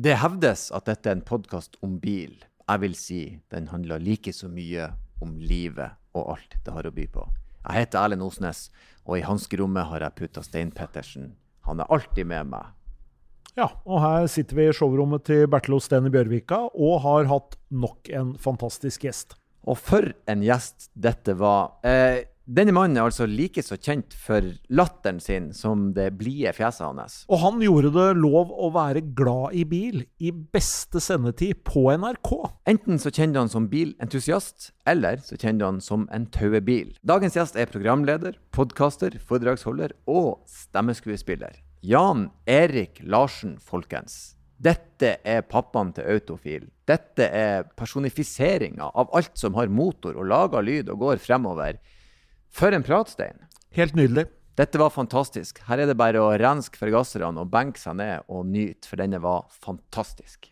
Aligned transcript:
Det 0.00 0.14
hevdes 0.16 0.70
at 0.72 0.86
dette 0.88 1.10
er 1.10 1.18
en 1.18 1.26
podkast 1.26 1.74
om 1.84 1.98
bil. 2.00 2.38
Jeg 2.64 2.80
vil 2.80 2.94
si 2.96 3.18
den 3.52 3.66
handler 3.68 4.00
like 4.00 4.32
så 4.32 4.48
mye 4.48 4.86
om 5.20 5.34
livet 5.36 5.98
og 6.16 6.38
alt 6.38 6.54
det 6.64 6.72
har 6.72 6.86
å 6.88 6.92
by 6.94 7.04
på. 7.12 7.24
Jeg 7.66 7.76
heter 7.82 8.00
Erlend 8.00 8.24
Osnes, 8.24 8.62
og 9.04 9.18
i 9.18 9.24
hanskerommet 9.26 9.90
har 9.90 10.06
jeg 10.06 10.16
putta 10.22 10.44
Stein 10.46 10.70
Pettersen. 10.72 11.34
Han 11.68 11.82
er 11.84 11.92
alltid 11.92 12.30
med 12.30 12.48
meg. 12.54 12.70
Ja, 13.58 13.66
og 13.84 14.00
her 14.00 14.24
sitter 14.32 14.56
vi 14.56 14.70
i 14.70 14.78
showrommet 14.78 15.26
til 15.28 15.44
Bertil 15.52 15.76
Osten 15.76 16.08
i 16.08 16.14
Bjørvika 16.14 16.62
og 16.70 16.96
har 17.04 17.28
hatt 17.34 17.58
nok 17.68 18.08
en 18.08 18.32
fantastisk 18.40 19.04
gjest. 19.04 19.36
Og 19.68 19.76
for 19.76 20.14
en 20.32 20.46
gjest 20.46 20.88
dette 20.96 21.36
var. 21.36 21.74
Eh, 21.84 22.24
denne 22.50 22.72
mannen 22.74 22.98
er 22.98 23.06
altså 23.06 23.28
like 23.30 23.62
så 23.62 23.76
kjent 23.78 24.14
for 24.18 24.42
latteren 24.74 25.20
sin 25.22 25.50
som 25.54 25.90
det 25.94 26.08
blide 26.18 26.50
fjeset 26.56 26.82
hans. 26.88 27.20
Og 27.30 27.38
han 27.44 27.60
gjorde 27.62 27.92
det 27.94 28.06
lov 28.18 28.50
å 28.50 28.72
være 28.74 29.04
glad 29.14 29.54
i 29.54 29.62
bil 29.70 30.02
i 30.18 30.32
beste 30.32 30.98
sendetid 31.04 31.62
på 31.68 31.84
NRK. 31.94 32.32
Enten 32.70 32.98
så 32.98 33.12
kjente 33.14 33.38
han 33.38 33.52
som 33.52 33.68
bilentusiast, 33.70 34.72
eller 34.90 35.22
så 35.22 35.38
kjente 35.38 35.68
han 35.68 35.78
som 35.84 36.08
en 36.10 36.26
tauebil. 36.34 36.96
Dagens 37.06 37.38
gjest 37.38 37.60
er 37.60 37.70
programleder, 37.70 38.34
podkaster, 38.56 39.14
foredragsholder 39.22 39.94
og 40.10 40.40
stemmeskuespiller. 40.50 41.62
Jan 41.86 42.28
Erik 42.50 42.98
Larsen, 43.06 43.60
folkens. 43.62 44.34
Dette 44.60 45.14
er 45.24 45.46
pappaen 45.48 45.94
til 45.96 46.10
Autofil. 46.16 46.66
Dette 46.90 47.30
er 47.30 47.62
personifiseringa 47.78 48.90
av 48.90 49.14
alt 49.16 49.38
som 49.38 49.54
har 49.56 49.70
motor 49.72 50.18
og 50.18 50.28
lager 50.28 50.66
lyd 50.66 50.90
og 50.92 51.06
går 51.06 51.22
fremover. 51.22 51.78
For 52.50 52.72
en 52.72 52.82
pratstein. 52.82 53.38
Helt 53.70 53.94
nydelig. 53.94 54.26
Dette 54.58 54.78
var 54.78 54.90
fantastisk. 54.90 55.62
Her 55.68 55.80
er 55.80 55.88
det 55.88 55.96
bare 55.96 56.20
å 56.20 56.32
renske 56.34 56.76
forgasserne 56.76 57.40
og 57.40 57.48
benke 57.52 57.80
seg 57.80 57.96
ned 58.02 58.26
og 58.28 58.44
nyte, 58.50 58.90
for 58.90 59.00
denne 59.00 59.22
var 59.22 59.46
fantastisk. 59.62 60.50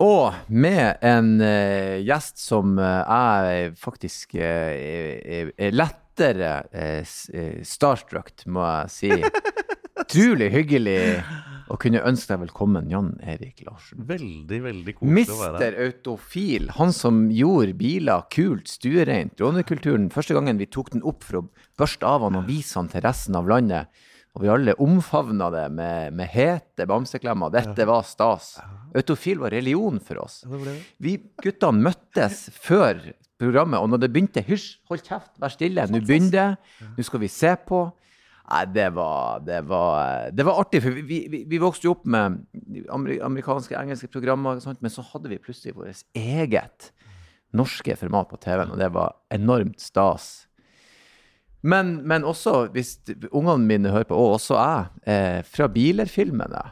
Og 0.00 0.32
med 0.48 1.02
en 1.04 1.34
uh, 1.42 1.98
gjest 2.00 2.38
som 2.40 2.78
uh, 2.80 3.02
jeg 3.04 3.74
faktisk 3.76 4.38
uh, 4.38 4.44
er, 4.72 5.50
er, 5.58 5.74
lettere 6.20 7.04
starstruck, 7.64 8.44
må 8.46 8.64
jeg 8.64 8.90
si. 8.92 9.10
Utrolig 10.00 10.50
hyggelig 10.52 10.98
å 11.70 11.76
kunne 11.78 12.02
ønske 12.02 12.32
deg 12.32 12.42
velkommen, 12.48 12.88
Jan 12.90 13.12
Erik 13.22 13.60
Larsen. 13.66 14.02
Veldig, 14.08 14.58
veldig 14.64 14.94
koselig 14.96 15.26
å 15.30 15.38
være 15.38 15.50
her. 15.52 15.58
Mister 15.58 15.76
Autofil, 15.86 16.70
han 16.76 16.94
som 16.96 17.20
gjorde 17.34 17.76
biler 17.78 18.24
kult, 18.32 18.70
stuereint. 18.70 19.36
Rånekulturen, 19.40 20.08
første 20.12 20.34
gangen 20.36 20.58
vi 20.60 20.68
tok 20.70 20.90
den 20.96 21.04
opp 21.06 21.22
for 21.26 21.42
å 21.42 21.44
børste 21.78 22.08
av 22.08 22.26
han 22.26 22.40
og 22.40 22.48
vise 22.50 22.78
han 22.80 22.90
til 22.90 23.04
resten 23.06 23.38
av 23.38 23.50
landet. 23.50 24.02
Og 24.34 24.44
vi 24.44 24.50
alle 24.50 24.76
omfavna 24.78 25.48
det 25.50 25.64
med, 25.74 26.14
med 26.14 26.30
hete 26.30 26.86
bamseklemmer. 26.86 27.50
Dette 27.54 27.86
var 27.88 28.04
stas. 28.06 28.52
Autofil 28.94 29.40
var 29.42 29.54
religion 29.54 29.98
for 30.02 30.22
oss. 30.22 30.42
Vi 31.02 31.16
guttene 31.42 31.86
møttes 31.90 32.48
før 32.54 33.02
programmet, 33.40 33.80
og 33.80 33.88
når 33.90 34.04
det 34.04 34.10
begynte 34.12 34.44
Hysj, 34.44 34.68
hold 34.90 35.02
kjeft, 35.06 35.32
vær 35.40 35.52
stille, 35.52 35.86
nå 35.90 36.02
begynner 36.04 36.36
det. 36.36 36.46
Nå 36.98 37.06
skal 37.06 37.22
vi 37.24 37.32
se 37.32 37.54
på. 37.66 37.86
Nei, 38.50 38.64
det 38.74 38.88
var, 38.96 39.42
det 39.46 39.60
var, 39.70 40.30
det 40.34 40.46
var 40.46 40.58
artig. 40.62 40.82
For 40.82 40.96
vi, 40.96 41.20
vi, 41.30 41.44
vi, 41.46 41.60
vokste 41.62 41.86
jo 41.86 41.94
opp 41.94 42.06
med 42.10 42.40
amerikanske, 42.90 43.76
engelske 43.78 44.10
programmer, 44.10 44.58
men 44.80 44.92
så 44.92 45.04
hadde 45.12 45.30
vi 45.30 45.38
plutselig 45.42 45.76
vårt 45.76 46.02
eget 46.18 46.90
norske 47.56 47.94
format 47.98 48.30
på 48.30 48.38
TV-en, 48.42 48.74
og 48.74 48.80
det 48.80 48.90
var 48.94 49.14
enormt 49.34 49.78
stas. 49.82 50.48
Men, 51.62 52.00
men, 52.08 52.24
også, 52.24 52.70
hvis 52.74 52.96
ungene 53.30 53.66
mine 53.68 53.94
hører 53.94 54.08
på, 54.08 54.18
og 54.18 54.38
også 54.38 54.58
jeg, 54.58 54.84
eh, 55.12 55.40
fra 55.46 55.68
Biler-filmene. 55.70 56.62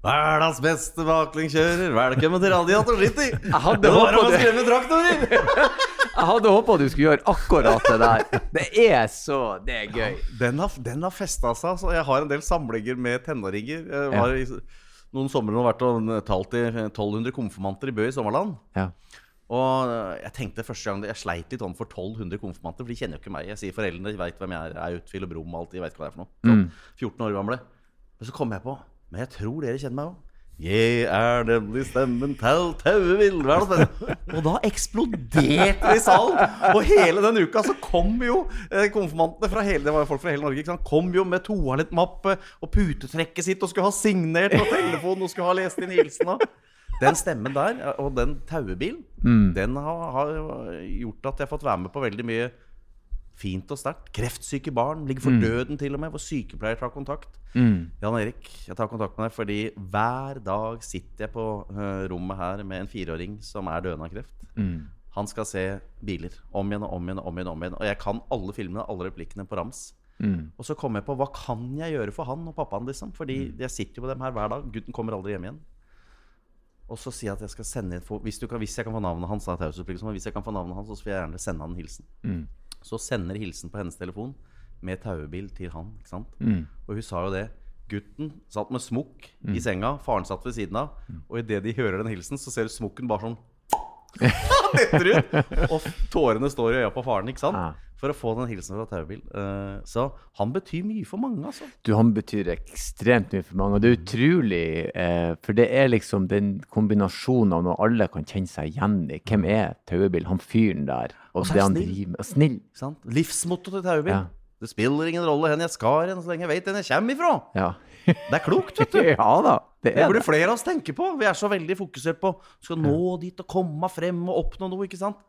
Verdens 0.00 0.62
beste 0.64 1.04
baklengkjører, 1.04 1.90
velkommen 1.92 2.40
til 2.40 2.54
Radiator 2.54 3.00
City! 3.02 3.32
Jeg 3.34 3.64
hadde 3.66 3.90
håpa 3.92 4.22
du... 4.30 5.90
Jeg 6.10 6.26
hadde 6.26 6.52
håpa 6.52 6.76
du 6.80 6.84
skulle 6.90 7.06
gjøre 7.06 7.24
akkurat 7.30 7.86
det 7.86 7.98
der. 8.02 8.44
Det 8.56 8.66
er 8.82 9.06
så 9.12 9.40
Det 9.64 9.76
er 9.76 9.88
gøy. 9.94 10.14
Ja, 10.18 10.36
den 10.42 10.62
har, 10.62 10.76
den 10.90 11.06
har 11.06 11.14
festa 11.14 11.54
seg. 11.54 11.74
Altså. 11.76 11.90
jeg 11.94 12.04
har 12.08 12.24
en 12.24 12.30
del 12.30 12.42
samlinger 12.44 12.98
med 12.98 13.24
tenåringer. 13.26 13.84
Var 14.14 14.36
ja. 14.36 14.60
noen 15.16 15.30
somre 15.32 15.56
og 15.56 15.68
vært 15.68 15.84
og 15.86 16.12
talt 16.26 16.56
i 16.58 16.64
1200 16.68 17.34
konfirmanter 17.34 17.92
i 17.92 17.96
Bø 17.96 18.08
i 18.08 18.14
Sommerland. 18.14 18.56
Ja. 18.78 18.90
Og 19.50 19.90
jeg 20.20 20.30
tenkte 20.36 20.62
første 20.62 20.92
gang 20.92 21.04
Jeg 21.08 21.18
sleit 21.18 21.50
litt 21.50 21.62
om 21.66 21.72
for 21.74 21.90
1200 21.90 22.38
konfirmanter, 22.38 22.84
for 22.84 22.92
de 22.92 22.98
kjenner 22.98 23.18
jo 23.18 23.24
ikke 23.24 23.34
meg. 23.34 23.50
Jeg 23.50 23.62
sier 23.62 23.74
foreldrene 23.74 24.14
de 24.14 24.20
veit 24.20 24.38
hvem 24.38 24.54
jeg 24.54 24.70
er. 24.70 24.76
Jeg 24.76 24.82
er 24.98 25.02
utfil 25.02 25.26
og 25.26 25.32
brom 25.32 25.54
og 25.54 25.62
alt. 25.64 25.74
De 25.74 25.82
veit 25.82 25.98
hva 25.98 26.06
det 26.06 26.10
er 26.10 26.16
for 26.16 26.24
noe. 26.24 26.32
Så, 26.42 27.06
14 27.06 27.26
år 27.26 27.38
gamle. 27.38 27.60
Men 28.20 28.28
så 28.28 28.34
kom 28.36 28.52
jeg 28.52 28.62
på 28.66 28.76
Men 29.10 29.24
jeg 29.24 29.32
tror 29.34 29.64
dere 29.64 29.80
kjenner 29.80 29.98
meg 29.98 30.12
òg. 30.12 30.29
Jeg 30.60 31.06
er 31.08 31.46
nemlig 31.48 31.86
stemmen 31.88 32.34
til 32.36 32.66
Tauevill. 32.82 33.38
Og 33.48 34.42
da 34.44 34.58
eksploderte 34.68 35.40
det 35.40 35.94
i 35.94 36.02
salen! 36.04 36.36
Og 36.74 36.82
hele 36.84 37.22
den 37.24 37.40
uka 37.46 37.62
så 37.64 37.72
kom 37.80 38.18
jo 38.20 38.42
eh, 38.68 38.90
konfirmantene 38.92 39.48
fra 39.48 39.64
hele 39.64 39.86
Det 39.86 39.94
var 39.94 40.04
jo 40.04 40.10
folk 40.10 40.20
fra 40.20 40.34
hele 40.34 40.44
Norge. 40.44 40.60
Ikke 40.60 40.74
sant? 40.74 40.84
Kom 40.84 41.08
jo 41.16 41.24
med 41.24 41.46
toalettmappe 41.48 42.36
og 42.60 42.72
putetrekket 42.74 43.46
sitt 43.46 43.64
og 43.64 43.72
skulle 43.72 43.88
ha 43.88 43.94
signert 43.96 44.52
på 44.52 44.66
telefonen 44.68 45.24
og 45.24 45.32
skulle 45.32 45.48
ha 45.48 45.56
lest 45.62 45.80
inn 45.80 45.96
hilsena. 45.96 46.36
Den 47.00 47.16
stemmen 47.16 47.54
der, 47.56 47.78
og 47.96 48.12
den 48.18 48.42
tauebilen, 48.48 49.00
mm. 49.24 49.54
den 49.56 49.76
har, 49.80 50.02
har, 50.12 50.34
gjort 50.84 51.30
at 51.30 51.38
jeg 51.40 51.46
har 51.46 51.54
fått 51.54 51.64
være 51.64 51.86
med 51.86 51.94
på 51.94 52.02
veldig 52.04 52.26
mye 52.28 52.50
fint 53.40 53.72
og 53.72 53.80
sterkt. 53.80 54.10
Kreftsyke 54.16 54.72
barn 54.74 55.06
ligger 55.08 55.26
for 55.26 55.36
mm. 55.36 55.42
døden 55.42 55.80
til 55.80 55.96
og 55.96 56.02
med, 56.02 56.12
hvor 56.12 56.22
sykepleier 56.22 56.78
tar 56.80 56.92
kontakt. 56.94 57.38
Mm. 57.54 57.90
Jan 58.02 58.18
Erik, 58.20 58.48
jeg 58.68 58.76
tar 58.78 58.90
kontakt 58.90 59.16
med 59.18 59.26
deg 59.26 59.34
fordi 59.34 59.58
hver 59.74 60.38
dag 60.44 60.84
sitter 60.86 61.26
jeg 61.26 61.34
på 61.34 61.46
uh, 61.66 62.04
rommet 62.12 62.38
her 62.38 62.62
med 62.62 62.84
en 62.84 62.90
fireåring 62.90 63.40
som 63.44 63.70
er 63.72 63.86
døende 63.86 64.06
av 64.06 64.12
kreft. 64.14 64.36
Mm. 64.54 64.90
Han 65.16 65.26
skal 65.30 65.48
se 65.48 65.64
biler 66.06 66.36
om 66.54 66.68
igjen 66.70 66.86
og 66.86 66.92
om 66.94 67.08
igjen 67.08 67.22
og 67.22 67.32
om 67.32 67.40
igjen. 67.40 67.50
Og 67.50 67.56
om 67.56 67.64
igjen 67.64 67.80
Og 67.80 67.88
jeg 67.88 67.98
kan 68.04 68.22
alle 68.30 68.54
filmene, 68.54 68.86
alle 68.86 69.08
replikkene 69.08 69.48
på 69.48 69.58
rams. 69.58 69.88
Mm. 70.20 70.52
Og 70.60 70.68
så 70.68 70.76
kommer 70.78 71.00
jeg 71.00 71.08
på 71.08 71.16
hva 71.18 71.26
kan 71.34 71.64
jeg 71.80 71.96
gjøre 71.96 72.14
for 72.14 72.28
han 72.28 72.46
og 72.46 72.54
pappaen, 72.54 72.86
liksom? 72.86 73.14
Fordi 73.16 73.38
mm. 73.48 73.60
jeg 73.64 73.74
sitter 73.74 73.98
jo 73.98 74.06
på 74.06 74.12
dem 74.12 74.22
her 74.22 74.36
hver 74.36 74.52
dag. 74.52 74.70
Gutten 74.70 74.94
kommer 74.94 75.16
aldri 75.16 75.34
hjem 75.34 75.48
igjen. 75.48 75.60
Og 76.90 76.98
så 76.98 77.12
sier 77.14 77.30
jeg 77.30 77.38
at 77.38 77.44
jeg 77.46 77.54
skal 77.54 77.66
sende 77.68 78.00
hvis, 78.02 78.40
kan, 78.42 78.58
hvis, 78.58 78.76
jeg 78.76 78.86
kan 78.86 78.94
få 78.94 79.02
navnet 79.02 79.30
hans, 79.30 79.46
hvis 79.46 80.26
jeg 80.26 80.34
kan 80.34 80.44
få 80.46 80.54
navnet 80.54 80.74
hans, 80.74 80.90
så 80.90 81.06
vil 81.06 81.14
jeg 81.14 81.20
gjerne 81.20 81.38
sende 81.38 81.62
han 81.62 81.74
en 81.74 81.78
hilsen. 81.78 82.06
Så 82.84 83.00
sender 83.02 83.38
hilsen 83.40 83.72
på 83.72 83.80
hennes 83.80 83.98
telefon 83.98 84.34
med 84.80 85.02
taubil 85.02 85.50
til 85.52 85.72
han. 85.74 85.92
ikke 86.00 86.12
sant? 86.12 86.36
Mm. 86.40 86.64
Og 86.86 86.96
hun 86.96 87.04
sa 87.04 87.24
jo 87.26 87.34
det. 87.34 87.48
Gutten 87.90 88.30
satt 88.48 88.70
med 88.70 88.82
smokk 88.84 89.26
mm. 89.42 89.54
i 89.58 89.60
senga, 89.62 89.96
faren 90.04 90.26
satt 90.28 90.44
ved 90.46 90.54
siden 90.56 90.78
av. 90.78 90.92
Mm. 91.08 91.22
Og 91.26 91.40
idet 91.42 91.62
de 91.64 91.74
hører 91.74 91.98
den 91.98 92.12
hilsen, 92.12 92.38
så 92.38 92.52
ser 92.54 92.68
du 92.68 92.72
smokken 92.72 93.10
bare 93.10 93.26
sånn 93.26 93.38
detter 94.76 95.12
ut. 95.12 95.38
Og 95.70 95.86
tårene 96.12 96.50
står 96.52 96.74
i 96.74 96.82
øya 96.82 96.90
på 96.94 97.04
faren. 97.06 97.30
ikke 97.32 97.44
sant? 97.44 97.60
Ja 97.60 97.90
for 98.00 98.12
å 98.12 98.16
få 98.16 98.32
den 98.38 98.48
hilsenen 98.48 98.80
fra 98.80 98.88
Taubil. 98.88 99.20
Uh, 99.34 99.80
så 99.88 100.06
han 100.40 100.54
betyr 100.54 100.86
mye 100.88 101.04
for 101.08 101.20
mange, 101.20 101.42
altså. 101.50 101.68
Du, 101.84 101.92
han 101.98 102.14
betyr 102.16 102.48
ekstremt 102.54 103.34
mye 103.34 103.44
for 103.44 103.60
mange. 103.60 103.76
Og 103.76 103.84
det 103.84 103.90
er 103.90 103.98
utrolig, 103.98 104.64
uh, 104.94 105.32
for 105.44 105.58
det 105.58 105.68
er 105.82 105.92
liksom 105.92 106.30
den 106.30 106.54
kombinasjonen 106.72 107.58
av 107.58 107.66
når 107.68 107.84
alle 107.86 108.08
kan 108.14 108.26
kjenne 108.28 108.50
seg 108.50 108.72
igjen 108.72 109.02
i 109.12 109.20
hvem 109.20 109.46
er 109.52 109.76
Taubil, 109.90 110.28
han 110.30 110.40
fyren 110.40 110.88
der, 110.88 111.16
og, 111.34 111.42
og 111.42 111.52
det 111.52 111.60
han 111.60 111.76
snill. 111.76 111.88
driver 111.92 112.14
med. 112.14 112.28
Snill. 112.30 112.60
Sant? 112.80 113.10
Livsmotto 113.20 113.76
til 113.76 113.84
Taubil. 113.84 114.14
Ja. 114.16 114.26
Det 114.60 114.68
spiller 114.68 115.08
ingen 115.08 115.24
rolle 115.24 115.48
hvor 115.48 115.62
jeg 115.64 115.72
skal 115.72 116.10
hen, 116.10 116.18
så 116.20 116.32
lenge 116.32 116.44
jeg 116.44 116.50
vet 116.50 116.66
hvor 116.68 116.76
jeg 116.80 116.88
kommer 116.88 117.16
ifra. 117.16 117.30
Ja. 117.56 117.68
Det 118.06 118.36
er 118.36 118.44
klokt, 118.44 118.78
vet 118.80 118.94
du. 118.94 119.00
ja 119.14 119.32
da, 119.44 119.56
det, 119.84 119.94
det 119.96 120.06
burde 120.10 120.24
flere 120.24 120.48
av 120.50 120.58
oss 120.58 120.66
tenke 120.66 120.94
på. 120.96 121.12
Vi 121.20 121.28
er 121.28 121.36
så 121.38 121.50
veldig 121.52 121.76
fokusert 121.78 122.20
på 122.22 122.34
skal 122.62 122.80
nå 122.80 123.16
dit 123.22 123.42
og 123.42 123.48
komme 123.50 123.90
frem 123.92 124.22
og 124.28 124.46
oppnå 124.46 124.70
noe. 124.70 124.86
ikke 124.88 125.00
sant? 125.00 125.20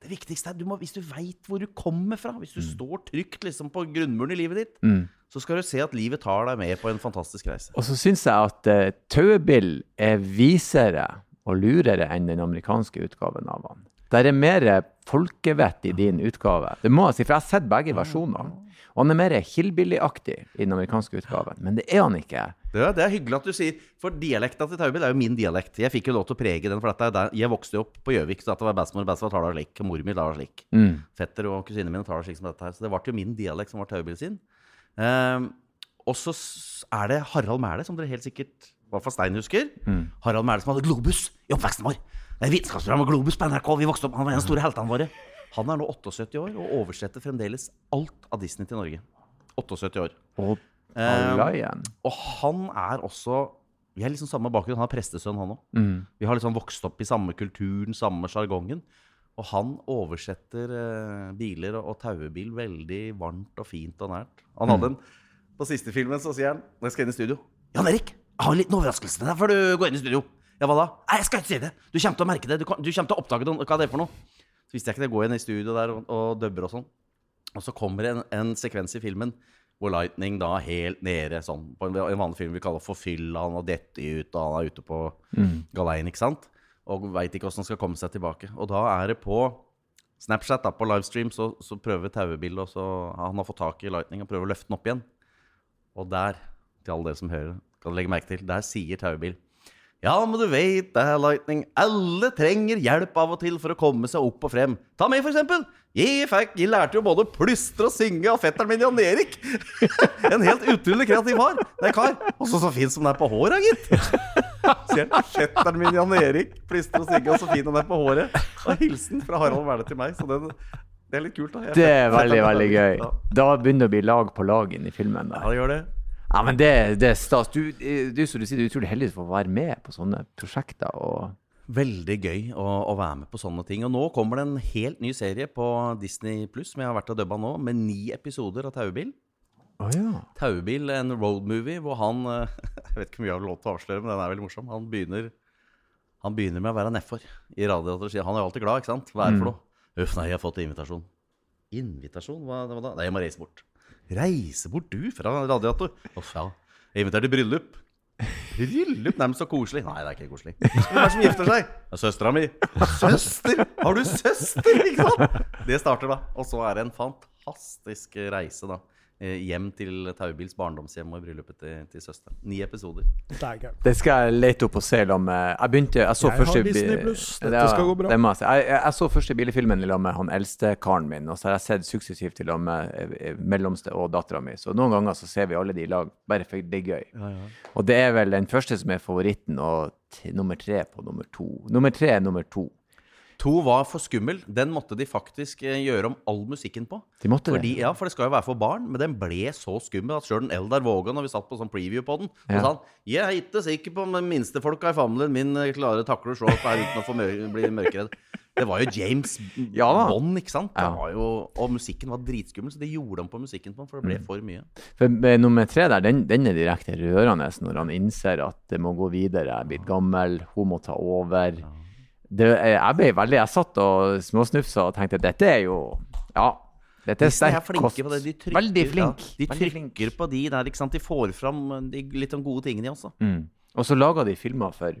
Det 0.00 0.10
viktigste 0.10 0.52
er 0.52 0.58
du 0.58 0.66
må, 0.68 0.76
hvis 0.80 0.92
du 0.92 1.00
veit 1.00 1.48
hvor 1.48 1.60
du 1.60 1.68
kommer 1.76 2.20
fra, 2.20 2.34
hvis 2.36 2.52
du 2.52 2.60
mm. 2.60 2.68
står 2.74 3.02
trygt 3.06 3.46
liksom, 3.46 3.70
på 3.72 3.86
grunnmuren 3.94 4.34
i 4.34 4.38
livet 4.42 4.60
ditt, 4.60 4.74
mm. 4.84 5.06
så 5.32 5.40
skal 5.40 5.60
du 5.60 5.64
se 5.64 5.80
at 5.80 5.94
livet 5.96 6.20
tar 6.20 6.50
deg 6.50 6.60
med 6.60 6.74
på 6.82 6.90
en 6.92 7.00
fantastisk 7.00 7.48
reise. 7.48 7.72
Og 7.72 7.86
så 7.86 7.96
syns 7.96 8.26
jeg 8.28 8.50
at 8.50 8.68
uh, 8.68 8.90
Tauebill 9.12 9.78
er 9.96 10.20
visere 10.20 11.06
og 11.48 11.62
lurere 11.62 12.10
enn 12.12 12.28
den 12.28 12.42
amerikanske 12.44 13.00
utgaven 13.08 13.48
av 13.48 13.64
han. 13.70 13.86
Det 14.10 14.20
er 14.26 14.34
mer 14.34 14.66
folkevett 15.08 15.86
i 15.86 15.94
din 15.96 16.18
utgave. 16.26 16.74
Det 16.82 16.90
må 16.92 17.08
jeg 17.08 17.20
si, 17.20 17.24
for 17.24 17.36
jeg 17.36 17.40
har 17.40 17.48
sett 17.48 17.70
begge 17.70 17.94
versjonene. 17.96 18.69
Og 18.94 19.02
han 19.04 19.14
er 19.14 19.18
mer 19.20 19.34
hillbilly-aktig 19.38 20.36
i 20.56 20.64
den 20.64 20.74
amerikanske 20.74 21.20
utgaven. 21.20 21.60
Men 21.64 21.78
det 21.78 21.86
er 21.86 22.02
han 22.02 22.16
ikke. 22.18 22.42
Det 22.72 22.82
er, 22.82 22.94
det 22.96 23.04
er 23.04 23.12
hyggelig 23.12 23.38
at 23.40 23.46
du 23.48 23.54
sier 23.54 23.78
For 24.02 24.14
dialekta 24.14 24.66
til 24.70 24.78
Taubil 24.78 25.04
er 25.06 25.14
jo 25.14 25.18
min 25.18 25.36
dialekt. 25.38 25.78
Jeg 25.82 25.92
fikk 25.94 26.10
jo 26.10 26.16
lov 26.16 26.26
til 26.28 26.36
å 26.36 26.40
prege 26.40 26.70
den. 26.70 26.82
For 26.82 27.06
der, 27.06 27.30
jeg 27.36 27.50
vokste 27.52 27.78
jo 27.78 27.84
opp 27.86 28.00
på 28.06 28.14
Gjøvik, 28.14 28.42
så 28.42 28.52
dette 28.52 28.66
var 28.66 28.76
bestemor 28.78 29.06
og 29.06 29.10
bestefar 29.12 29.34
taler 29.36 29.56
slik. 29.56 29.72
Og 29.78 29.90
mor 29.90 30.04
mi 30.06 30.16
taler 30.16 30.38
slik. 30.38 30.66
Mm. 30.74 30.92
Fetter 31.18 31.50
og 31.50 31.64
kusinene 31.68 31.94
mine 31.94 32.06
taler 32.06 32.26
slik 32.26 32.40
som 32.40 32.50
dette 32.50 32.66
her. 32.66 32.76
Så 32.76 32.86
det 32.86 32.92
ble 32.92 33.02
jo 33.06 33.16
min 33.20 33.34
dialekt 33.38 33.74
som 33.74 33.82
var 33.82 33.90
Taubil 33.90 34.18
sin. 34.18 34.38
Um, 35.00 35.52
og 36.08 36.16
så 36.18 36.34
er 36.96 37.10
det 37.12 37.22
Harald 37.32 37.62
Mæhle, 37.62 37.86
som 37.86 37.98
dere 37.98 38.10
helt 38.10 38.26
sikkert 38.26 38.70
i 38.90 38.90
hvert 38.90 39.04
fall 39.06 39.14
Stein 39.14 39.38
husker. 39.38 39.68
Mm. 39.86 40.08
Harald 40.24 40.46
Mæhle 40.48 40.64
som 40.64 40.72
hadde 40.72 40.82
Globus 40.86 41.28
i 41.46 41.54
oppveksten 41.54 41.86
vår. 41.86 42.00
Det 42.40 42.48
er 42.48 42.54
vitenskapsprogrammet 42.56 43.06
Globus 43.10 43.36
på 43.38 43.46
NRK. 43.46 43.68
Vi 43.78 43.86
vokste 43.86 44.08
opp, 44.08 44.16
Han 44.16 44.26
var 44.26 44.32
en 44.32 44.40
av 44.40 44.42
de 44.42 44.48
store 44.48 44.64
heltene 44.64 44.90
våre. 44.90 45.06
Han 45.56 45.70
er 45.72 45.80
nå 45.80 45.86
78 45.90 46.38
år 46.38 46.54
og 46.54 46.74
oversetter 46.82 47.22
fremdeles 47.22 47.68
alt 47.94 48.28
av 48.30 48.42
Disney 48.42 48.68
til 48.70 48.78
Norge. 48.78 49.00
78 49.58 50.02
år. 50.04 50.14
Og 50.40 50.56
um. 50.56 51.80
Og 52.06 52.14
han 52.40 52.64
er 52.74 53.02
også 53.06 53.48
Vi 53.94 54.04
er 54.06 54.12
liksom 54.12 54.30
samme 54.30 54.50
bakgrunn. 54.54 54.78
Han 54.78 54.86
er 54.86 54.90
prestesønn, 54.90 55.38
han 55.38 55.52
òg. 55.56 55.62
Mm. 55.76 56.06
Vi 56.18 56.26
har 56.26 56.38
liksom 56.38 56.54
vokst 56.54 56.84
opp 56.86 57.00
i 57.02 57.06
samme 57.08 57.34
kulturen, 57.36 57.94
samme 57.94 58.30
sjargongen. 58.30 58.84
Og 59.38 59.46
han 59.50 59.74
oversetter 59.90 60.70
uh, 60.70 61.32
biler 61.36 61.74
og, 61.78 61.90
og 61.90 61.98
tauebil 62.00 62.52
veldig 62.54 63.02
varmt 63.18 63.60
og 63.60 63.66
fint 63.66 64.00
og 64.06 64.12
nært. 64.14 64.44
Han 64.62 64.72
hadde 64.72 64.92
en 64.92 64.98
På 65.58 65.66
siste 65.68 65.92
filmen 65.92 66.22
så 66.22 66.32
sier 66.36 66.54
han 66.54 66.62
når 66.78 66.88
jeg 66.88 66.94
skal 66.94 67.04
inn 67.04 67.12
i 67.12 67.16
studio 67.16 67.36
Jan 67.76 67.88
Erik, 67.90 68.14
jeg 68.14 68.46
har 68.46 68.54
en 68.54 68.58
liten 68.62 68.76
overraskelse 68.78 69.20
til 69.20 69.28
deg 69.28 69.36
før 69.38 69.52
du 69.52 69.58
går 69.78 69.90
inn 69.90 69.98
i 69.98 70.02
studio. 70.02 70.22
Ja, 70.60 70.68
hva 70.70 70.76
da? 70.78 70.86
Nei, 71.10 71.18
jeg 71.20 71.26
skal 71.28 71.42
ikke 71.42 71.50
si 71.50 71.58
det. 71.62 71.70
Du 71.92 71.98
kommer 71.98 72.18
til 72.18 72.24
å 72.24 72.28
merke 72.30 72.50
det. 72.50 72.56
Du, 72.60 72.64
du 72.66 72.88
kommer 72.90 73.10
til 73.10 73.16
å 73.16 73.20
oppdage 73.22 73.46
det, 73.46 73.54
hva 73.58 73.78
det 73.80 73.86
er 73.86 73.92
for 73.92 74.02
noe. 74.02 74.39
Så 74.70 74.78
visste 74.78 74.92
jeg 74.92 74.96
ikke 74.96 75.04
det. 75.08 75.12
Gå 75.12 75.22
inn 75.26 75.34
i 75.34 75.42
studio 75.42 75.74
der 75.74 75.92
og, 75.92 76.04
og 76.06 76.36
dubber 76.38 76.68
og 76.68 76.74
sånn. 76.76 76.84
Og 77.58 77.64
så 77.66 77.74
kommer 77.74 78.06
det 78.06 78.12
en, 78.14 78.22
en 78.38 78.52
sekvens 78.58 78.94
i 78.94 79.02
filmen 79.02 79.34
hvor 79.80 79.90
Lightning 79.94 80.36
da 80.38 80.58
helt 80.60 81.00
nede 81.02 81.38
sånn, 81.42 81.70
på 81.80 81.88
en, 81.88 81.96
en 82.04 82.20
vanlig 82.20 82.36
film 82.36 82.52
vi 82.52 82.60
kaller 82.62 82.82
for 82.84 82.98
fyll. 82.98 83.32
Han 83.32 83.56
har 83.56 83.64
dettet 83.64 83.98
ut, 84.04 84.36
og 84.36 84.42
han 84.44 84.56
er 84.58 84.68
ute 84.68 84.84
på 84.84 84.98
galeien, 85.76 86.10
ikke 86.10 86.20
sant? 86.20 86.44
Og 86.90 87.08
veit 87.14 87.34
ikke 87.34 87.48
åssen 87.48 87.62
han 87.64 87.68
skal 87.70 87.80
komme 87.80 87.96
seg 87.96 88.12
tilbake. 88.12 88.50
Og 88.60 88.68
da 88.68 88.84
er 88.92 89.14
det 89.14 89.22
på 89.24 89.40
Snapchat, 90.20 90.60
da, 90.66 90.74
på 90.76 90.84
livestream, 90.84 91.30
så, 91.32 91.54
så 91.64 91.78
prøver 91.80 92.12
tauebildet, 92.12 92.60
og 92.60 92.68
så 92.68 92.84
han 93.16 93.40
har 93.40 93.48
fått 93.48 93.62
tak 93.62 93.80
i 93.82 93.92
Lightning 93.92 94.20
og 94.20 94.28
prøver 94.28 94.44
å 94.44 94.50
løfte 94.52 94.68
den 94.68 94.76
opp 94.76 94.88
igjen. 94.90 95.00
Og 95.96 96.10
der, 96.12 96.36
til 96.84 96.94
alle 96.94 97.08
dere 97.08 97.20
som 97.22 97.32
hører, 97.32 97.54
kan 97.80 97.94
du 97.94 97.96
legge 97.96 98.12
merke 98.12 98.28
til, 98.28 98.44
der 98.44 98.66
sier 98.66 99.00
tauebil 99.00 99.38
ja, 100.02 100.14
men 100.26 100.40
du 100.40 100.46
vet 100.48 100.94
det, 100.94 101.04
Lightning. 101.20 101.64
Alle 101.76 102.30
trenger 102.36 102.80
hjelp 102.80 103.16
av 103.20 103.34
og 103.36 103.40
til 103.42 103.58
for 103.60 103.74
å 103.74 103.76
komme 103.78 104.08
seg 104.08 104.24
opp 104.24 104.46
og 104.48 104.52
frem. 104.54 104.78
Ta 104.96 105.08
meg, 105.12 105.20
for 105.24 105.30
eksempel. 105.34 105.66
Jeg, 105.98 106.28
fikk, 106.30 106.52
jeg 106.60 106.70
lærte 106.70 106.94
jo 106.96 107.02
både 107.02 107.24
å 107.26 107.30
plystre 107.34 107.88
og 107.88 107.92
synge 107.92 108.28
av 108.30 108.38
fetteren 108.40 108.68
min 108.70 108.80
Jan 108.84 108.98
Erik. 109.02 109.32
en 110.30 110.44
helt 110.46 110.62
utrolig 110.70 111.08
kreativ 111.10 111.36
far. 111.40 111.58
Nei, 111.82 111.90
kar. 111.96 112.14
Og 112.38 112.46
så 112.48 112.70
fin 112.72 112.92
som 112.94 113.02
den 113.02 113.10
er 113.12 113.18
på 113.18 113.26
håret, 113.32 113.58
gitt. 113.66 113.88
Ser. 114.94 115.10
Fetteren 115.34 115.80
min 115.82 115.98
Jan 115.98 116.14
Erik 116.20 116.54
plystre 116.70 117.02
og 117.02 117.10
synge, 117.10 117.34
og 117.34 117.42
så 117.42 117.50
fin 117.50 117.66
han 117.66 117.80
er 117.82 117.88
på 117.90 117.98
håret. 118.04 118.38
Og 118.70 118.80
hilsen 118.84 119.20
fra 119.26 119.42
Harald 119.42 119.66
Wæle 119.66 119.84
til 119.88 119.98
meg. 119.98 120.14
Så 120.16 120.28
den, 120.30 120.48
det 121.10 121.18
er 121.18 121.26
litt 121.26 121.34
kult, 121.36 121.52
da. 121.58 121.64
Jeg- 121.68 121.76
Det 121.80 121.88
er 121.90 122.12
veldig, 122.14 122.40
veldig 122.46 122.70
gøy. 122.76 123.00
Da 123.34 123.48
begynner 123.58 123.84
det 123.84 123.90
å 123.90 123.94
bli 123.98 124.04
lag 124.06 124.30
på 124.36 124.46
lag 124.46 124.72
inn 124.78 124.86
i 124.86 124.94
filmen. 124.94 125.34
ja, 125.34 125.42
det 125.50 125.58
gjør 125.58 125.74
det. 125.74 125.80
Ja, 126.30 126.44
men 126.46 126.58
det, 126.58 126.70
det 127.02 127.10
er 127.10 127.18
stas. 127.18 127.50
Du, 127.50 127.72
eh, 127.82 128.10
du, 128.14 128.22
som 128.28 128.42
du 128.42 128.46
sier, 128.46 128.60
du 128.60 128.64
er 128.64 128.70
utrolig 128.70 128.90
heldig 128.90 129.10
for 129.16 129.26
å 129.26 129.32
være 129.32 129.50
med 129.50 129.80
på 129.86 129.94
sånne 129.94 130.24
prosjekter. 130.38 130.92
og... 130.94 131.34
Veldig 131.70 132.16
gøy 132.18 132.40
å, 132.58 132.66
å 132.90 132.94
være 132.98 133.22
med 133.22 133.30
på 133.30 133.38
sånne 133.38 133.64
ting. 133.66 133.82
Og 133.86 133.92
nå 133.94 134.04
kommer 134.14 134.38
det 134.38 134.46
en 134.46 134.62
helt 134.72 135.02
ny 135.02 135.12
serie 135.14 135.46
på 135.50 135.66
Disney 136.00 136.46
Pluss 136.50 136.72
som 136.74 136.82
jeg 136.82 136.90
har 136.90 136.96
vært 136.96 137.12
og 137.14 137.18
dubba 137.18 137.38
nå, 137.38 137.52
med 137.62 137.78
ni 137.78 138.10
episoder 138.14 138.66
av 138.66 138.74
Taubil. 138.74 139.12
Oh, 139.80 139.90
ja. 139.94 140.22
Taubil, 140.38 140.90
en 140.92 141.14
roadmovie 141.14 141.80
hvor 141.80 141.96
han 141.96 142.26
Jeg 142.90 142.96
vet 142.98 143.06
ikke 143.06 143.22
om 143.22 143.28
jeg 143.28 143.32
har 143.32 143.46
lov 143.46 143.62
til 143.62 143.70
å 143.70 143.74
avsløre, 143.78 144.02
men 144.02 144.12
den 144.12 144.22
er 144.22 144.32
veldig 144.34 144.44
morsom. 144.44 144.70
Han 144.74 144.90
begynner, 144.92 145.30
han 146.26 146.36
begynner 146.36 146.62
med 146.62 146.74
å 146.74 146.78
være 146.78 146.94
nedfor 146.94 147.22
i 147.56 147.70
radioen. 147.70 148.06
Han 148.26 148.36
er 148.36 148.42
jo 148.42 148.50
alltid 148.50 148.66
glad, 148.66 148.82
ikke 148.82 148.92
sant? 148.92 149.14
Hva 149.14 149.26
er 149.26 149.34
det 149.34 149.42
for 149.42 149.50
noe? 149.52 149.62
Uff, 149.98 150.14
nei, 150.18 150.28
jeg 150.30 150.38
har 150.38 150.42
fått 150.42 150.62
invitasjon. 150.62 151.02
Invitasjon? 151.80 152.42
Hva, 152.46 152.64
hva 152.70 152.82
da? 152.82 152.94
Nei, 152.98 153.06
jeg 153.08 153.14
må 153.14 153.22
reise 153.22 153.42
bort. 153.42 153.62
Reise 154.10 154.70
bort, 154.72 154.88
du, 154.90 155.10
fra 155.14 155.30
radiator? 155.46 155.92
Uff, 156.18 156.32
ja. 156.34 156.48
Jeg 156.90 156.98
er 156.98 157.04
invitert 157.04 157.22
til 157.26 157.30
bryllup. 157.30 157.76
Bryllup? 158.56 159.16
Nei, 159.20 159.28
men 159.30 159.36
så 159.38 159.46
koselig. 159.48 159.84
Nei, 159.86 160.00
det 160.02 160.10
er 160.10 160.16
ikke 160.18 160.32
koselig. 160.32 160.56
Hvem 160.58 160.98
er 160.98 161.04
det 161.04 161.12
som 161.14 161.22
gifter 161.24 161.50
seg? 161.52 161.68
Det 161.70 161.96
er 161.96 162.02
søstera 162.02 162.32
mi. 162.34 162.42
Søster? 162.98 163.62
Har 163.78 163.94
du 163.96 164.02
søster? 164.08 164.82
Ikke 164.90 165.06
sant? 165.06 165.38
Det 165.68 165.78
starter 165.80 166.10
da. 166.10 166.18
Og 166.34 166.48
så 166.50 166.64
er 166.66 166.80
det 166.80 166.88
en 166.88 166.94
fantastisk 166.96 168.18
reise, 168.34 168.66
da. 168.70 168.80
Eh, 169.20 169.36
Hjem 169.46 169.70
til 169.76 170.10
Taubils 170.18 170.56
barndomshjem 170.58 171.12
og 171.12 171.20
i 171.20 171.24
bryllupet 171.26 171.56
til, 171.60 171.76
til 171.92 172.02
søsteren. 172.02 172.36
Ni 172.42 172.60
episoder. 172.64 173.06
Det 173.84 173.94
skal 173.96 174.26
jeg 174.26 174.36
lete 174.38 174.66
opp 174.66 174.80
og 174.80 174.84
se. 174.84 175.02
Jeg 175.04 175.70
begynte 175.70 176.02
Jeg 176.02 176.16
så 176.16 176.28
Jeg 176.28 176.36
har 176.36 176.44
første 176.44 176.62
Disney 176.66 176.96
Plus. 177.02 177.26
Dette 177.38 177.54
det, 177.54 177.68
skal 177.70 177.88
gå 177.90 177.94
bra. 178.00 178.10
Det 178.12 178.20
må 178.20 178.32
jeg, 178.32 178.40
si. 178.40 178.44
jeg, 178.48 178.66
jeg, 178.66 178.80
jeg 178.84 178.98
så 178.98 179.10
første 179.16 179.38
bilfilmen 179.42 179.84
i 179.84 179.90
lag 179.90 180.00
med 180.00 180.18
han 180.18 180.34
eldste 180.40 180.74
karen 180.82 181.08
min, 181.10 181.28
og 181.28 181.38
så 181.38 181.50
har 181.50 181.58
jeg 181.58 181.66
sett 181.66 181.88
suksessivt 181.88 182.38
til 182.40 182.50
lag 182.50 182.60
med 182.64 182.90
eh, 183.20 183.38
mellomste 183.38 183.94
og 183.94 184.10
dattera 184.14 184.42
mi. 184.44 184.56
Så 184.60 184.74
noen 184.76 184.96
ganger 184.96 185.16
så 185.18 185.30
ser 185.30 185.50
vi 185.50 185.58
alle 185.60 185.76
de 185.76 185.84
i 185.84 185.90
lag, 185.90 186.10
bare 186.28 186.48
for 186.48 186.60
det 186.60 186.82
er 186.82 186.92
gøy. 186.96 187.32
Og 187.74 187.86
det 187.86 187.96
er 188.00 188.14
vel 188.16 188.36
den 188.36 188.48
første 188.50 188.78
som 188.80 188.92
er 188.94 189.02
favoritten, 189.02 189.60
og 189.60 189.96
t 190.10 190.32
nummer 190.34 190.58
tre 190.58 190.82
på 190.84 191.04
nummer 191.06 191.26
to. 191.32 191.48
Nummer 191.70 191.92
tre 191.94 192.14
er 192.16 192.22
nummer 192.22 192.42
to. 192.42 192.66
To 193.40 193.62
var 193.64 193.86
for 193.88 194.02
skummel. 194.04 194.42
Den 194.52 194.68
måtte 194.74 194.92
de 194.98 195.06
faktisk 195.08 195.62
eh, 195.64 195.78
gjøre 195.86 196.10
om 196.10 196.16
all 196.28 196.42
musikken 196.50 196.84
på. 196.88 196.98
De 197.22 197.28
måtte 197.32 197.54
Fordi, 197.54 197.70
det. 197.78 197.80
ja, 197.86 197.92
for 197.96 198.04
det 198.04 198.12
skal 198.12 198.26
jo 198.28 198.34
være 198.34 198.44
for 198.44 198.58
barn, 198.60 198.84
men 198.92 199.00
den 199.00 199.14
ble 199.16 199.48
så 199.56 199.78
skummel 199.80 200.18
at 200.18 200.26
sjøl 200.28 200.50
Eldar 200.52 200.84
Vågan, 200.84 201.16
når 201.16 201.24
vi 201.24 201.32
satt 201.32 201.48
på 201.48 201.56
sånn 201.56 201.70
preview 201.72 202.02
på 202.04 202.18
den, 202.20 202.28
Ja. 202.50 202.60
sa 202.60 202.66
han 202.74 202.78
Jeg 203.08 203.22
er 203.24 203.40
ikke 203.40 203.62
sikker 203.64 203.94
på 203.96 204.02
om 204.04 204.12
de 204.12 204.20
minste 204.20 204.60
folka 204.60 204.90
i 204.90 204.92
familien 204.92 205.32
min 205.32 205.56
eh, 205.56 205.72
klarer 205.72 206.04
å 206.04 206.06
takle 206.06 206.32
å 206.34 206.36
slå 206.36 206.52
opp 206.52 206.60
her 206.68 206.76
uten 206.84 207.00
å 207.00 207.06
få 207.06 207.16
mør 207.16 207.52
bli 207.54 207.70
mørkeredd. 207.72 208.12
Det 208.60 208.66
var 208.68 208.80
jo 208.82 208.90
James 208.92 209.38
Ja. 209.72 209.88
Bond, 210.10 210.36
ikke 210.36 210.50
sant? 210.50 210.74
Det 210.74 210.82
Ja. 210.84 210.90
var 210.94 211.12
jo, 211.12 211.48
og 211.56 211.70
musikken 211.70 212.10
var 212.10 212.18
dritskummel, 212.18 212.70
så 212.74 212.78
de 212.78 212.92
gjorde 212.92 213.20
om 213.20 213.28
på 213.28 213.40
musikken 213.40 213.72
på 213.72 213.78
den, 213.78 213.86
for 213.86 214.02
det 214.02 214.04
Mm. 214.04 214.18
ble 214.18 214.26
for 214.26 214.40
mye. 214.42 214.64
For 214.98 215.08
nummer 215.38 215.64
tre 215.64 215.88
der, 215.88 216.00
den, 216.00 216.26
den 216.26 216.46
er 216.46 216.52
direkte 216.52 216.92
rørende 216.92 217.48
når 217.62 217.74
han 217.74 217.88
innser 217.88 218.46
at 218.46 218.56
det 218.68 218.78
må 218.78 218.92
gå 218.94 219.08
videre. 219.10 219.46
Jeg 219.46 219.60
er 219.64 219.64
blitt 219.64 219.86
gammel, 219.86 220.40
hun 220.54 220.68
må 220.68 220.82
ta 220.82 220.92
over. 220.92 221.52
Det, 222.30 222.46
jeg 222.46 222.96
ble 222.96 223.08
veldig 223.18 223.38
Jeg 223.40 223.48
satt 223.50 223.78
og 223.82 224.20
småsnufsa 224.22 224.84
og 224.86 224.94
tenkte 224.94 225.18
dette 225.18 225.46
er 225.50 225.64
jo 225.66 225.78
Ja. 226.36 226.52
Dette 227.06 227.24
er 227.24 227.30
er 227.30 227.32
sterk 227.32 227.64
kost. 227.82 227.96
på 228.04 228.10
det. 228.12 228.22
De 228.22 228.32
trykker, 228.38 228.54
Veldig 228.60 228.84
flink. 228.92 229.22
Ja, 229.24 229.34
de 229.38 229.46
Veldig 229.46 229.70
flink. 229.72 229.94
på 230.16 230.26
de 230.30 230.42
der. 230.50 230.62
De 230.68 230.70
får 231.00 231.32
fram 231.34 231.90
de 231.90 232.02
litt 232.12 232.30
de 232.36 232.42
gode 232.44 232.62
tingene 232.68 232.86
i 232.86 232.90
oss. 232.92 233.06
Mm. 233.20 233.48
Og 233.74 233.84
så 233.88 233.96
lager 233.96 234.24
de 234.28 234.36
filmer 234.36 234.70
for 234.76 234.92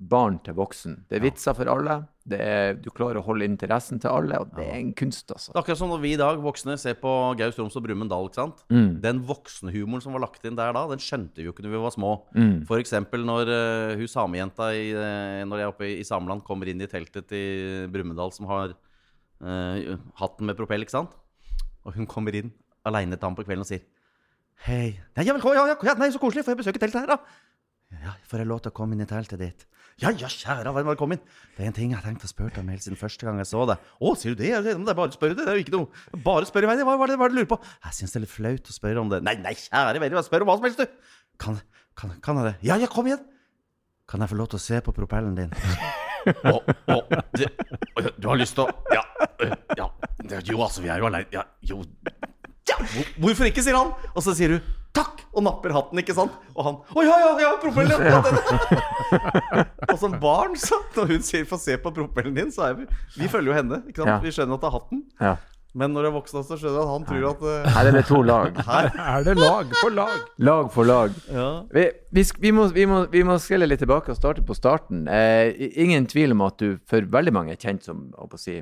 barn 0.00 0.38
til 0.44 0.56
voksen. 0.56 1.02
Det 1.10 1.18
er 1.18 1.22
vitser 1.26 1.54
for 1.56 1.68
alle. 1.68 1.98
Det 2.30 2.38
er, 2.40 2.76
du 2.80 2.88
klarer 2.94 3.20
å 3.20 3.24
holde 3.26 3.44
interessen 3.48 4.00
til 4.00 4.12
alle, 4.12 4.38
og 4.40 4.52
det 4.56 4.64
er 4.64 4.78
en 4.78 4.92
kunst, 4.96 5.26
altså. 5.32 5.50
Det 5.50 5.58
er 5.58 5.62
akkurat 5.62 5.80
som 5.80 5.90
når 5.92 6.00
vi 6.04 6.12
i 6.14 6.20
dag, 6.20 6.38
voksne, 6.40 6.76
ser 6.80 6.96
på 7.00 7.10
Gaus 7.36 7.58
Roms 7.58 7.76
og 7.76 7.84
Brumunddal. 7.84 8.28
ikke 8.30 8.38
sant? 8.38 8.62
Mm. 8.72 8.88
Den 9.02 9.20
voksenhumoren 9.28 10.04
som 10.04 10.16
var 10.16 10.24
lagt 10.24 10.46
inn 10.48 10.56
der 10.56 10.72
da, 10.76 10.86
den 10.88 11.02
skjønte 11.04 11.42
vi 11.42 11.48
jo 11.48 11.54
ikke 11.54 11.66
når 11.66 11.74
vi 11.74 11.82
var 11.84 11.94
små. 11.96 12.14
Mm. 12.32 12.54
For 12.70 12.80
eksempel 12.80 13.26
når 13.28 13.52
uh, 13.52 13.96
hun 14.00 14.12
samejenta 14.14 14.70
i, 14.76 14.88
eh, 14.94 15.42
når 15.48 15.62
jeg 15.62 15.68
er 15.68 15.74
oppe 15.74 15.88
i, 15.90 15.98
i 16.00 16.08
Sameland, 16.08 16.46
kommer 16.48 16.70
inn 16.70 16.80
i 16.80 16.88
teltet 16.90 17.28
til 17.28 17.90
Brumunddal, 17.92 18.32
som 18.36 18.48
har 18.52 18.72
uh, 18.76 19.94
hatten 20.22 20.48
med 20.48 20.60
propell, 20.60 20.86
ikke 20.86 20.96
sant? 20.96 21.16
Og 21.84 21.96
hun 21.96 22.08
kommer 22.08 22.36
inn 22.36 22.54
aleine 22.88 23.18
til 23.18 23.28
ham 23.28 23.36
på 23.36 23.44
kvelden 23.44 23.66
og 23.66 23.68
sier 23.68 23.84
Hei. 24.60 24.92
Nei, 25.16 25.24
ja, 25.24 25.32
velkommen, 25.32 25.56
ja, 25.56 25.72
ja, 25.72 25.94
nei, 25.96 26.10
så 26.12 26.20
koselig. 26.20 26.44
Får 26.44 26.52
jeg 26.52 26.58
besøke 26.58 26.80
teltet 26.82 27.00
her, 27.00 27.14
da? 27.16 27.48
Ja, 28.00 28.14
får 28.24 28.40
jeg 28.40 28.48
lov 28.48 28.62
til 28.64 28.72
å 28.72 28.76
komme 28.76 28.96
inn 28.96 29.04
i 29.04 29.08
teltet 29.08 29.40
ditt? 29.42 29.66
Ja, 30.00 30.08
ja, 30.16 30.30
kjære 30.32 30.72
venn, 30.72 30.86
velkommen. 30.88 31.20
Det 31.56 31.64
er 31.64 31.68
en 31.68 31.74
ting 31.76 31.90
jeg 31.92 31.98
har 31.98 32.06
tenkt 32.06 32.22
å 32.24 32.30
spørre 32.30 32.54
deg 32.54 32.62
om 32.62 32.70
helt 32.72 32.84
siden 32.84 32.96
første 32.96 33.26
gang 33.26 33.40
jeg 33.42 33.48
så 33.50 33.66
deg. 33.68 33.82
Å, 34.00 34.12
sier 34.16 34.32
du 34.32 34.40
det? 34.40 34.52
Det 34.64 34.72
er 34.72 34.96
bare 34.96 35.12
å 35.12 35.16
spørre 35.16 35.36
det. 35.36 35.44
Det 35.44 35.52
er 35.52 35.58
jo 35.58 35.64
ikke 35.66 35.74
noe 35.74 36.22
Bare 36.24 36.48
spør 36.48 36.64
i 36.64 36.70
vei. 36.70 36.76
Hva, 36.80 36.94
er 36.96 37.12
det, 37.12 37.18
hva 37.20 37.26
er 37.26 37.34
det 37.34 37.34
du 37.34 37.40
lurer 37.42 37.50
på? 37.50 37.58
Jeg 37.84 37.98
syns 37.98 38.14
det 38.14 38.20
er 38.20 38.24
litt 38.24 38.32
flaut 38.32 38.70
å 38.72 38.76
spørre 38.78 39.02
om 39.02 39.12
det. 39.12 39.20
Nei, 39.26 39.34
nei, 39.44 39.52
kjære 39.60 40.00
venn, 40.00 40.16
spør 40.24 40.46
om 40.46 40.52
hva 40.52 40.56
som 40.56 40.68
helst, 40.70 40.80
du. 40.80 41.12
Kan, 41.44 41.60
kan, 42.00 42.14
kan 42.24 42.40
jeg 42.40 42.48
det? 42.48 42.54
Ja, 42.70 42.80
ja, 42.80 42.88
kom 42.88 43.10
igjen. 43.10 43.20
Kan 44.08 44.24
jeg 44.24 44.32
få 44.32 44.40
lov 44.40 44.48
til 44.54 44.62
å 44.62 44.64
se 44.64 44.80
på 44.86 44.96
propellen 44.96 45.36
din? 45.36 45.52
Å, 46.48 46.56
å, 46.96 46.96
du, 47.36 47.44
du 48.16 48.26
har 48.30 48.40
lyst 48.40 48.56
til 48.56 48.64
å 48.64 48.96
Ja. 48.96 49.04
ja. 49.76 49.86
Jo, 50.44 50.58
altså, 50.64 50.80
vi 50.84 50.88
er 50.92 51.04
jo 51.04 51.12
aleine. 51.12 51.28
Ja, 51.36 51.44
jo 51.68 51.82
ja, 52.68 52.76
Hvorfor 53.20 53.48
ikke, 53.48 53.62
sier 53.64 53.78
han. 53.78 53.92
Og 54.14 54.22
så 54.24 54.34
sier 54.36 54.56
du 54.56 54.58
takk, 54.96 55.22
og 55.30 55.44
napper 55.46 55.70
hatten, 55.74 56.00
ikke 56.02 56.14
sant? 56.16 56.34
Og 56.56 56.64
han 56.66 56.80
å 56.82 57.04
ja, 57.06 57.16
ja, 57.22 57.30
ja, 57.44 57.50
propellen. 57.62 58.02
Ja. 58.02 58.18
og 59.92 59.96
som 60.00 60.16
barn, 60.22 60.56
så 60.58 60.80
når 60.96 61.14
hun 61.14 61.22
sier 61.22 61.46
'få 61.46 61.58
se 61.62 61.76
på 61.78 61.92
propellen 61.94 62.34
din', 62.34 62.50
så 62.50 62.70
er 62.70 62.74
vi 62.80 62.86
Vi 63.16 63.28
følger 63.28 63.52
jo 63.52 63.56
henne. 63.56 63.82
ikke 63.86 64.02
sant? 64.02 64.10
Ja. 64.10 64.18
Vi 64.18 64.34
skjønner 64.34 64.58
at 64.58 64.60
det 64.60 64.68
er 64.68 64.76
hatten. 64.78 65.02
Ja. 65.20 65.36
Men 65.72 65.92
når 65.94 66.02
du 66.02 66.08
er 66.08 66.14
voksen, 66.16 66.42
så 66.42 66.56
skjønner 66.58 66.80
du 66.80 66.82
at 66.82 66.90
han 66.90 67.04
tror 67.06 67.26
at 67.30 67.42
uh... 67.46 67.70
Her 67.76 67.86
er 67.86 67.92
det 67.94 68.02
to 68.08 68.22
lag. 68.26 68.56
Her 68.70 68.90
Er 68.98 69.22
det 69.22 69.36
lag 69.38 69.70
for 69.78 69.94
lag? 69.94 70.16
Lag 70.38 70.72
for 70.74 70.84
lag. 70.84 71.14
ja. 71.30 71.62
Vi, 71.70 71.84
vi, 72.10 72.24
vi, 72.40 72.50
må, 72.50 72.66
vi, 72.74 72.86
må, 72.90 73.04
vi 73.12 73.22
må 73.22 73.38
skrelle 73.38 73.68
litt 73.70 73.78
tilbake 73.78 74.10
og 74.10 74.18
starte 74.18 74.42
på 74.42 74.56
starten. 74.58 75.06
Eh, 75.06 75.54
ingen 75.78 76.10
tvil 76.10 76.34
om 76.34 76.42
at 76.48 76.58
du 76.58 76.80
for 76.90 77.06
veldig 77.06 77.32
mange 77.32 77.54
er 77.54 77.60
kjent 77.62 77.86
som 77.86 78.08
å 78.18 78.26
si, 78.34 78.58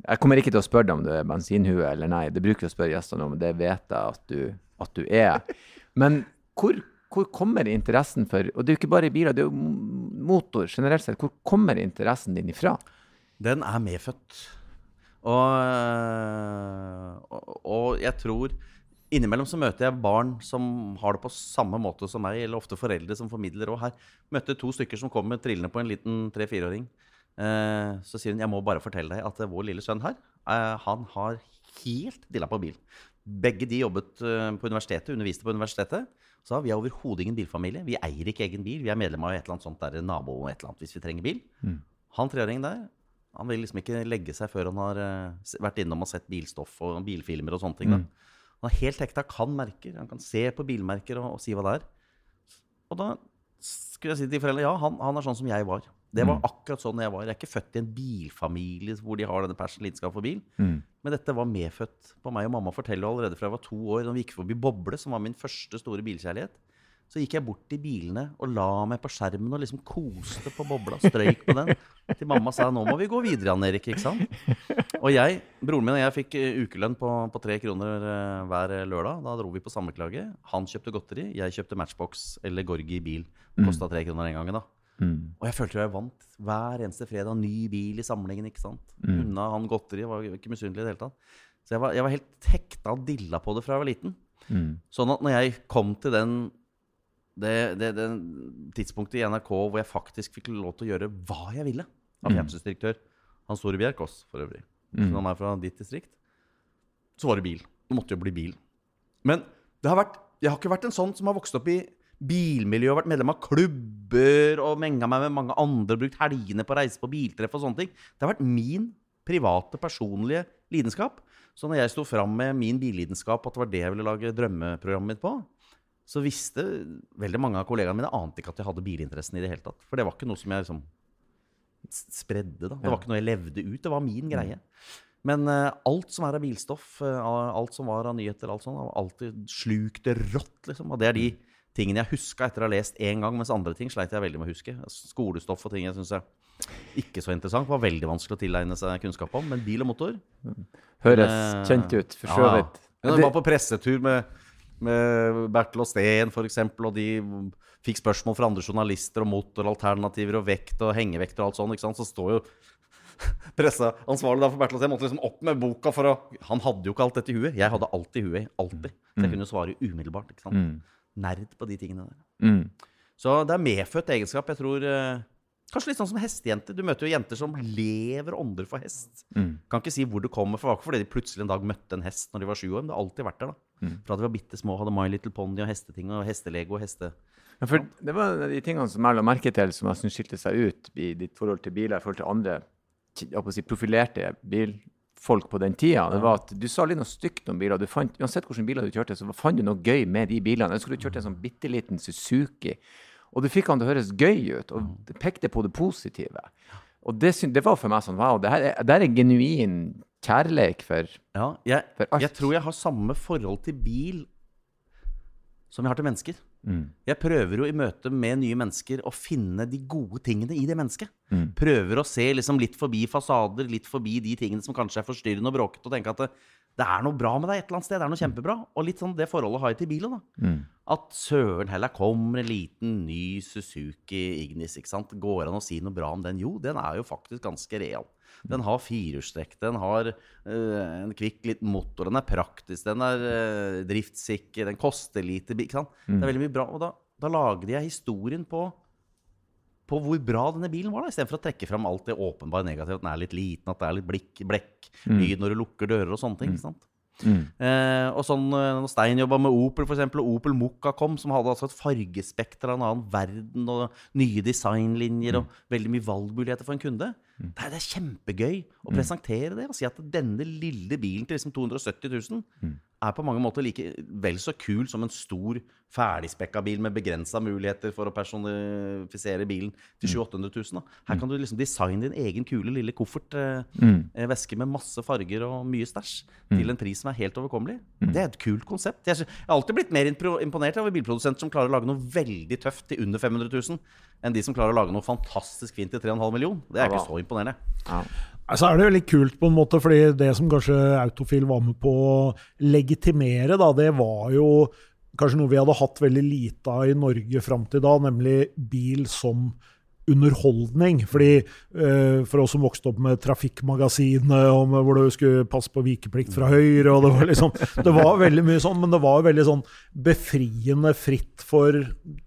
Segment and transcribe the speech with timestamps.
[0.00, 2.66] Jeg kommer ikke til å spørre deg om du er bensinhue eller nei, det bruker
[2.66, 4.40] jeg å spørre gjestene om, det vet jeg at du,
[4.80, 5.42] at du er.
[5.98, 6.22] Men
[6.58, 6.78] hvor,
[7.12, 9.68] hvor kommer interessen for Og det er jo ikke bare i biler, det er jo
[10.30, 11.18] motor generelt sett.
[11.20, 12.76] Hvor kommer interessen din ifra?
[13.40, 14.40] Den er medfødt.
[15.20, 17.16] Og, øh,
[17.60, 18.54] og, jeg tror
[19.10, 22.78] Innimellom så møter jeg barn som har det på samme måte som meg, eller ofte
[22.78, 23.72] foreldre som formidler.
[23.72, 23.96] Og her
[24.30, 26.84] møtte to stykker som kommer trillende på en liten tre-fireåring.
[26.86, 27.09] Eh,
[28.04, 30.16] så sier hun jeg må bare fortelle deg at vår lille sønn her,
[30.50, 31.38] eh, han har
[31.80, 32.76] helt dilla på bil.
[33.24, 36.08] Begge de jobbet eh, på universitetet, underviste på universitetet.
[36.44, 37.84] Så vi er overhodet ingen bilfamilie.
[37.84, 38.80] Vi eier ikke egen bil.
[38.80, 41.02] Vi er medlem av et eller annet sånt der nabo et eller annet hvis vi
[41.04, 41.42] trenger bil.
[41.60, 41.76] Mm.
[42.16, 42.86] Han treåringen der,
[43.36, 45.00] han vil liksom ikke legge seg før han har
[45.62, 47.92] vært innom og sett bilstoff og bilfilmer og sånne ting.
[47.92, 48.08] Mm.
[48.60, 49.94] Han er helt hekta, kan merker.
[49.96, 51.86] Han kan se på bilmerker og, og, si hva det er.
[52.90, 53.08] Og da
[53.64, 55.86] skulle jeg si til foreldrene ja, han, han er sånn som jeg var.
[56.10, 56.46] Det var mm.
[56.48, 57.22] akkurat sånn jeg var.
[57.22, 60.40] Jeg er ikke født i en bilfamilie hvor de har denne passion lidenskap for bil.
[60.58, 60.80] Mm.
[60.82, 62.48] Men dette var medfødt på meg.
[62.48, 65.14] Og mamma forteller allerede fra jeg var to år, da vi gikk forbi Boble, som
[65.14, 66.58] var min første store bilkjærlighet,
[67.10, 70.66] så gikk jeg bort til bilene og la meg på skjermen og liksom koste på
[70.66, 70.98] bobla.
[71.02, 71.72] Strøyk på den.
[72.18, 73.88] Til mamma sa nå må vi gå videre, Jan Erik.
[73.90, 74.22] ikke sant?
[75.00, 78.74] Og jeg, broren min og jeg fikk eh, ukelønn på, på tre kroner eh, hver
[78.90, 79.24] lørdag.
[79.26, 80.26] Da dro vi på sammenklage.
[80.54, 83.26] Han kjøpte godteri, jeg kjøpte Matchbox eller Gorgi bil.
[83.58, 84.60] Kosta tre kroner den gangen.
[84.60, 84.79] da.
[85.00, 85.32] Mm.
[85.40, 87.38] Og jeg følte jeg vant hver eneste fredag.
[87.40, 88.48] Ny bil i samlingen.
[88.50, 88.94] ikke sant?
[89.00, 89.24] Mm.
[89.24, 90.06] Unna han godteri.
[90.08, 91.36] Var ikke misunnelig i det hele tatt.
[91.64, 94.16] Så jeg var, jeg var helt hekta og dilla på det fra jeg var liten.
[94.48, 94.70] Mm.
[94.92, 96.40] Sånn at når jeg kom til den
[97.40, 98.06] det, det, det,
[98.76, 102.32] tidspunktet i NRK hvor jeg faktisk fikk lov til å gjøre hva jeg ville av
[102.32, 102.34] mm.
[102.34, 102.98] fjernsynsdirektør
[103.48, 104.60] Hans Store Bjerkås, for øvrig.
[104.94, 105.14] Mm.
[105.16, 106.10] Han er fra ditt distrikt.
[107.18, 107.62] Så var det bil.
[107.62, 108.52] Det måtte jo bli bil.
[109.26, 109.42] Men
[109.82, 111.80] det har vært, jeg har ikke vært en sånn som har vokst opp i
[112.20, 116.74] bilmiljø og vært medlem av klubber og menga meg med mange andre, brukt helgene på
[116.74, 117.92] å reise på biltreff og sånne ting.
[117.94, 118.90] Det har vært min
[119.26, 121.22] private, personlige lidenskap.
[121.56, 124.34] Så når jeg sto fram med min billidenskap, at det var det jeg ville lage
[124.36, 125.34] drømmeprogrammet mitt på,
[126.10, 126.64] så visste
[127.20, 129.84] veldig mange av kollegaene mine ante ikke at jeg hadde bilinteressen i det hele tatt.
[129.86, 130.80] For det var ikke noe som jeg liksom
[131.90, 132.66] spredde.
[132.66, 132.76] da.
[132.76, 133.82] Det var ikke noe jeg levde ut.
[133.84, 134.58] Det var min greie.
[135.26, 138.80] Men uh, alt som er av bilstoff, uh, alt som var av nyheter, alt sånt,
[138.80, 140.70] har alltid slukt det rått.
[140.70, 140.90] liksom.
[140.90, 141.26] Og det er de
[141.76, 144.40] tingene jeg huska etter å ha lest én gang, mens andre ting sleit jeg veldig
[144.42, 144.74] med å huske.
[144.90, 146.24] Skolestoff og ting jeg syns er
[147.00, 147.68] ikke så interessant.
[147.70, 149.46] Var veldig vanskelig å tilegne seg kunnskap om.
[149.52, 150.16] Men bil og motor
[151.04, 152.80] Høres eh, kjent ut, for så vidt.
[153.00, 154.40] Ja, jeg var på pressetur med,
[154.84, 157.06] med Bertil og Steen, f.eks., og de
[157.86, 161.76] fikk spørsmål fra andre journalister om motoralternativer og vekt og hengevekter og alt sånt.
[161.76, 162.02] ikke sant?
[162.02, 162.42] Så står jo
[163.58, 166.14] presseansvarlig for Bertil og Steen måtte liksom opp med boka for å
[166.50, 167.56] Han hadde jo ikke alt dette i huet.
[167.56, 168.52] Jeg hadde alt i huet.
[168.60, 168.90] Alltid.
[168.90, 169.34] Så jeg mm.
[169.38, 170.34] kunne svare umiddelbart.
[170.34, 170.60] ikke sant?
[170.60, 170.80] Mm
[171.18, 172.20] nerd på de tingene der.
[172.44, 172.62] Mm.
[173.20, 174.48] Så det er medfødt egenskap.
[174.48, 175.26] Jeg tror eh,
[175.70, 176.74] Kanskje litt sånn som hestejenter.
[176.74, 179.22] Du møter jo jenter som lever ånder for hest.
[179.36, 179.52] Mm.
[179.70, 180.74] Kan ikke si hvor det kommer fra.
[180.82, 182.80] Fordi de plutselig en dag møtte en hest når de var sju år.
[182.80, 183.52] Men det har alltid vært der.
[183.52, 183.86] da.
[183.86, 183.92] Mm.
[184.06, 187.12] Fra de var bitte små, hadde My Little Pony og hesteting og hestelego og heste...
[187.60, 190.38] Ja, for det var de tingene som jeg la merke til som jeg synes skilte
[190.40, 192.54] seg ut i ditt forhold til biler i forhold til andre
[193.20, 194.72] jeg si, profilerte bil,
[195.20, 196.06] folk på den tida.
[196.12, 197.80] Det var at Du sa litt noe stygt om biler.
[197.80, 200.72] Du fant, uansett hvilke biler du kjørte, så fant du noe gøy med de bilene.
[200.76, 202.76] Jeg skulle du kjørte en sånn bitte liten Suzuki,
[203.30, 206.48] og du fikk han til å høres gøy ut, og det pekte på det positive.
[207.06, 209.76] Og det, det var for meg sånn Wow, det her er, det er genuin
[210.24, 212.24] kjærleik for, ja, jeg, for alt.
[212.24, 214.24] Jeg tror jeg har samme forhold til bil
[215.70, 216.40] som jeg har til mennesker.
[216.66, 216.82] Mm.
[217.08, 220.76] Jeg prøver jo i møte med nye mennesker å finne de gode tingene i det
[220.76, 221.08] mennesket.
[221.32, 221.46] Mm.
[221.56, 225.52] Prøver å se liksom litt forbi fasader, litt forbi de tingene som kanskje er forstyrrende
[225.52, 226.36] og bråkete, og tenke at
[226.80, 227.98] det, det, er noe bra med deg et eller annet sted.
[228.00, 228.54] Det er noe kjempebra.
[228.72, 230.14] Og litt sånn det forholdet har jeg til bilen.
[230.16, 230.46] da.
[230.46, 230.60] Mm.
[230.96, 234.78] At søren heller kommer en liten ny Suzuki Ignis.
[234.80, 235.12] ikke sant?
[235.20, 236.40] Går an å si noe bra om den?
[236.40, 238.08] Jo, den er jo faktisk ganske real.
[238.48, 243.24] Den har firehjulstrekk, den har uh, en kvikk liten motor, den er praktisk, den er
[243.26, 245.58] uh, driftssikker, den koster lite.
[245.58, 245.92] Ikke sant?
[246.06, 246.14] Mm.
[246.14, 246.66] Det er veldig mye bra.
[246.72, 248.64] Og da, da lagde jeg historien på,
[249.90, 253.00] på hvor bra denne bilen var, istedenfor å trekke fram alt det åpenbare negative.
[253.00, 255.18] At den er litt liten, at det er litt blikk, blekk, mm.
[255.18, 255.42] lyd mm.
[255.42, 256.54] når du lukker dører og sånne ting.
[256.54, 256.86] ikke sant?
[257.20, 257.40] Mm.
[257.60, 261.16] Eh, og sånn eh, når Stein jobba med Opel, for eksempel, og Opel Mokka kom,
[261.20, 265.40] som hadde altså et fargespekter av en annen verden, og nye designlinjer mm.
[265.40, 267.10] og veldig mye valgmuligheter for en kunde.
[267.36, 267.50] Mm.
[267.50, 268.94] Det, er, det, er, kjempegøy å mm.
[268.94, 272.78] presentere det og si at denne lille bilen til liksom 270 000 mm.
[273.00, 277.40] Er på mange måter like vel så kul som en stor ferdigspekka bil med begrensa
[277.42, 280.78] muligheter for å personifisere bilen til 700 000.
[280.78, 280.98] Da.
[281.08, 283.98] Her kan du liksom designe din egen kule lille koffert, eh, mm.
[284.14, 286.12] Eh, veske med masse farger og mye stæsj,
[286.50, 286.58] mm.
[286.58, 287.80] til en pris som er helt overkommelig.
[288.02, 288.12] Mm.
[288.12, 289.02] Det er et kult konsept.
[289.06, 292.86] Jeg har alltid blitt mer imponert over bilprodusenter som klarer å lage noe veldig tøft
[292.92, 293.80] til under 500 000,
[294.22, 296.62] enn de som klarer å lage noe fantastisk fint til 3,5 millioner.
[296.70, 297.58] Det er ikke så imponerende.
[297.88, 298.04] Ja.
[298.50, 301.76] Så er det veldig kult, på en måte, fordi det som kanskje Autofil var med
[301.78, 302.14] på å
[302.66, 304.48] legitimere, da, det var jo
[305.18, 309.04] kanskje noe vi hadde hatt veldig lite av i Norge fram til da, nemlig bil
[309.10, 309.52] som
[310.10, 311.02] underholdning.
[311.08, 316.34] Fordi uh, For oss som vokste opp med Trafikkmagasinet, hvor du skulle passe på vikeplikt
[316.34, 317.52] fra høyre og Det var liksom,
[317.86, 319.64] det var veldig mye sånn, men det var veldig sånn
[320.10, 321.76] befriende fritt for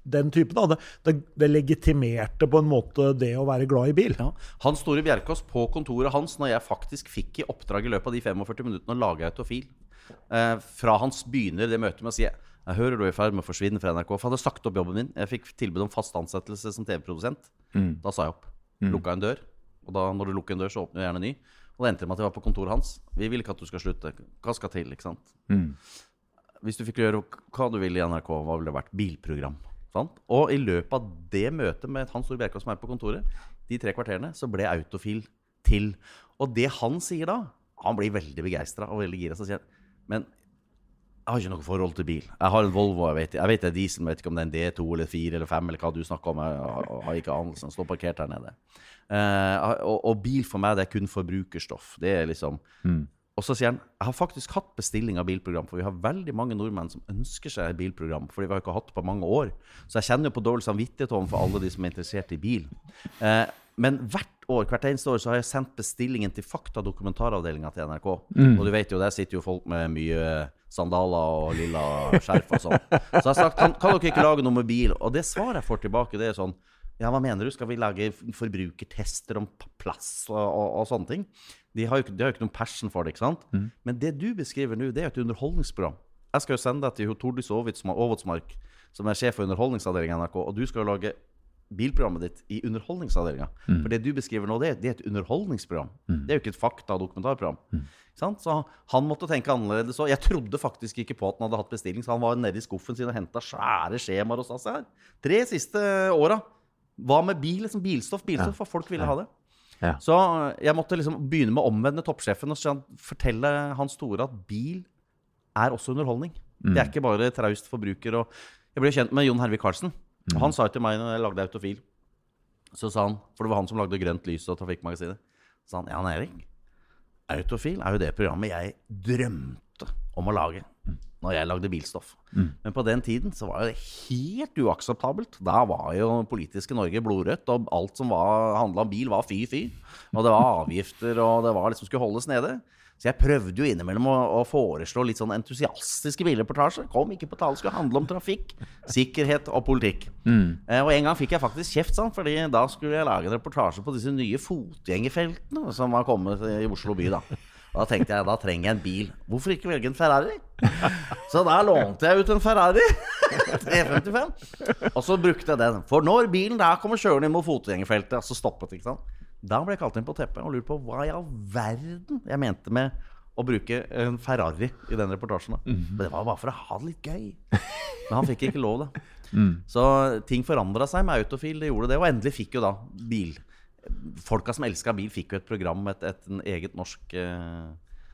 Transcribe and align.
den 0.03 0.31
typen. 0.33 0.59
Det, 0.73 0.79
det, 1.07 1.15
det 1.39 1.51
legitimerte 1.51 2.49
på 2.49 2.63
en 2.63 2.71
måte 2.71 3.11
det 3.17 3.33
å 3.39 3.47
være 3.47 3.67
glad 3.69 3.93
i 3.93 3.97
bil. 4.03 4.17
Ja. 4.19 4.31
Hans 4.65 4.83
Store 4.83 5.03
Bjerkås 5.05 5.43
på 5.49 5.67
kontoret 5.73 6.13
hans, 6.15 6.37
når 6.41 6.55
jeg 6.55 6.67
faktisk 6.67 7.11
fikk 7.11 7.43
i 7.43 7.47
oppdrag 7.49 7.87
i 7.87 7.93
løpet 7.93 8.11
av 8.11 8.17
de 8.17 8.23
45 8.25 8.69
minuttene 8.69 8.97
å 8.97 9.03
lage 9.03 9.27
autofil, 9.27 9.67
uh, 10.33 10.57
fra 10.79 10.97
hans 11.01 11.23
begynner 11.29 11.69
det 11.71 11.81
møtet 11.81 12.03
med 12.03 12.13
å 12.13 12.17
si 12.17 12.27
jeg 12.63 12.79
hører 12.79 12.95
du 12.99 13.03
er 13.03 13.11
i 13.11 13.15
ferd 13.15 13.35
med 13.35 13.43
å 13.43 13.47
forsvinne 13.47 13.81
fra 13.83 13.91
NRK. 13.91 14.13
For 14.13 14.23
jeg 14.23 14.31
hadde 14.31 14.43
sagt 14.43 14.67
opp 14.69 14.77
jobben 14.79 14.95
min. 14.95 15.09
Jeg 15.19 15.31
fikk 15.33 15.49
tilbud 15.59 15.83
om 15.83 15.91
fast 15.91 16.15
ansettelse 16.15 16.71
som 16.75 16.85
TV-produsent. 16.87 17.49
Mm. 17.75 17.97
Da 18.03 18.13
sa 18.15 18.29
jeg 18.29 18.35
opp. 18.37 18.47
Mm. 18.79 18.93
Lukka 18.93 19.17
en 19.17 19.23
dør. 19.25 19.41
Og 19.83 19.97
da, 19.97 20.05
når 20.15 20.31
du 20.31 20.37
lukker 20.37 20.55
en 20.55 20.63
dør, 20.63 20.71
så 20.71 20.85
åpner 20.85 21.01
du 21.01 21.05
gjerne 21.05 21.19
en 21.19 21.27
ny. 21.27 21.33
Og 21.75 21.83
det 21.83 21.91
endte 21.91 22.07
med 22.07 22.15
at 22.15 22.23
jeg 22.23 22.29
var 22.29 22.35
på 22.37 22.45
kontoret 22.45 22.71
hans. 22.71 22.95
Vi 23.19 23.27
vil 23.31 23.43
ikke 23.43 23.55
at 23.55 23.59
du 23.59 23.67
skal 23.67 23.83
slutte. 23.83 24.13
Hva 24.45 24.55
skal 24.55 24.71
til? 24.71 24.91
ikke 24.95 25.09
sant? 25.09 25.35
Mm. 25.51 25.73
Hvis 26.63 26.79
du 26.79 26.85
fikk 26.87 27.01
gjøre 27.03 27.19
hva 27.51 27.67
du 27.73 27.79
ville 27.81 27.99
i 27.99 28.05
NRK, 28.07 28.29
hva 28.31 28.55
ville 28.55 28.69
det 28.69 28.77
vært? 28.77 28.93
Bilprogram. 28.95 29.57
Sant? 29.93 30.21
Og 30.31 30.53
i 30.53 30.59
løpet 30.61 30.95
av 30.95 31.09
det 31.33 31.49
møtet 31.53 31.91
med 31.91 32.13
Hans 32.13 32.31
Ord 32.31 32.39
Bjerkås 32.41 32.63
som 32.63 32.71
er 32.73 32.79
på 32.81 32.89
kontoret, 32.89 33.27
de 33.67 33.79
tre 33.81 33.91
kvarterene, 33.95 34.31
så 34.37 34.47
ble 34.51 34.69
Autofil 34.69 35.25
til. 35.67 35.91
Og 36.41 36.55
det 36.55 36.69
han 36.79 36.97
sier 37.03 37.29
da 37.29 37.37
Han 37.83 37.97
blir 37.97 38.13
veldig 38.15 38.43
begeistra 38.45 38.87
og 38.87 39.01
veldig 39.01 39.17
gira. 39.19 39.57
Men 40.07 40.23
jeg 41.23 41.31
har 41.31 41.39
ikke 41.39 41.51
noe 41.53 41.63
forhold 41.63 41.93
til 41.95 42.05
bil. 42.07 42.23
Jeg 42.27 42.51
har 42.51 42.65
en 42.65 42.73
Volvo. 42.75 43.05
Jeg 43.07 43.15
vet, 43.15 43.35
jeg 43.39 43.51
vet 43.53 43.61
det 43.63 43.69
er 43.69 43.75
diesel, 43.77 44.07
vet 44.09 44.19
ikke 44.19 44.31
om 44.31 44.35
det 44.35 44.43
er 44.43 44.49
en 44.49 44.55
D2 44.75 44.87
eller 44.97 45.07
4 45.07 45.37
eller 45.39 45.47
5 45.47 45.69
eller 45.71 45.79
hva 45.79 45.91
du 45.95 46.01
snakker 46.03 46.33
om. 46.33 46.41
Jeg 46.43 47.03
har 47.07 47.19
ikke 47.19 47.37
anelse. 47.37 47.63
Den 47.63 47.75
står 47.75 47.87
parkert 47.87 48.19
her 48.19 48.31
nede. 48.31 48.51
Uh, 49.07 49.55
og, 49.87 49.97
og, 50.09 50.19
bil 50.23 50.43
for 50.47 50.63
meg, 50.63 50.75
det 50.75 50.83
er 50.83 50.91
kun 50.91 51.07
forbrukerstoff. 51.11 51.95
Det 52.01 52.11
er 52.11 52.27
liksom 52.27 52.59
mm. 52.83 53.03
Og 53.33 53.45
så 53.45 53.55
sier 53.57 53.71
han 53.71 53.79
jeg 53.79 54.05
har 54.05 54.13
faktisk 54.13 54.51
hatt 54.53 54.67
bestilling 54.77 55.17
av 55.17 55.25
bilprogram, 55.25 55.65
for 55.65 55.79
vi 55.79 55.85
har 55.85 55.95
veldig 56.03 56.35
mange 56.37 56.57
nordmenn 56.57 56.91
som 56.91 57.01
ønsker 57.09 57.49
seg 57.49 57.79
bilprogram, 57.79 58.27
fordi 58.29 58.45
vi 58.45 58.53
har 58.53 58.61
ikke 58.61 58.75
hatt 58.75 58.91
det 58.91 58.97
på 58.97 59.05
mange 59.07 59.25
år. 59.25 59.49
Så 59.87 59.97
jeg 59.97 60.09
kjenner 60.11 60.29
jo 60.29 60.35
på 60.35 60.43
dårlig 60.45 60.65
samvittighet 60.67 61.15
overfor 61.15 61.41
alle 61.41 61.63
de 61.63 61.71
som 61.73 61.85
er 61.85 61.93
interessert 61.93 62.35
i 62.35 62.41
bil. 62.43 62.67
Uh, 63.17 63.47
men 63.81 63.97
hvert 64.05 64.45
år, 64.53 64.67
hvert 64.69 64.85
eneste 64.85 65.09
år 65.09 65.21
så 65.23 65.31
har 65.31 65.39
jeg 65.39 65.49
sendt 65.49 65.73
bestillingen 65.79 66.33
til 66.35 66.45
Fakta 66.45 66.83
dokumentaravdelinga 66.85 67.71
til 67.73 67.89
NRK. 67.89 68.09
Mm. 68.35 68.57
Og 68.59 68.67
du 68.67 68.71
vet 68.75 68.93
jo, 68.93 69.01
der 69.01 69.13
sitter 69.15 69.39
jo 69.39 69.45
folk 69.45 69.65
med 69.71 69.95
mye 69.95 70.27
sandaler 70.73 71.39
og 71.45 71.55
lilla 71.57 71.83
skjerf 72.17 72.53
og 72.55 72.63
sånn. 72.63 72.85
Så 72.89 73.21
jeg 73.21 73.29
har 73.29 73.39
sagt 73.39 73.59
kan, 73.59 73.75
kan 73.77 73.97
dere 73.97 74.11
ikke 74.11 74.25
lage 74.25 74.45
noe 74.45 74.57
med 74.57 74.69
bil? 74.69 74.95
Og 74.99 75.13
det 75.15 75.25
svaret 75.27 75.61
jeg 75.61 75.67
får 75.67 75.83
tilbake, 75.85 76.21
det 76.21 76.31
er 76.31 76.39
sånn 76.39 76.55
Ja, 77.01 77.09
hva 77.09 77.19
mener 77.21 77.45
du? 77.45 77.51
Skal 77.51 77.67
vi 77.71 77.75
lage 77.79 78.11
forbrukertester 78.37 79.39
om 79.39 79.47
plass 79.81 80.29
og, 80.29 80.37
og, 80.39 80.67
og 80.81 80.87
sånne 80.89 81.09
ting? 81.09 81.27
De 81.73 81.87
har, 81.89 81.99
jo, 82.01 82.13
de 82.13 82.21
har 82.21 82.29
jo 82.29 82.35
ikke 82.35 82.45
noen 82.45 82.53
passion 82.53 82.91
for 82.93 83.03
det, 83.03 83.15
ikke 83.15 83.23
sant? 83.25 83.45
Mm. 83.51 83.65
Men 83.83 83.99
det 84.01 84.13
du 84.21 84.29
beskriver 84.37 84.77
nå, 84.77 84.91
det 84.93 85.01
er 85.01 85.09
et 85.09 85.17
underholdningsprogram. 85.23 85.97
Jeg 86.33 86.45
skal 86.45 86.55
jo 86.55 86.61
sende 86.61 86.85
deg 86.85 86.97
til 86.97 87.15
Tordis 87.17 87.49
Aavotsmark, 87.53 88.53
som 88.93 89.09
er 89.09 89.17
sjef 89.17 89.39
for 89.39 89.47
underholdningsavdelingen 89.47 90.21
i 90.21 90.21
NRK, 90.21 90.37
og 90.41 90.53
du 90.57 90.63
skal 90.69 90.83
jo 90.83 90.91
lage 90.91 91.13
bilprogrammet 91.73 92.23
ditt 92.27 92.41
i 92.53 92.61
Underholdningsavdelinga. 92.67 93.47
Mm. 93.65 93.81
For 93.81 93.93
det 93.93 94.01
du 94.05 94.11
beskriver 94.13 94.49
nå, 94.49 94.59
det, 94.61 94.75
det 94.83 94.89
er 94.89 94.95
et 94.97 95.05
underholdningsprogram. 95.09 95.89
Mm. 96.09 96.19
Det 96.27 96.33
er 96.33 96.37
jo 96.39 96.43
ikke 96.43 96.53
et 96.53 96.61
fakta- 96.61 96.97
og 96.97 97.07
dokumentarprogram. 97.07 97.57
Mm. 98.13 98.35
Så 98.39 98.55
han 98.93 99.07
måtte 99.09 99.27
tenke 99.29 99.51
annerledes 99.51 99.99
òg. 99.99 100.11
Jeg 100.11 100.21
trodde 100.21 100.59
faktisk 100.61 101.01
ikke 101.01 101.17
på 101.17 101.29
at 101.31 101.39
han 101.39 101.47
hadde 101.47 101.61
hatt 101.63 101.73
bestilling, 101.73 102.05
så 102.05 102.13
han 102.13 102.21
var 102.21 102.37
nede 102.39 102.59
i 102.61 102.63
skuffen 102.63 102.97
sin 102.97 103.09
og 103.09 103.15
henta 103.15 103.41
svære 103.41 103.99
skjemaer 104.01 104.43
og 104.43 104.47
sa 104.47 104.59
seg 104.61 104.79
her. 104.79 104.85
Tre 105.23 105.39
siste 105.49 105.81
åra. 106.13 106.39
Hva 107.01 107.23
med 107.25 107.41
bil? 107.41 107.63
Liksom 107.65 107.81
bilstoff, 107.83 108.25
bilstoff, 108.25 108.59
for 108.61 108.69
folk 108.69 108.91
ville 108.93 109.07
ha 109.07 109.17
det. 109.23 109.27
Ja. 109.81 109.95
Så 109.99 110.15
jeg 110.63 110.77
måtte 110.77 110.95
liksom 110.99 111.17
begynne 111.27 111.55
med 111.55 111.63
å 111.63 111.71
omvende 111.73 112.05
toppsjefen 112.05 112.53
og 112.53 112.83
fortelle 113.01 113.49
Hans 113.75 113.97
Tore 113.99 114.29
at 114.29 114.35
bil 114.47 114.83
er 115.59 115.73
også 115.75 115.91
underholdning. 115.91 116.31
Det 116.63 116.77
er 116.77 116.85
mm. 116.85 116.93
ikke 116.93 117.03
bare 117.03 117.33
traust 117.35 117.67
forbruker. 117.67 118.21
Og 118.21 118.77
jeg 118.77 118.85
ble 118.85 118.93
kjent 118.95 119.11
med 119.15 119.27
Jon 119.27 119.41
Hervik 119.41 119.63
Karlsen. 119.65 119.91
Mm. 120.31 120.37
han 120.39 120.53
sa 120.55 120.69
til 120.71 120.79
meg 120.79 120.95
når 121.01 121.17
jeg 121.17 121.23
lagde 121.25 121.43
Autofil, 121.43 121.79
så 122.73 122.87
sa 122.87 123.09
han, 123.09 123.17
for 123.35 123.43
det 123.43 123.51
var 123.51 123.59
han 123.59 123.67
som 123.67 123.79
lagde 123.81 123.99
Grønt 123.99 124.27
lys 124.29 124.45
og 124.47 124.55
Trafikkmagasinet, 124.61 125.19
så 125.67 125.73
sa 125.73 125.81
han 125.81 125.91
Jan 125.91 126.07
Erik, 126.13 126.37
Autofil 127.31 127.79
er 127.79 127.95
jo 127.95 128.01
det 128.01 128.13
programmet 128.17 128.51
jeg 128.51 128.75
drømte 129.07 129.87
om 130.19 130.27
å 130.27 130.35
lage 130.35 130.63
når 131.23 131.37
jeg 131.37 131.47
lagde 131.47 131.71
bilstoff. 131.71 132.09
Mm. 132.35 132.49
Men 132.65 132.73
på 132.75 132.83
den 132.83 133.01
tiden 133.03 133.31
så 133.35 133.47
var 133.47 133.63
det 133.63 133.79
helt 133.79 134.59
uakseptabelt. 134.59 135.37
Da 135.39 135.61
var 135.69 135.93
jo 135.95 136.09
politiske 136.27 136.75
Norge 136.75 136.99
blodrødt, 137.03 137.47
og 137.53 137.69
alt 137.71 137.99
som 137.99 138.11
handla 138.11 138.83
om 138.83 138.91
bil, 138.91 139.07
var 139.13 139.23
fy-fy. 139.29 139.69
Og 140.11 140.25
det 140.25 140.33
var 140.33 140.65
avgifter, 140.65 141.21
og 141.23 141.47
det 141.47 141.53
var 141.55 141.71
liksom 141.71 141.87
skulle 141.87 142.03
holdes 142.03 142.27
nede. 142.27 142.57
Så 143.03 143.09
jeg 143.09 143.19
prøvde 143.19 143.59
jo 143.59 143.65
innimellom 143.67 144.05
å, 144.07 144.13
å 144.39 144.43
foreslå 144.47 145.03
litt 145.03 145.19
sånn 145.19 145.33
entusiastiske 145.35 146.23
bilreportasjer. 146.23 146.85
Kom 146.87 147.09
ikke 147.11 147.27
på 147.27 147.35
tale, 147.41 147.57
skulle 147.59 147.75
handle 147.75 147.99
om 147.99 148.05
trafikk, 148.07 148.53
sikkerhet 148.87 149.49
og 149.51 149.65
politikk. 149.67 150.05
Mm. 150.23 150.63
Eh, 150.71 150.79
og 150.79 150.93
en 150.93 151.09
gang 151.09 151.17
fikk 151.19 151.33
jeg 151.35 151.43
faktisk 151.43 151.75
kjeft, 151.75 151.97
sånn, 151.97 152.13
fordi 152.15 152.37
da 152.53 152.61
skulle 152.71 152.95
jeg 152.95 153.09
lage 153.09 153.27
en 153.27 153.35
reportasje 153.35 153.83
på 153.83 153.91
disse 153.97 154.13
nye 154.15 154.39
fotgjengerfeltene 154.39 155.73
som 155.75 155.91
var 155.91 156.07
kommet 156.07 156.47
i 156.47 156.63
Oslo 156.71 156.95
by. 156.95 157.09
da. 157.17 157.19
Og 157.73 157.81
da 157.81 157.89
tenkte 157.89 158.15
jeg 158.15 158.29
da 158.29 158.37
trenger 158.39 158.69
jeg 158.69 158.77
en 158.77 158.83
bil. 158.85 159.11
Hvorfor 159.27 159.57
ikke 159.57 159.73
velge 159.73 159.91
en 159.91 159.97
Ferrari? 159.97 160.37
Så 161.33 161.43
da 161.43 161.57
lånte 161.65 162.07
jeg 162.07 162.23
ut 162.23 162.31
en 162.31 162.39
Ferrari 162.45 162.85
355. 163.65 164.31
Og 164.93 165.01
så 165.03 165.19
brukte 165.19 165.51
jeg 165.51 165.59
den. 165.59 165.83
For 165.91 166.05
når 166.07 166.31
bilen 166.31 166.61
der 166.61 166.79
kommer 166.79 167.01
kjørende 167.01 167.27
inn 167.27 167.35
mot 167.35 167.43
fotgjengerfeltet, 167.43 168.23
så 168.23 168.37
stoppet 168.37 168.77
ikke 168.77 168.93
sant? 168.93 169.11
Da 169.43 169.59
ble 169.63 169.75
jeg 169.75 169.81
kalt 169.83 169.97
inn 169.99 170.07
på 170.07 170.15
teppet 170.17 170.43
og 170.43 170.53
lurte 170.53 170.69
på 170.69 170.79
hva 170.85 171.03
i 171.03 171.11
all 171.11 171.25
verden 171.27 172.21
jeg 172.23 172.39
mente 172.39 172.71
med 172.73 172.93
å 173.33 173.43
bruke 173.45 173.79
en 173.89 174.19
Ferrari 174.21 174.69
i 174.69 174.97
den 174.97 175.11
reportasjen. 175.11 175.57
Mm 175.65 175.75
-hmm. 175.75 175.89
Men 175.89 176.05
det 176.05 176.11
var 176.11 176.25
bare 176.25 176.37
for 176.37 176.47
å 176.47 176.51
ha 176.51 176.77
det 176.79 176.85
litt 176.85 177.01
gøy. 177.01 177.35
Men 177.51 178.13
han 178.13 178.25
fikk 178.25 178.43
ikke 178.43 178.61
lov, 178.61 178.79
da. 178.79 179.01
Mm. 179.33 179.63
Så 179.65 179.81
ting 180.27 180.43
forandra 180.43 180.85
seg 180.85 181.05
med 181.05 181.17
Autofil. 181.17 181.59
Det 181.59 181.67
gjorde 181.67 181.87
det. 181.87 181.97
Og 181.97 182.05
endelig 182.05 182.33
fikk 182.33 182.53
jo 182.53 182.61
da 182.61 182.77
bil 183.09 183.33
Folka 184.23 184.53
som 184.53 184.63
elska 184.63 184.93
bil, 184.93 185.09
fikk 185.09 185.33
jo 185.33 185.39
et 185.41 185.47
program, 185.47 185.87
et, 185.87 186.03
et, 186.03 186.27
et 186.27 186.45
eget 186.55 186.75
norsk 186.75 187.15
eh, 187.19 187.73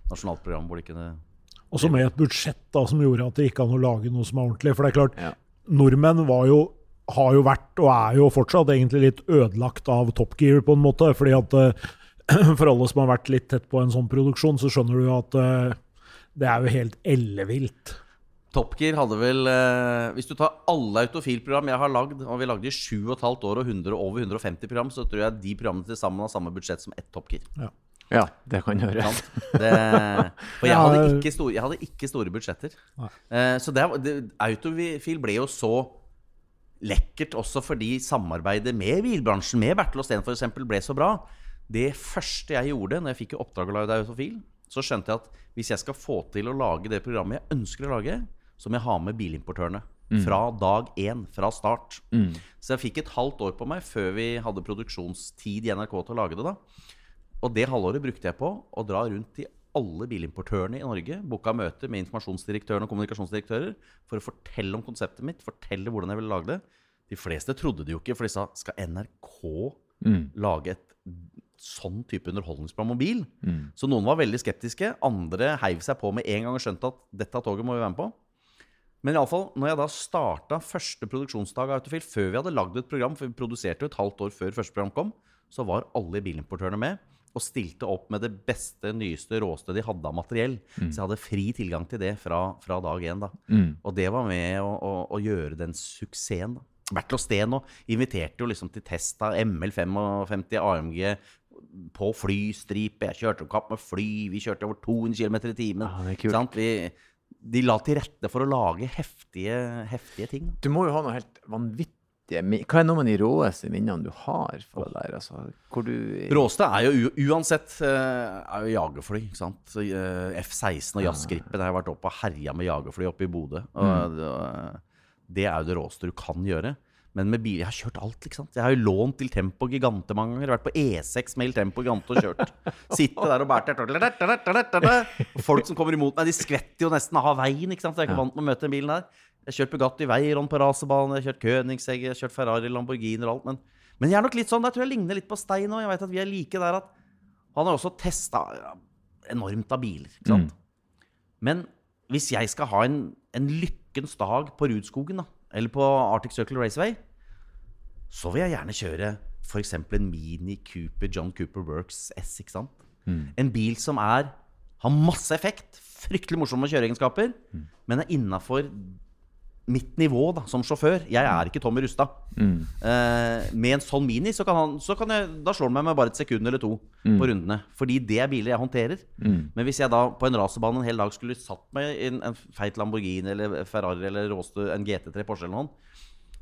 nasjonalt 0.10 0.42
program 0.42 0.66
hvor 0.70 0.80
de 0.80 0.86
kunne 0.88 1.20
Også 1.70 1.92
med 1.94 2.08
et 2.08 2.18
budsjett 2.18 2.62
da, 2.74 2.86
som 2.90 3.02
gjorde 3.04 3.28
at 3.28 3.38
det 3.38 3.50
gikk 3.50 3.60
an 3.60 3.76
å 3.76 3.82
lage 3.82 4.10
noe 4.10 4.26
som 4.26 4.40
er 4.40 4.48
ordentlig. 4.48 4.74
For 4.76 4.86
det 4.86 4.90
er 4.90 4.98
klart, 4.98 5.20
ja. 5.22 5.34
nordmenn 5.70 6.24
var 6.26 6.48
jo 6.50 6.60
har 7.16 7.38
jo 7.38 7.46
vært, 7.46 7.72
og 7.82 7.90
er 7.94 8.20
jo 8.20 8.28
fortsatt, 8.34 8.72
egentlig 8.74 9.04
litt 9.06 9.24
ødelagt 9.28 9.90
av 9.92 10.12
Top 10.18 10.36
Gear, 10.40 10.62
på 10.66 10.76
en 10.78 10.84
måte. 10.84 11.12
fordi 11.18 11.36
at 11.38 11.56
uh, 11.58 11.90
For 12.60 12.70
alle 12.70 12.86
som 12.92 13.02
har 13.02 13.16
vært 13.16 13.32
litt 13.34 13.48
tett 13.50 13.66
på 13.72 13.80
en 13.82 13.90
sånn 13.94 14.10
produksjon, 14.10 14.60
så 14.62 14.70
skjønner 14.70 15.00
du 15.00 15.08
jo 15.08 15.18
at 15.18 15.38
uh, 15.40 15.74
det 16.40 16.48
er 16.48 16.62
jo 16.64 16.76
helt 16.76 17.00
ellevilt. 17.16 17.96
Top 18.54 18.74
Gear 18.80 18.98
hadde 18.98 19.18
vel 19.20 19.46
uh, 19.46 20.10
Hvis 20.16 20.26
du 20.26 20.34
tar 20.38 20.56
alle 20.70 21.04
autofilprogram 21.06 21.70
jeg 21.70 21.82
har 21.84 21.92
lagd, 21.94 22.24
og 22.26 22.40
vi 22.42 22.48
lagde 22.50 22.70
i 22.70 22.74
7,5 22.74 23.22
år 23.50 23.62
og 23.62 23.68
100, 23.68 23.94
over 23.94 24.24
150 24.26 24.70
program, 24.70 24.90
så 24.94 25.06
tror 25.10 25.26
jeg 25.26 25.44
de 25.44 25.54
programmene 25.60 25.90
til 25.90 26.00
sammen 26.00 26.26
har 26.26 26.34
samme 26.34 26.54
budsjett 26.54 26.86
som 26.86 26.96
ett 26.98 27.10
Top 27.14 27.30
Gear. 27.32 27.46
Ja. 27.58 27.72
Ja, 28.10 28.24
det 28.50 28.64
kan 28.66 28.80
gjøre. 28.82 29.04
Det, 29.54 29.70
for 30.58 30.66
jeg 30.66 30.78
hadde, 30.82 31.02
ikke 31.14 31.30
store, 31.30 31.54
jeg 31.54 31.62
hadde 31.62 31.78
ikke 31.86 32.08
store 32.10 32.32
budsjetter. 32.34 32.74
Uh, 32.98 33.58
så 33.62 33.74
det, 33.76 33.84
det, 34.02 34.14
Autofil 34.42 35.22
ble 35.22 35.36
jo 35.38 35.46
så 35.46 35.74
lekkert 36.86 37.36
også 37.40 37.62
fordi 37.64 37.98
samarbeidet 38.04 38.74
med 38.76 39.04
bilbransjen, 39.04 39.60
med 39.62 39.76
Bertel 39.80 40.04
og 40.04 40.08
Steen 40.08 40.24
f.eks., 40.24 40.46
ble 40.56 40.80
så 40.84 40.96
bra. 40.98 41.12
Det 41.70 41.92
første 41.98 42.56
jeg 42.56 42.72
gjorde 42.72 43.02
når 43.02 43.14
jeg 43.14 43.22
fikk 43.26 43.38
oppdrag 43.40 43.72
å 43.72 43.78
lage 43.78 44.00
Autofil, 44.02 44.40
så 44.70 44.84
skjønte 44.86 45.12
jeg 45.12 45.22
at 45.22 45.46
hvis 45.58 45.72
jeg 45.74 45.82
skal 45.82 45.98
få 45.98 46.22
til 46.34 46.50
å 46.50 46.56
lage 46.56 46.92
det 46.92 47.02
programmet 47.06 47.40
jeg 47.40 47.58
ønsker 47.58 47.88
å 47.88 47.98
lage, 47.98 48.20
så 48.60 48.70
må 48.70 48.80
jeg 48.80 48.88
ha 48.88 48.98
med 49.02 49.18
bilimportørene. 49.20 49.82
Mm. 50.10 50.22
Fra 50.26 50.40
dag 50.58 50.90
én, 50.98 51.26
fra 51.36 51.52
start. 51.54 52.00
Mm. 52.16 52.32
Så 52.58 52.74
jeg 52.74 52.84
fikk 52.88 53.02
et 53.02 53.12
halvt 53.14 53.44
år 53.46 53.54
på 53.60 53.68
meg 53.70 53.86
før 53.86 54.10
vi 54.16 54.30
hadde 54.42 54.66
produksjonstid 54.66 55.68
i 55.68 55.76
NRK 55.78 55.94
til 56.00 56.16
å 56.16 56.20
lage 56.24 56.40
det. 56.40 56.48
da 56.50 56.56
Og 57.46 57.54
det 57.54 57.68
halvåret 57.70 58.04
brukte 58.04 58.32
jeg 58.32 58.40
på 58.40 58.50
å 58.50 58.86
dra 58.88 59.04
rundt 59.06 59.44
i 59.44 59.46
alle 59.80 60.08
bilimportørene 60.12 60.80
i 60.80 60.86
Norge. 60.86 61.20
Booka 61.32 61.54
møter 61.56 61.92
med 61.92 62.04
informasjonsdirektøren 62.04 62.86
og 62.86 62.92
kommunikasjonsdirektører 62.92 63.74
for 64.10 64.20
å 64.20 64.26
fortelle 64.26 64.76
om 64.78 64.86
konseptet 64.86 65.26
mitt, 65.26 65.44
fortelle 65.46 65.92
hvordan 65.94 66.14
jeg 66.14 66.22
ville 66.22 66.34
lage 66.34 66.52
det. 66.52 66.60
De 67.10 67.18
fleste 67.18 67.56
trodde 67.58 67.86
det 67.88 67.96
jo 67.96 68.02
ikke, 68.02 68.18
for 68.18 68.28
de 68.28 68.34
sa 68.34 68.46
skal 68.60 68.78
NRK 68.92 69.32
mm. 70.06 70.24
lage 70.44 70.76
et 70.76 70.96
sånn 71.60 72.04
type 72.08 72.30
underholdningsprogram 72.32 72.94
om 72.96 73.00
bil? 73.00 73.24
Mm. 73.44 73.72
Så 73.78 73.90
noen 73.90 74.08
var 74.08 74.20
veldig 74.22 74.40
skeptiske. 74.42 74.94
Andre 75.06 75.56
heiv 75.64 75.84
seg 75.86 76.00
på 76.00 76.12
med 76.16 76.28
en 76.30 76.48
gang 76.48 76.56
og 76.56 76.64
skjønte 76.64 76.92
at 76.94 77.02
dette 77.24 77.44
toget 77.46 77.68
må 77.68 77.76
vi 77.76 77.84
være 77.84 77.94
med 77.96 78.02
på. 78.02 78.10
Men 79.06 79.16
iallfall, 79.16 79.50
når 79.56 79.72
jeg 79.72 79.80
da 79.80 79.88
starta 79.96 80.60
første 80.64 81.08
produksjonsdag 81.08 81.72
av 81.72 81.80
Autofil, 81.80 82.04
før 82.04 82.30
vi 82.30 82.40
hadde 82.42 82.56
lagd 82.56 82.80
et 82.80 82.90
program, 82.92 83.16
for 83.16 83.30
vi 83.30 83.38
produserte 83.38 83.86
jo 83.86 83.92
et 83.92 84.00
halvt 84.00 84.26
år 84.26 84.34
før 84.36 84.58
første 84.58 84.76
program 84.76 84.92
kom, 84.96 85.14
så 85.50 85.64
var 85.66 85.88
alle 85.98 86.22
bilimportørene 86.24 86.80
med 86.80 87.06
og 87.36 87.44
stilte 87.44 87.88
opp 87.90 88.10
med 88.14 88.24
det 88.26 88.32
beste, 88.48 88.92
nyeste, 88.96 89.40
råeste 89.44 89.76
de 89.76 89.84
hadde 89.86 90.10
av 90.10 90.16
materiell. 90.18 90.58
Mm. 90.78 90.90
Så 90.90 90.96
jeg 90.96 91.04
hadde 91.04 91.22
fri 91.22 91.46
tilgang 91.56 91.86
til 91.90 92.02
det 92.02 92.16
fra, 92.22 92.42
fra 92.64 92.80
dag 92.84 93.06
én. 93.06 93.26
Mm. 93.52 93.72
Og 93.84 93.96
det 93.98 94.10
var 94.14 94.28
med 94.30 94.62
å, 94.64 94.72
å, 94.76 94.94
å, 95.14 95.22
gjøre 95.24 95.60
den 95.60 95.76
suksessen. 95.78 96.58
da. 96.58 96.66
vært 96.98 97.14
Steen 97.22 97.54
Sten 97.54 97.60
inviterte 97.94 98.44
jo 98.44 98.50
liksom 98.50 98.72
til 98.74 98.86
test 98.86 99.22
av 99.26 99.38
ML55 99.38 100.58
AMG 100.64 101.04
på 101.96 102.10
flystripe. 102.16 103.12
Jeg 103.12 103.22
kjørte 103.22 103.50
kapp 103.52 103.70
med 103.74 103.82
fly. 103.82 104.10
Vi 104.34 104.42
kjørte 104.44 104.68
over 104.68 104.80
200 104.86 105.20
km 105.20 105.40
i 105.52 105.56
timen. 105.58 105.86
Ja, 105.86 106.08
det 106.08 106.16
er 106.16 106.22
kult. 106.24 106.58
Vi, 106.58 106.72
de 107.40 107.64
la 107.64 107.78
til 107.86 108.00
rette 108.00 108.32
for 108.32 108.44
å 108.44 108.50
lage 108.50 108.90
heftige, 108.96 109.60
heftige 109.92 110.32
ting. 110.34 110.52
Du 110.64 110.72
må 110.74 110.88
jo 110.88 110.96
ha 110.96 111.04
noe 111.06 111.16
helt 111.20 111.42
vanvittig 111.50 111.99
hva 112.30 112.82
er 112.82 112.86
noen 112.86 113.02
av 113.02 113.08
de 113.10 113.16
råeste 113.18 113.70
minnene 113.74 114.06
du 114.06 114.12
har 114.26 114.62
fra 114.70 114.86
der? 114.94 115.16
Altså, 115.18 115.46
du 115.86 115.94
Råeste 116.36 116.68
er 116.68 116.86
jo 116.86 117.10
uansett 117.32 117.80
eh, 117.86 118.36
er 118.44 118.68
jo 118.68 118.76
jagerfly. 118.76 119.24
ikke 119.30 119.40
sant? 119.40 119.64
Eh, 119.82 120.38
F-16 120.44 121.00
og 121.02 121.08
jazzgripe. 121.08 121.50
Det 121.56 121.64
har 121.64 121.72
jeg 121.72 121.80
vært 121.80 121.94
oppe 121.96 122.12
og 122.12 122.20
herja 122.22 122.54
med 122.54 122.70
jagerfly 122.70 123.10
oppe 123.10 123.26
i 123.26 123.32
Bodø. 123.34 123.64
Mm. 123.74 124.20
Det 125.30 125.46
er 125.50 125.58
jo 125.58 125.70
det 125.72 125.80
råeste 125.80 126.10
du 126.10 126.16
kan 126.18 126.46
gjøre. 126.46 126.76
Men 127.18 127.32
med 127.34 127.42
bil 127.42 127.58
Jeg 127.60 127.68
har 127.68 127.76
kjørt 127.76 127.98
alt. 128.04 128.26
ikke 128.28 128.38
sant? 128.38 128.54
Jeg 128.56 128.64
har 128.64 128.74
jo 128.76 128.84
lånt 128.86 129.18
til 129.20 129.32
Tempo 129.34 129.68
Gigante 129.72 130.16
mange 130.18 130.36
ganger. 130.38 130.54
Vært 130.54 130.68
på 130.68 130.74
E6 130.78 131.36
med 131.42 131.56
Tempo 131.58 131.82
Gigante 131.84 132.14
og 132.14 132.22
kjørt. 132.22 132.54
Sitte 132.98 133.30
der 133.32 133.44
og 133.44 133.50
bært 133.50 133.72
Folk 135.46 135.68
som 135.68 135.78
kommer 135.78 135.98
imot 135.98 136.16
meg, 136.20 136.30
de 136.30 136.36
skvetter 136.38 136.86
jo 136.86 136.92
nesten 136.94 137.18
av 137.20 137.34
veien. 137.42 137.74
ikke 137.74 137.88
sant? 137.88 137.98
Jeg 137.98 138.06
er 138.08 138.12
ikke 138.12 138.22
vant 138.22 138.38
med 138.38 138.46
å 138.46 138.50
møte 138.52 138.68
den 138.68 138.76
bilen 138.78 138.94
der. 138.94 139.26
Jeg 139.50 139.56
har 139.56 139.64
kjørt 139.64 139.72
Bugatti 139.74 140.06
Veyron 140.06 140.46
på 140.46 140.60
raserbane, 140.62 141.18
jeg 141.18 141.24
har 141.24 141.32
kjørt 141.32 141.46
Königsegg, 141.48 142.04
jeg 142.06 142.14
har 142.14 142.18
kjørt 142.20 142.34
Ferrari, 142.36 142.70
Lamborghini 142.70 143.26
og 143.26 143.32
alt. 143.32 143.48
Men, 143.48 143.58
men 143.98 144.12
jeg 144.12 144.20
er 144.20 144.26
nok 144.28 144.36
litt 144.38 144.52
sånn, 144.52 144.62
der 144.62 144.76
tror 144.76 144.84
jeg 144.86 144.92
ligner 144.92 145.18
litt 145.18 145.26
på 145.26 145.38
Stein 145.42 145.74
òg. 145.74 145.82
Jeg 145.82 145.90
vet 145.90 146.04
at 146.06 146.12
vi 146.12 146.20
er 146.22 146.30
like 146.30 146.62
der 146.62 146.78
at 146.78 146.92
han 147.58 147.66
har 147.66 147.80
også 147.80 147.96
testa 147.98 148.44
enormt 149.34 149.74
av 149.74 149.82
biler. 149.82 150.12
ikke 150.22 150.30
sant? 150.30 150.54
Mm. 150.54 151.08
Men 151.50 151.66
hvis 152.14 152.30
jeg 152.36 152.52
skal 152.54 152.70
ha 152.70 152.84
en, 152.86 153.00
en 153.34 153.50
lykkens 153.50 154.14
dag 154.22 154.54
på 154.60 154.70
Rudskogen, 154.70 155.24
da, 155.24 155.26
eller 155.58 155.74
på 155.74 155.82
Arctic 155.82 156.38
Circle 156.38 156.62
Raceway, 156.62 156.94
så 158.14 158.30
vil 158.30 158.46
jeg 158.46 158.54
gjerne 158.54 158.78
kjøre 158.84 159.12
f.eks. 159.50 159.76
en 159.82 160.08
Mini 160.14 160.60
Cooper 160.62 161.10
John 161.10 161.34
Cooper 161.34 161.66
Works 161.66 162.12
S. 162.22 162.38
ikke 162.46 162.60
sant? 162.60 162.88
Mm. 163.10 163.34
En 163.34 163.54
bil 163.58 163.82
som 163.82 163.98
er, 163.98 164.30
har 164.86 164.94
masse 164.94 165.34
effekt, 165.34 165.82
fryktelig 166.06 166.38
morsomme 166.38 166.70
kjøreegenskaper, 166.70 167.34
mm. 167.34 167.70
men 167.90 168.06
er 168.06 168.14
innafor 168.14 168.70
mitt 169.70 169.92
nivå 170.02 170.30
da, 170.36 170.44
som 170.50 170.64
sjåfør. 170.66 171.04
Jeg 171.12 171.22
er 171.22 171.50
ikke 171.50 171.62
Tommy 171.62 171.84
Rustad. 171.86 172.12
Mm. 172.36 172.66
Eh, 172.82 173.50
med 173.54 173.76
en 173.78 173.84
sånn 173.84 174.08
Mini 174.08 174.34
så 174.36 174.46
kan 174.48 174.58
han, 174.58 174.76
så 174.84 174.96
kan 174.98 175.12
jeg, 175.14 175.28
da 175.46 175.54
slår 175.56 175.70
han 175.70 175.78
meg 175.78 175.88
med 175.90 175.98
bare 176.00 176.14
et 176.14 176.20
sekund 176.20 176.50
eller 176.50 176.62
to 176.62 176.72
mm. 177.06 177.18
på 177.20 177.30
rundene. 177.30 177.60
Fordi 177.80 178.00
det 178.10 178.20
er 178.24 178.32
biler 178.32 178.54
jeg 178.56 178.62
håndterer. 178.64 179.04
Mm. 179.22 179.40
Men 179.56 179.68
hvis 179.68 179.82
jeg 179.84 179.94
da 179.94 180.02
på 180.20 180.30
en 180.30 180.40
racerbane 180.42 180.82
en 180.82 180.88
hel 180.90 181.02
dag 181.02 181.14
skulle 181.16 181.38
satt 181.38 181.64
meg 181.76 181.92
i 181.94 182.10
en, 182.10 182.22
en 182.32 182.38
feit 182.58 182.80
Lamborghini 182.82 183.36
eller 183.36 183.60
Ferrari 183.70 184.10
eller 184.10 184.32
Råstø, 184.34 184.72
en 184.74 184.88
GT3 184.88 185.28
Porsche 185.28 185.46
eller 185.46 185.58
noen, 185.60 185.72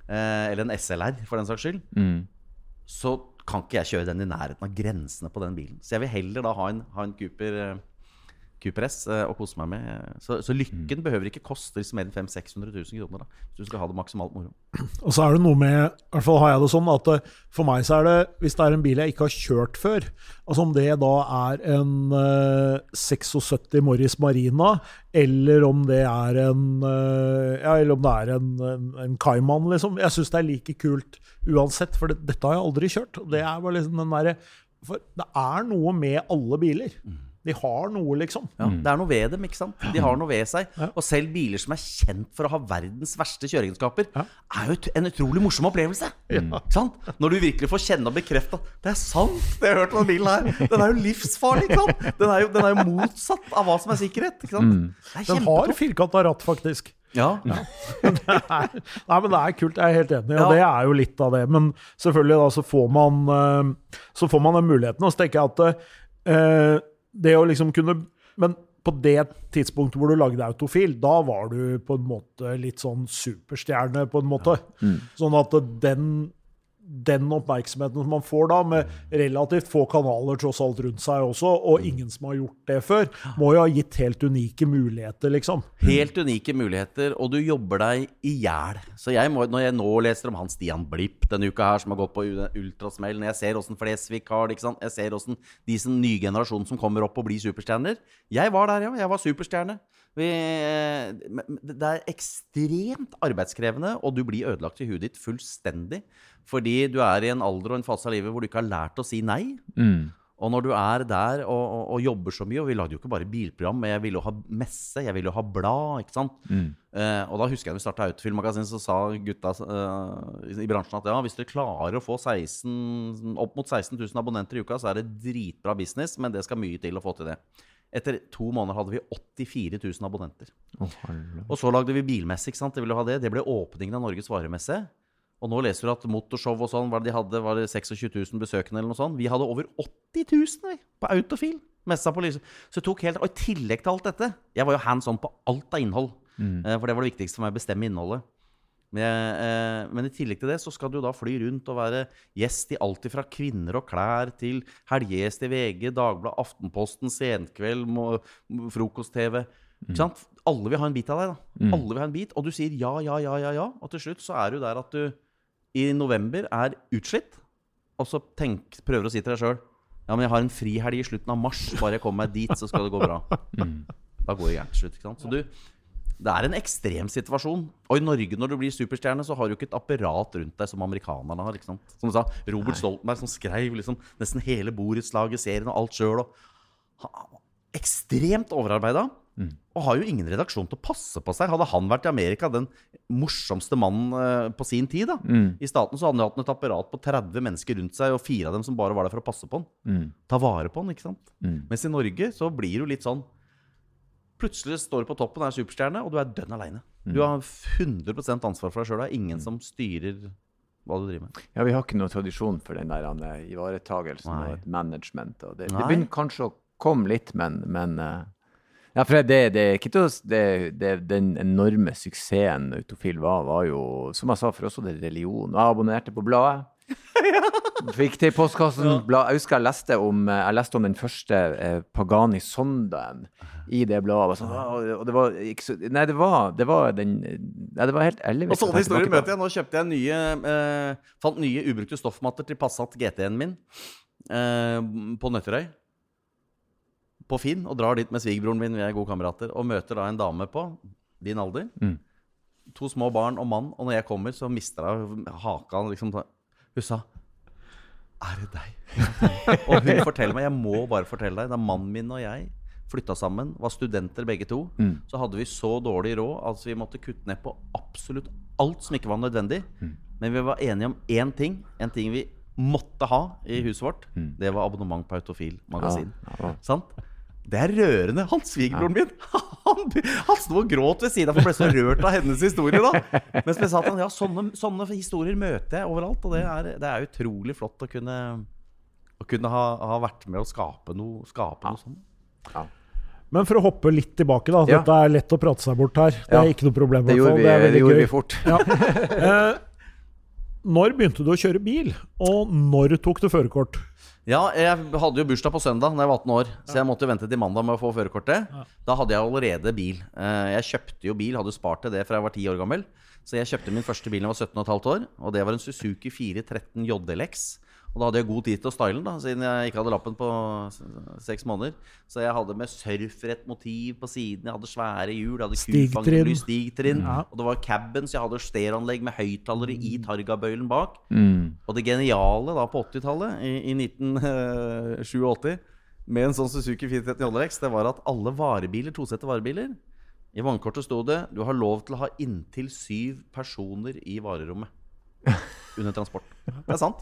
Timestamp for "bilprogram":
113.26-113.80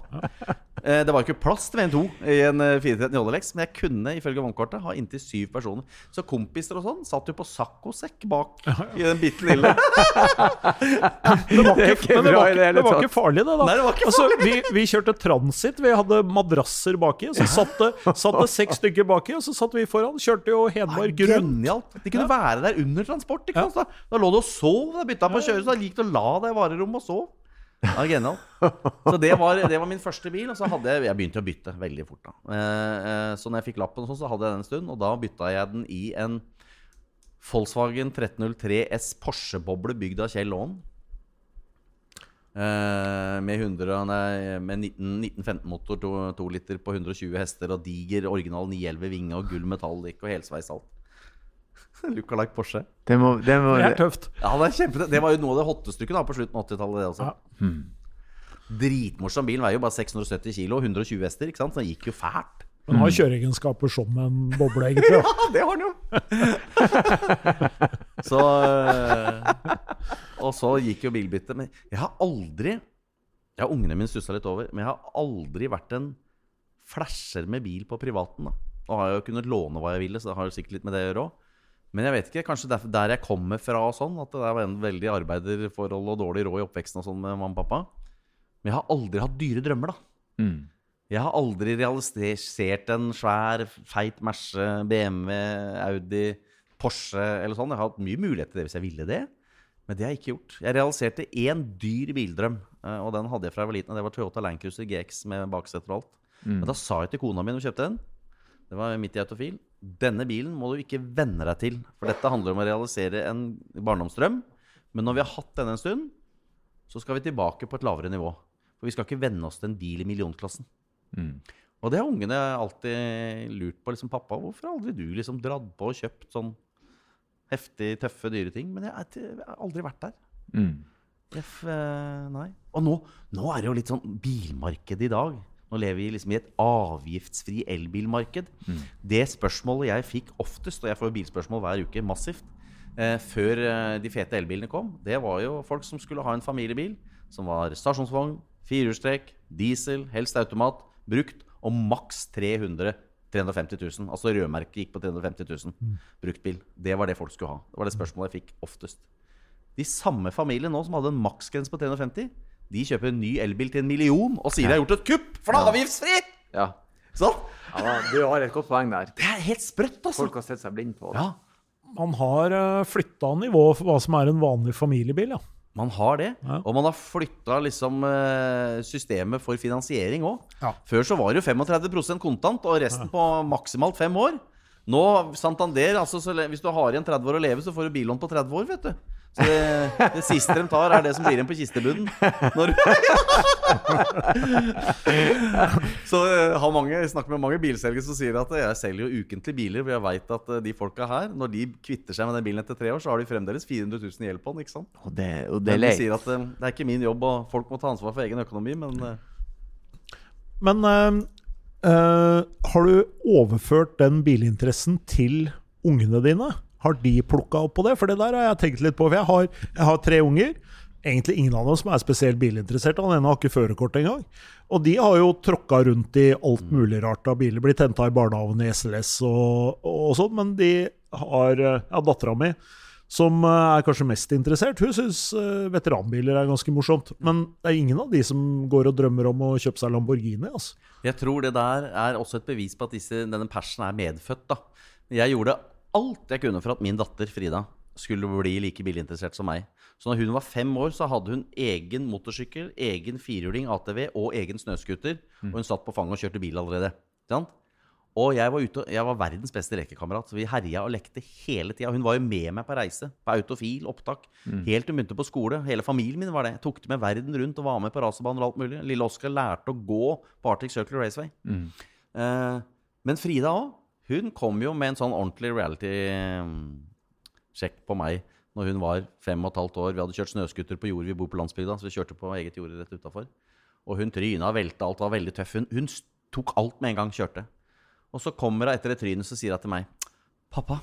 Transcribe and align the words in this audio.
Eh, 0.86 1.02
det 1.08 1.14
var 1.14 1.24
ikke 1.24 1.38
plass 1.42 1.68
til 1.74 1.80
VN2 1.82 2.02
i 2.30 2.36
en 2.46 2.62
413 2.62 3.08
eh, 3.08 3.16
Jollex, 3.18 3.48
men 3.56 3.64
jeg 3.66 3.72
kunne 3.80 4.12
ifølge 4.20 4.44
vognkortet 4.44 4.84
ha 4.84 4.94
inntil 4.94 5.22
syv 5.22 5.48
personer. 5.56 6.02
Så 6.14 6.22
kompiser 6.28 6.78
og 6.78 6.86
sånn 6.86 7.08
satt 7.08 7.32
jo 7.32 7.36
på 7.38 7.46
saccosekk 7.48 8.28
bak 8.30 8.66
i 8.94 9.06
den 9.06 9.18
bitte 9.22 9.48
lille. 9.48 9.72
det 11.50 11.64
var 11.66 11.82
ikke, 11.88 12.20
men 12.20 12.28
det 12.28 12.36
var 12.36 12.52
ikke, 12.52 12.70
det 12.78 12.84
var 12.86 13.00
ikke 13.00 13.14
farlig, 13.16 13.46
det. 13.48 13.56
da 13.56 13.70
Nei, 13.70 13.78
det 13.80 13.86
var 13.88 13.98
ikke 13.98 14.12
altså, 14.12 14.28
vi, 14.44 14.54
vi, 14.78 14.86
kjørte 14.92 15.16
transit. 15.26 15.82
Vi 15.82 15.96
hadde 15.96 16.22
madrasser 16.38 17.00
baki. 17.02 17.32
Så 17.38 17.48
satt 17.56 17.74
det, 17.82 17.92
satt 18.12 18.38
det 18.38 18.52
seks 18.54 18.82
stykker 18.82 19.08
baki, 19.10 19.40
og 19.40 19.46
så 19.46 19.56
satt 19.58 19.74
vi 19.78 19.88
foran. 19.90 20.22
Kjørte 20.22 20.54
jo 20.54 20.68
Hedmark 20.70 21.16
rundt. 21.24 21.34
Genialt. 21.34 21.98
De 22.04 22.14
kunne 22.14 22.30
være 22.30 22.62
der 22.68 22.84
under 22.84 23.10
transport. 23.10 23.50
Da, 23.56 23.88
da 23.88 24.22
lå 24.22 24.30
du 24.34 24.40
og 24.44 24.46
sov. 24.46 24.94
Da 25.00 25.08
bytta 25.08 25.32
på 25.32 25.42
å 25.42 25.48
kjøre, 25.50 25.64
så 25.64 25.74
da 25.74 25.80
gikk 25.82 25.98
du 25.98 26.06
og 26.06 26.14
la 26.14 26.28
deg 26.46 26.54
i 26.54 26.60
varerommet 26.60 27.02
og 27.02 27.08
sov. 27.08 27.26
Ja. 27.86 28.34
Så 29.12 29.18
det 29.22 29.32
var, 29.38 29.60
det 29.62 29.78
var, 29.78 29.88
min 29.90 30.02
første 30.02 30.32
bil. 30.34 30.50
Og 30.50 30.58
så 30.58 30.70
hadde 30.72 30.92
jeg 30.92 31.06
Jeg 31.08 31.18
begynte 31.20 31.42
å 31.42 31.46
bytte 31.46 31.76
veldig 31.80 32.08
fort. 32.10 32.26
da 32.26 32.34
eh, 32.56 32.98
eh, 33.12 33.36
Så 33.40 33.52
når 33.52 33.62
jeg 33.62 33.72
fikk 33.72 33.84
lappen, 33.84 34.08
sånn, 34.10 34.20
så 34.24 34.32
hadde 34.32 34.48
jeg 34.48 34.56
den 34.56 34.64
en 34.64 34.70
stund. 34.70 34.92
Og 34.92 35.00
da 35.04 35.14
bytta 35.22 35.54
jeg 35.54 35.72
den 35.76 35.88
i 35.92 36.04
en 36.18 36.42
Volkswagen 37.46 38.10
1303 38.10 38.88
S 38.96 39.14
Porsche-boble 39.22 39.94
bygd 40.02 40.24
av 40.26 40.32
Kjell 40.34 40.50
Laaen. 40.50 40.80
Eh, 42.56 43.38
med, 43.44 43.60
100, 43.60 43.98
nei, 44.08 44.60
med 44.64 44.86
1915-motor, 44.88 46.32
2 46.40 46.46
liter 46.56 46.80
på 46.80 46.94
120 46.96 47.36
hester 47.36 47.74
og 47.76 47.84
diger 47.84 48.30
original 48.30 48.70
911 48.72 49.12
vinge 49.12 49.36
og 49.36 49.50
gull 49.52 49.68
metallic 49.68 50.24
og 50.24 50.32
helsveis 50.32 50.72
alt. 50.72 50.95
Lookalike 52.14 52.56
Porsche. 52.56 52.84
Det, 53.08 53.18
må, 53.22 53.36
det, 53.44 53.58
må, 53.64 53.76
det, 53.80 53.92
er 53.92 53.98
tøft. 54.00 54.30
Ja, 54.42 54.54
det, 54.60 54.70
er 54.70 54.78
kjempe, 54.80 55.08
det 55.12 55.22
var 55.24 55.36
jo 55.36 55.42
noe 55.42 55.56
av 55.56 55.62
det 55.62 55.68
hotteste 55.70 56.08
på 56.08 56.38
slutten 56.38 56.56
av 56.56 56.66
80-tallet. 56.66 57.00
det 57.02 57.10
også. 57.10 57.30
Ja. 57.30 57.60
Hmm. 57.62 57.82
Dritmorsom 58.82 59.50
bil. 59.50 59.62
Veier 59.62 59.78
jo 59.78 59.84
bare 59.84 59.96
670 59.98 60.56
kilo, 60.60 60.80
120 60.82 61.26
hester. 61.26 61.52
ikke 61.52 61.64
sant? 61.64 61.76
Så 61.76 61.84
den 61.84 61.92
gikk 61.92 62.10
jo 62.10 62.16
fælt. 62.16 62.66
Den 62.86 63.00
har 63.02 63.14
kjøreegenskaper 63.18 63.90
som 63.90 64.18
en 64.22 64.42
boble, 64.60 64.92
egentlig. 64.92 65.18
ja, 65.18 65.48
det 65.54 65.64
har 65.66 65.80
den 65.80 65.88
jo! 65.88 65.94
så 68.30 68.42
øh, 68.46 69.56
Og 70.46 70.52
så 70.54 70.76
gikk 70.86 71.08
jo 71.08 71.14
bilbyttet. 71.16 71.58
Men 71.58 71.72
jeg 71.90 72.02
har 72.04 72.14
aldri 72.22 72.76
ja, 73.56 73.66
ungene 73.66 73.98
mine 73.98 74.12
stussa 74.12 74.36
litt 74.36 74.46
over, 74.50 74.70
men 74.72 74.84
jeg 74.84 74.92
har 74.92 75.18
aldri 75.18 75.70
vært 75.72 75.98
en 75.98 76.12
flasher 76.86 77.48
med 77.50 77.66
bil 77.66 77.88
på 77.90 77.98
privaten. 78.02 78.52
da 78.52 78.54
Nå 78.86 79.00
har 79.00 79.10
jeg 79.10 79.18
jo 79.18 79.26
kunnet 79.32 79.50
låne 79.50 79.82
hva 79.82 79.96
jeg 79.96 80.06
ville, 80.06 80.22
så 80.22 80.30
det 80.30 80.38
har 80.38 80.54
sikkert 80.54 80.78
litt 80.78 80.86
med 80.86 80.94
det 80.94 81.02
å 81.02 81.08
gjøre 81.10 81.26
òg. 81.26 81.45
Men 81.96 82.10
jeg 82.10 82.16
vet 82.18 82.30
ikke, 82.30 82.48
kanskje 82.50 82.70
derfor 82.74 82.92
der 82.92 83.14
jeg 83.14 83.24
kommer 83.24 83.62
fra 83.62 83.80
og 83.88 83.94
sånn, 83.96 84.18
at 84.20 84.34
det 84.34 84.44
er 84.44 84.58
en 84.66 84.74
veldig 84.84 85.12
arbeiderforhold 85.14 86.10
og 86.12 86.18
dårlig 86.20 86.44
råd 86.44 86.60
i 86.60 86.66
oppveksten 86.66 87.00
og 87.00 87.06
sånn 87.08 87.22
med 87.24 87.38
mamma 87.40 87.54
og 87.54 87.62
pappa. 87.62 87.80
Men 88.60 88.72
jeg 88.72 88.76
har 88.76 88.90
aldri 88.92 89.22
hatt 89.24 89.38
dyre 89.40 89.64
drømmer, 89.64 89.94
da. 89.94 90.44
Mm. 90.44 90.58
Jeg 91.14 91.22
har 91.22 91.38
aldri 91.38 91.76
realisert 91.80 92.90
en 92.92 93.12
svær, 93.16 93.64
feit 93.88 94.20
Merce, 94.26 94.66
BMW, 94.90 95.38
Audi, 95.86 96.26
Porsche 96.82 97.24
eller 97.46 97.56
sånn. 97.56 97.72
Jeg 97.72 97.80
har 97.80 97.92
hatt 97.92 98.02
mye 98.04 98.20
mulighet 98.26 98.52
til 98.52 98.60
det 98.60 98.66
hvis 98.68 98.76
jeg 98.76 98.86
ville 98.88 99.08
det. 99.08 99.22
Men 99.86 99.96
det 99.96 100.06
har 100.08 100.12
jeg 100.12 100.20
ikke 100.20 100.34
gjort. 100.34 100.58
Jeg 100.66 100.76
realiserte 100.76 101.28
én 101.46 101.62
dyr 101.80 102.12
bildrøm, 102.18 102.58
eh, 102.82 103.00
og 103.06 103.14
den 103.16 103.30
hadde 103.32 103.48
jeg 103.48 103.56
fra 103.56 103.64
jeg 103.64 103.72
var 103.72 103.78
liten. 103.78 103.96
Det 103.96 104.04
var 104.08 104.16
Toyota 104.18 104.44
Landcruiser 104.44 104.90
GX 104.90 105.24
med 105.32 105.46
bakseter 105.54 105.94
og 105.94 106.02
alt. 106.02 106.12
Mm. 106.42 106.58
Men 106.58 106.68
da 106.68 106.76
sa 106.76 107.00
jeg 107.06 107.14
til 107.14 107.22
kona 107.22 107.46
mi 107.46 107.56
vi 107.56 107.64
kjøpte 107.64 107.88
den 107.88 108.02
Det 108.76 108.82
var 108.82 108.98
midt 109.00 109.16
i 109.16 109.22
autofil. 109.22 109.60
Denne 109.80 110.26
bilen 110.28 110.52
må 110.60 110.74
du 110.74 110.82
ikke 110.82 111.00
venne 111.00 111.46
deg 111.48 111.60
til. 111.62 111.76
For 111.96 112.12
dette 112.12 112.32
handler 112.32 112.52
om 112.52 112.60
å 112.60 112.66
realisere 112.68 113.22
en 113.30 113.46
barndomsdrøm. 113.72 114.42
Men 114.92 115.08
når 115.08 115.16
vi 115.16 115.24
har 115.24 115.32
hatt 115.32 115.54
denne 115.56 115.76
en 115.78 115.80
stund, 115.80 116.10
så 116.92 117.00
skal 117.00 117.16
vi 117.16 117.24
tilbake 117.30 117.70
på 117.72 117.80
et 117.80 117.86
lavere 117.88 118.12
nivå. 118.12 118.34
For 118.76 118.90
vi 118.90 118.92
skal 118.92 119.08
ikke 119.08 119.22
venne 119.22 119.48
oss 119.48 119.62
til 119.62 119.70
en 119.70 119.78
bil 119.80 120.04
i 120.04 120.10
millionklassen. 120.10 120.68
Mm. 121.16 121.40
Og 121.80 121.94
det 121.94 122.02
har 122.02 122.12
ungene 122.12 122.42
alltid 122.58 123.56
lurt 123.56 123.80
på. 123.80 123.96
liksom, 123.96 124.12
'Pappa, 124.12 124.36
hvorfor 124.44 124.68
har 124.68 124.76
aldri 124.76 124.92
du 124.92 125.08
liksom 125.16 125.40
dratt 125.40 125.72
på 125.80 125.94
og 125.94 125.96
kjøpt 125.96 126.36
sånn 126.36 126.52
heftig, 127.48 127.96
tøffe, 128.04 128.28
dyre 128.28 128.52
ting?' 128.52 128.76
Men 128.76 128.90
jeg, 128.92 129.08
jeg 129.16 129.40
har 129.40 129.56
aldri 129.56 129.88
vært 129.88 130.04
der. 130.04 130.16
Mm. 130.52 130.84
F, 131.40 131.64
eh, 131.64 132.28
nei. 132.36 132.50
Og 132.76 132.84
nå, 132.84 133.00
nå, 133.32 133.52
er 133.56 133.62
det 133.62 133.72
jo 133.72 133.80
litt 133.80 133.92
sånn 133.96 134.20
bilmarked 134.20 135.00
i 135.00 135.12
dag. 135.16 135.40
Nå 135.76 135.82
lever 135.84 135.98
vi 136.00 136.10
liksom 136.16 136.32
i 136.32 136.38
et 136.40 136.48
avgiftsfri 136.62 137.66
elbilmarked. 137.68 138.48
Mm. 138.64 138.78
Det 139.12 139.24
spørsmålet 139.34 139.90
jeg 139.90 140.08
fikk 140.08 140.32
oftest, 140.40 140.86
og 140.86 140.92
jeg 140.94 141.00
får 141.02 141.12
bilspørsmål 141.18 141.64
hver 141.66 141.84
uke 141.84 142.04
massivt, 142.06 142.46
eh, 142.96 143.18
før 143.20 143.60
eh, 143.60 143.98
de 144.00 144.12
fete 144.14 144.40
elbilene 144.40 144.72
kom, 144.72 144.94
det 145.04 145.20
var 145.20 145.42
jo 145.44 145.60
folk 145.68 145.84
som 145.84 146.00
skulle 146.00 146.24
ha 146.24 146.38
en 146.38 146.46
familiebil 146.46 146.96
som 147.34 147.52
var 147.52 147.76
stasjonsvogn, 147.76 148.38
firehjulstrekk, 148.70 149.34
diesel, 149.52 150.08
helst 150.16 150.40
automat, 150.40 150.80
brukt 151.10 151.44
og 151.60 151.76
maks 151.76 152.30
300 152.32 152.96
350 153.36 154.00
000. 154.00 154.10
Altså 154.16 154.32
rødmerket 154.32 154.80
gikk 154.80 154.94
på 154.94 155.02
350 155.04 155.50
000. 155.50 155.76
Mm. 155.76 155.98
Bruktbil. 156.24 156.62
Det 156.80 156.96
var 156.96 157.10
det 157.10 157.18
folk 157.20 157.34
skulle 157.34 157.52
ha. 157.52 157.60
Det 157.68 157.82
var 157.82 157.90
det 157.90 157.96
spørsmålet 157.98 158.34
jeg 158.34 158.46
fikk 158.46 158.56
oftest. 158.64 159.02
De 159.76 159.84
samme 159.84 160.32
familiene 160.32 160.72
nå 160.72 160.84
som 160.88 160.96
hadde 160.96 161.12
en 161.12 161.20
maksgrense 161.20 161.72
på 161.72 161.80
350, 161.82 162.30
de 162.74 162.86
kjøper 162.90 163.12
en 163.12 163.22
ny 163.22 163.36
elbil 163.44 163.72
til 163.74 163.84
en 163.84 163.90
million 163.90 164.38
og 164.42 164.54
sier 164.54 164.70
de 164.70 164.76
har 164.76 164.82
gjort 164.82 164.98
et 164.98 165.08
kupp, 165.12 165.32
for 165.46 165.54
det 165.56 165.62
er 165.62 165.72
avgiftsfri! 165.72 166.20
Ja. 166.56 166.68
Sånn? 167.16 167.36
Ja, 167.76 167.98
du 168.12 168.22
har 168.24 168.44
et 168.44 168.54
godt 168.56 168.70
poeng 168.70 168.92
der. 168.92 169.10
Det 169.16 169.26
er 169.28 169.42
helt 169.50 169.64
sprøtt, 169.64 170.00
altså. 170.02 170.22
Folk 170.24 170.38
har 170.40 170.46
sett 170.48 170.62
seg 170.62 170.76
blind 170.76 170.96
på 171.00 171.12
det. 171.12 171.22
Ja. 171.22 171.34
Man 171.96 172.16
har 172.20 172.56
uh, 172.56 172.88
flytta 172.88 173.36
nivået 173.40 173.80
for 173.80 173.88
hva 173.88 174.00
som 174.04 174.18
er 174.20 174.32
en 174.32 174.42
vanlig 174.42 174.76
familiebil, 174.76 175.36
ja. 175.36 175.42
Man 175.76 175.92
har 175.92 176.20
det. 176.22 176.30
Ja. 176.40 176.62
Og 176.64 176.76
man 176.76 176.88
har 176.88 176.96
flytta 176.96 177.60
liksom 177.66 178.04
uh, 178.08 178.80
systemet 178.88 179.44
for 179.44 179.60
finansiering 179.60 180.24
òg. 180.28 180.44
Ja. 180.62 180.72
Før 180.88 181.08
så 181.08 181.18
var 181.20 181.34
det 181.36 181.44
jo 181.44 181.50
35% 181.52 182.22
kontant 182.24 182.68
og 182.68 182.80
resten 182.84 183.12
på 183.12 183.26
maksimalt 183.48 184.00
fem 184.00 184.16
år. 184.20 184.40
Nå, 184.92 185.02
Santander, 185.36 185.98
altså, 186.00 186.22
hvis 186.22 186.64
du 186.64 186.70
har 186.72 186.96
igjen 186.96 187.06
30 187.06 187.32
år 187.32 187.40
å 187.40 187.44
leve, 187.44 187.64
så 187.66 187.74
får 187.76 187.90
du 187.90 187.96
billån 187.98 188.22
på 188.22 188.30
30 188.32 188.56
år, 188.60 188.68
vet 188.70 188.88
du. 188.88 189.15
Så 189.36 189.44
det, 189.44 189.92
det, 190.16 190.22
siste 190.24 190.54
de 190.56 190.64
tar, 190.72 190.94
er 190.96 191.02
det 191.04 191.12
som 191.18 191.26
blir 191.26 191.36
igjen 191.36 191.50
på 191.50 191.58
kistebunnen. 191.60 192.06
Når... 192.56 192.72
så 196.12 196.22
jeg, 196.30 196.46
har 196.64 196.72
mange, 196.72 196.94
jeg 196.94 197.10
snakker 197.12 197.36
med 197.36 197.42
mange 197.44 197.60
bilselgere 197.60 198.06
som 198.06 198.16
sier 198.16 198.38
at 198.40 198.54
jeg 198.62 198.78
selger 198.80 199.04
jo 199.04 199.26
ukentlig 199.26 199.54
biler. 199.58 199.84
For 199.84 199.92
jeg 199.92 200.04
veit 200.08 200.32
at 200.38 200.46
eh, 200.56 200.64
de 200.70 200.74
folka 200.80 201.04
her, 201.12 201.28
når 201.36 201.52
de 201.52 201.68
kvitter 201.84 202.16
seg 202.16 202.24
med 202.30 202.40
den 202.40 202.48
bilen 202.48 202.64
etter 202.64 202.80
tre 202.80 202.96
år, 202.96 203.04
så 203.04 203.12
har 203.12 203.20
de 203.20 203.28
fremdeles 203.28 203.68
400 203.68 204.08
000 204.08 204.24
i 204.24 204.32
gjeld 204.32 204.44
på 204.46 204.56
den. 204.56 204.64
ikke 204.64 204.76
sant? 204.78 204.92
Og 205.04 205.12
det, 205.20 205.32
og 205.52 205.60
det 205.68 205.76
de 205.84 205.92
sier 206.00 206.16
at 206.16 206.26
eh, 206.32 206.48
det 206.56 206.70
er 206.70 206.76
ikke 206.78 206.88
min 206.88 207.04
jobb, 207.04 207.28
og 207.28 207.52
folk 207.52 207.68
må 207.74 207.82
ta 207.82 207.92
ansvar 207.92 208.16
for 208.16 208.24
egen 208.24 208.40
økonomi, 208.46 208.78
men 208.86 209.04
eh. 209.04 209.18
Men 210.64 210.80
øh, 210.88 211.20
øh, 211.84 212.40
har 212.72 212.88
du 212.88 213.04
overført 213.28 214.00
den 214.00 214.24
bilinteressen 214.24 215.02
til 215.08 215.52
ungene 215.84 216.24
dine? 216.24 216.54
Har 216.84 216.98
de 217.02 217.14
plukka 217.26 217.64
opp 217.66 217.76
på 217.78 217.86
det? 217.88 217.96
For 218.00 218.10
det 218.12 218.18
der 218.20 218.36
har 218.38 218.50
jeg 218.50 218.62
tenkt 218.64 218.84
litt 218.86 218.98
på. 219.00 219.08
For 219.10 219.18
jeg 219.18 219.30
har, 219.30 219.48
jeg 219.72 219.88
har 219.90 220.02
tre 220.06 220.20
unger. 220.26 220.54
Egentlig 221.06 221.36
ingen 221.38 221.54
av 221.54 221.68
dem 221.70 221.78
som 221.78 221.92
er 221.94 222.02
spesielt 222.02 222.40
bilinteressert. 222.42 222.98
Han 223.02 223.14
ene 223.14 223.30
har 223.30 223.38
ikke 223.38 223.54
førerkort 223.54 223.98
engang. 224.02 224.24
Og 224.74 224.82
de 224.86 224.96
har 224.98 225.18
jo 225.22 225.34
tråkka 225.46 225.84
rundt 225.86 226.18
i 226.18 226.32
alt 226.34 226.72
mulig 226.74 227.04
rart 227.04 227.28
av 227.30 227.38
biler. 227.42 227.62
Blitt 227.62 227.84
henta 227.84 228.08
i 228.10 228.14
barnehagen 228.14 228.64
i 228.66 228.72
SLS 228.74 229.20
og, 229.28 229.86
og 229.86 230.16
sånn. 230.18 230.34
Men 230.38 230.56
de 230.58 230.72
har 231.16 231.62
Ja, 231.62 232.02
dattera 232.04 232.34
mi, 232.36 232.50
som 233.08 233.46
er 233.48 233.84
kanskje 233.86 234.08
mest 234.10 234.34
interessert, 234.36 234.82
hun 234.82 234.92
syns 234.98 235.20
eh, 235.38 235.68
veteranbiler 235.72 236.36
er 236.42 236.50
ganske 236.50 236.74
morsomt. 236.74 237.14
Men 237.24 237.44
det 237.62 237.70
er 237.72 237.78
ingen 237.80 238.02
av 238.02 238.10
de 238.12 238.24
som 238.26 238.66
går 238.72 238.90
og 238.90 238.98
drømmer 238.98 239.30
om 239.30 239.46
å 239.46 239.52
kjøpe 239.62 239.80
seg 239.80 239.94
Lamborghini. 239.94 240.50
Altså. 240.50 240.74
Jeg 241.06 241.16
tror 241.22 241.46
det 241.46 241.54
der 241.56 241.88
er 241.94 242.18
også 242.20 242.42
et 242.42 242.50
bevis 242.50 242.74
på 242.76 242.90
at 242.90 242.98
disse, 242.98 243.22
denne 243.30 243.48
persen 243.52 243.86
er 243.86 243.96
medfødt. 243.96 244.44
da. 244.50 244.58
Jeg 245.14 245.36
gjorde 245.36 245.60
alt 245.96 246.36
jeg 246.36 246.44
kunne 246.44 246.62
for 246.64 246.76
at 246.76 246.84
min 246.84 247.00
datter 247.00 247.30
Frida 247.32 247.64
skulle 247.96 248.28
bli 248.28 248.58
like 248.60 248.84
bilinteressert 248.84 249.38
som 249.38 249.48
meg. 249.48 249.66
Så 250.02 250.12
når 250.12 250.26
hun 250.26 250.34
var 250.36 250.44
fem 250.44 250.72
år, 250.78 250.92
så 250.92 251.08
hadde 251.08 251.32
hun 251.32 251.46
egen 251.56 252.10
motorsykkel, 252.12 252.74
egen 252.76 253.20
firhjuling, 253.22 253.70
ATV 253.72 254.10
og 254.12 254.34
egen 254.36 254.60
snøscooter. 254.60 255.22
Mm. 255.40 255.54
Og 255.54 255.62
hun 255.62 255.68
satt 255.68 255.86
på 255.86 255.96
fanget 255.96 256.18
og 256.18 256.26
kjørte 256.26 256.42
bil 256.44 256.60
allerede. 256.60 256.92
Og 258.16 258.32
jeg 258.32 258.52
var, 258.52 258.64
ute, 258.64 258.84
jeg 258.96 259.04
var 259.04 259.18
verdens 259.20 259.52
beste 259.52 259.76
lekekamerat. 259.76 260.30
Så 260.32 260.38
vi 260.38 260.46
herja 260.48 260.86
og 260.86 260.92
lekte 260.94 261.24
hele 261.24 261.76
tida. 261.76 261.92
Hun 261.92 262.04
var 262.04 262.16
jo 262.16 262.24
med 262.24 262.54
meg 262.56 262.68
på 262.68 262.76
reise. 262.78 263.10
På 263.28 263.34
autofil, 263.36 263.88
opptak. 263.92 264.30
Mm. 264.46 264.62
Helt 264.70 264.88
til 264.88 264.96
hun 264.96 265.02
begynte 265.02 265.18
på 265.20 265.28
skole. 265.28 265.60
Hele 265.68 265.84
familien 265.84 266.22
min 266.24 266.32
var 266.36 266.48
det. 266.48 266.54
Jeg 266.56 266.64
tok 266.64 266.80
det 266.84 266.92
med 266.92 267.04
verden 267.04 267.36
rundt 267.42 267.60
og 267.60 267.68
var 267.68 267.82
med 267.84 267.92
på 267.96 268.04
racerbaner 268.04 268.44
og 268.44 268.54
alt 268.54 268.62
mulig. 268.64 268.80
Lille 268.88 269.08
Oskar 269.08 269.36
lærte 269.36 269.72
å 269.72 269.76
gå 269.76 270.14
på 270.16 270.52
Arctic 270.52 270.76
Circle 270.76 271.04
Raceway. 271.04 271.32
Mm. 271.44 271.66
Eh, 272.16 272.62
men 273.08 273.20
Frida 273.20 273.52
òg. 273.52 273.74
Hun 274.12 274.30
kom 274.38 274.60
jo 274.62 274.72
med 274.78 274.94
en 274.94 275.00
sånn 275.00 275.16
ordentlig 275.16 275.50
reality-sjekk 275.56 277.78
på 277.90 277.94
meg 277.98 278.14
når 278.56 278.64
hun 278.72 278.80
var 278.84 279.00
fem 279.24 279.40
og 279.44 279.50
et 279.52 279.60
halvt 279.60 279.78
år. 279.82 279.92
Vi 279.96 280.02
hadde 280.04 280.16
kjørt 280.16 280.32
snøscooter 280.32 280.78
på 280.80 280.90
jord, 280.92 281.08
vi 281.10 281.18
bor 281.18 281.30
på 281.32 281.40
landsbygda, 281.40 281.74
så 281.80 281.86
vi 281.88 281.96
kjørte 281.96 282.20
på 282.20 282.36
eget 282.38 282.58
jord 282.60 282.72
rett 282.78 282.94
utafor. 282.94 283.26
Og 283.86 283.94
hun 284.00 284.14
tryna, 284.14 284.48
velta, 284.56 284.84
alt 284.88 285.02
var 285.04 285.12
veldig 285.14 285.34
tøff. 285.36 285.52
Hun, 285.60 285.68
hun, 285.74 285.88
tok 286.36 286.50
alt 286.60 286.78
med 286.84 286.90
en 286.92 287.00
gang, 287.00 287.12
kjørte. 287.16 287.44
Og 288.16 288.20
så 288.24 288.30
kommer 288.36 288.68
hun 288.68 288.76
etter 288.76 288.92
et 288.92 289.00
trynet 289.00 289.24
og 289.24 289.38
sier 289.40 289.54
hun 289.56 289.62
til 289.64 289.72
meg 289.72 289.84
Pappa, 290.52 290.76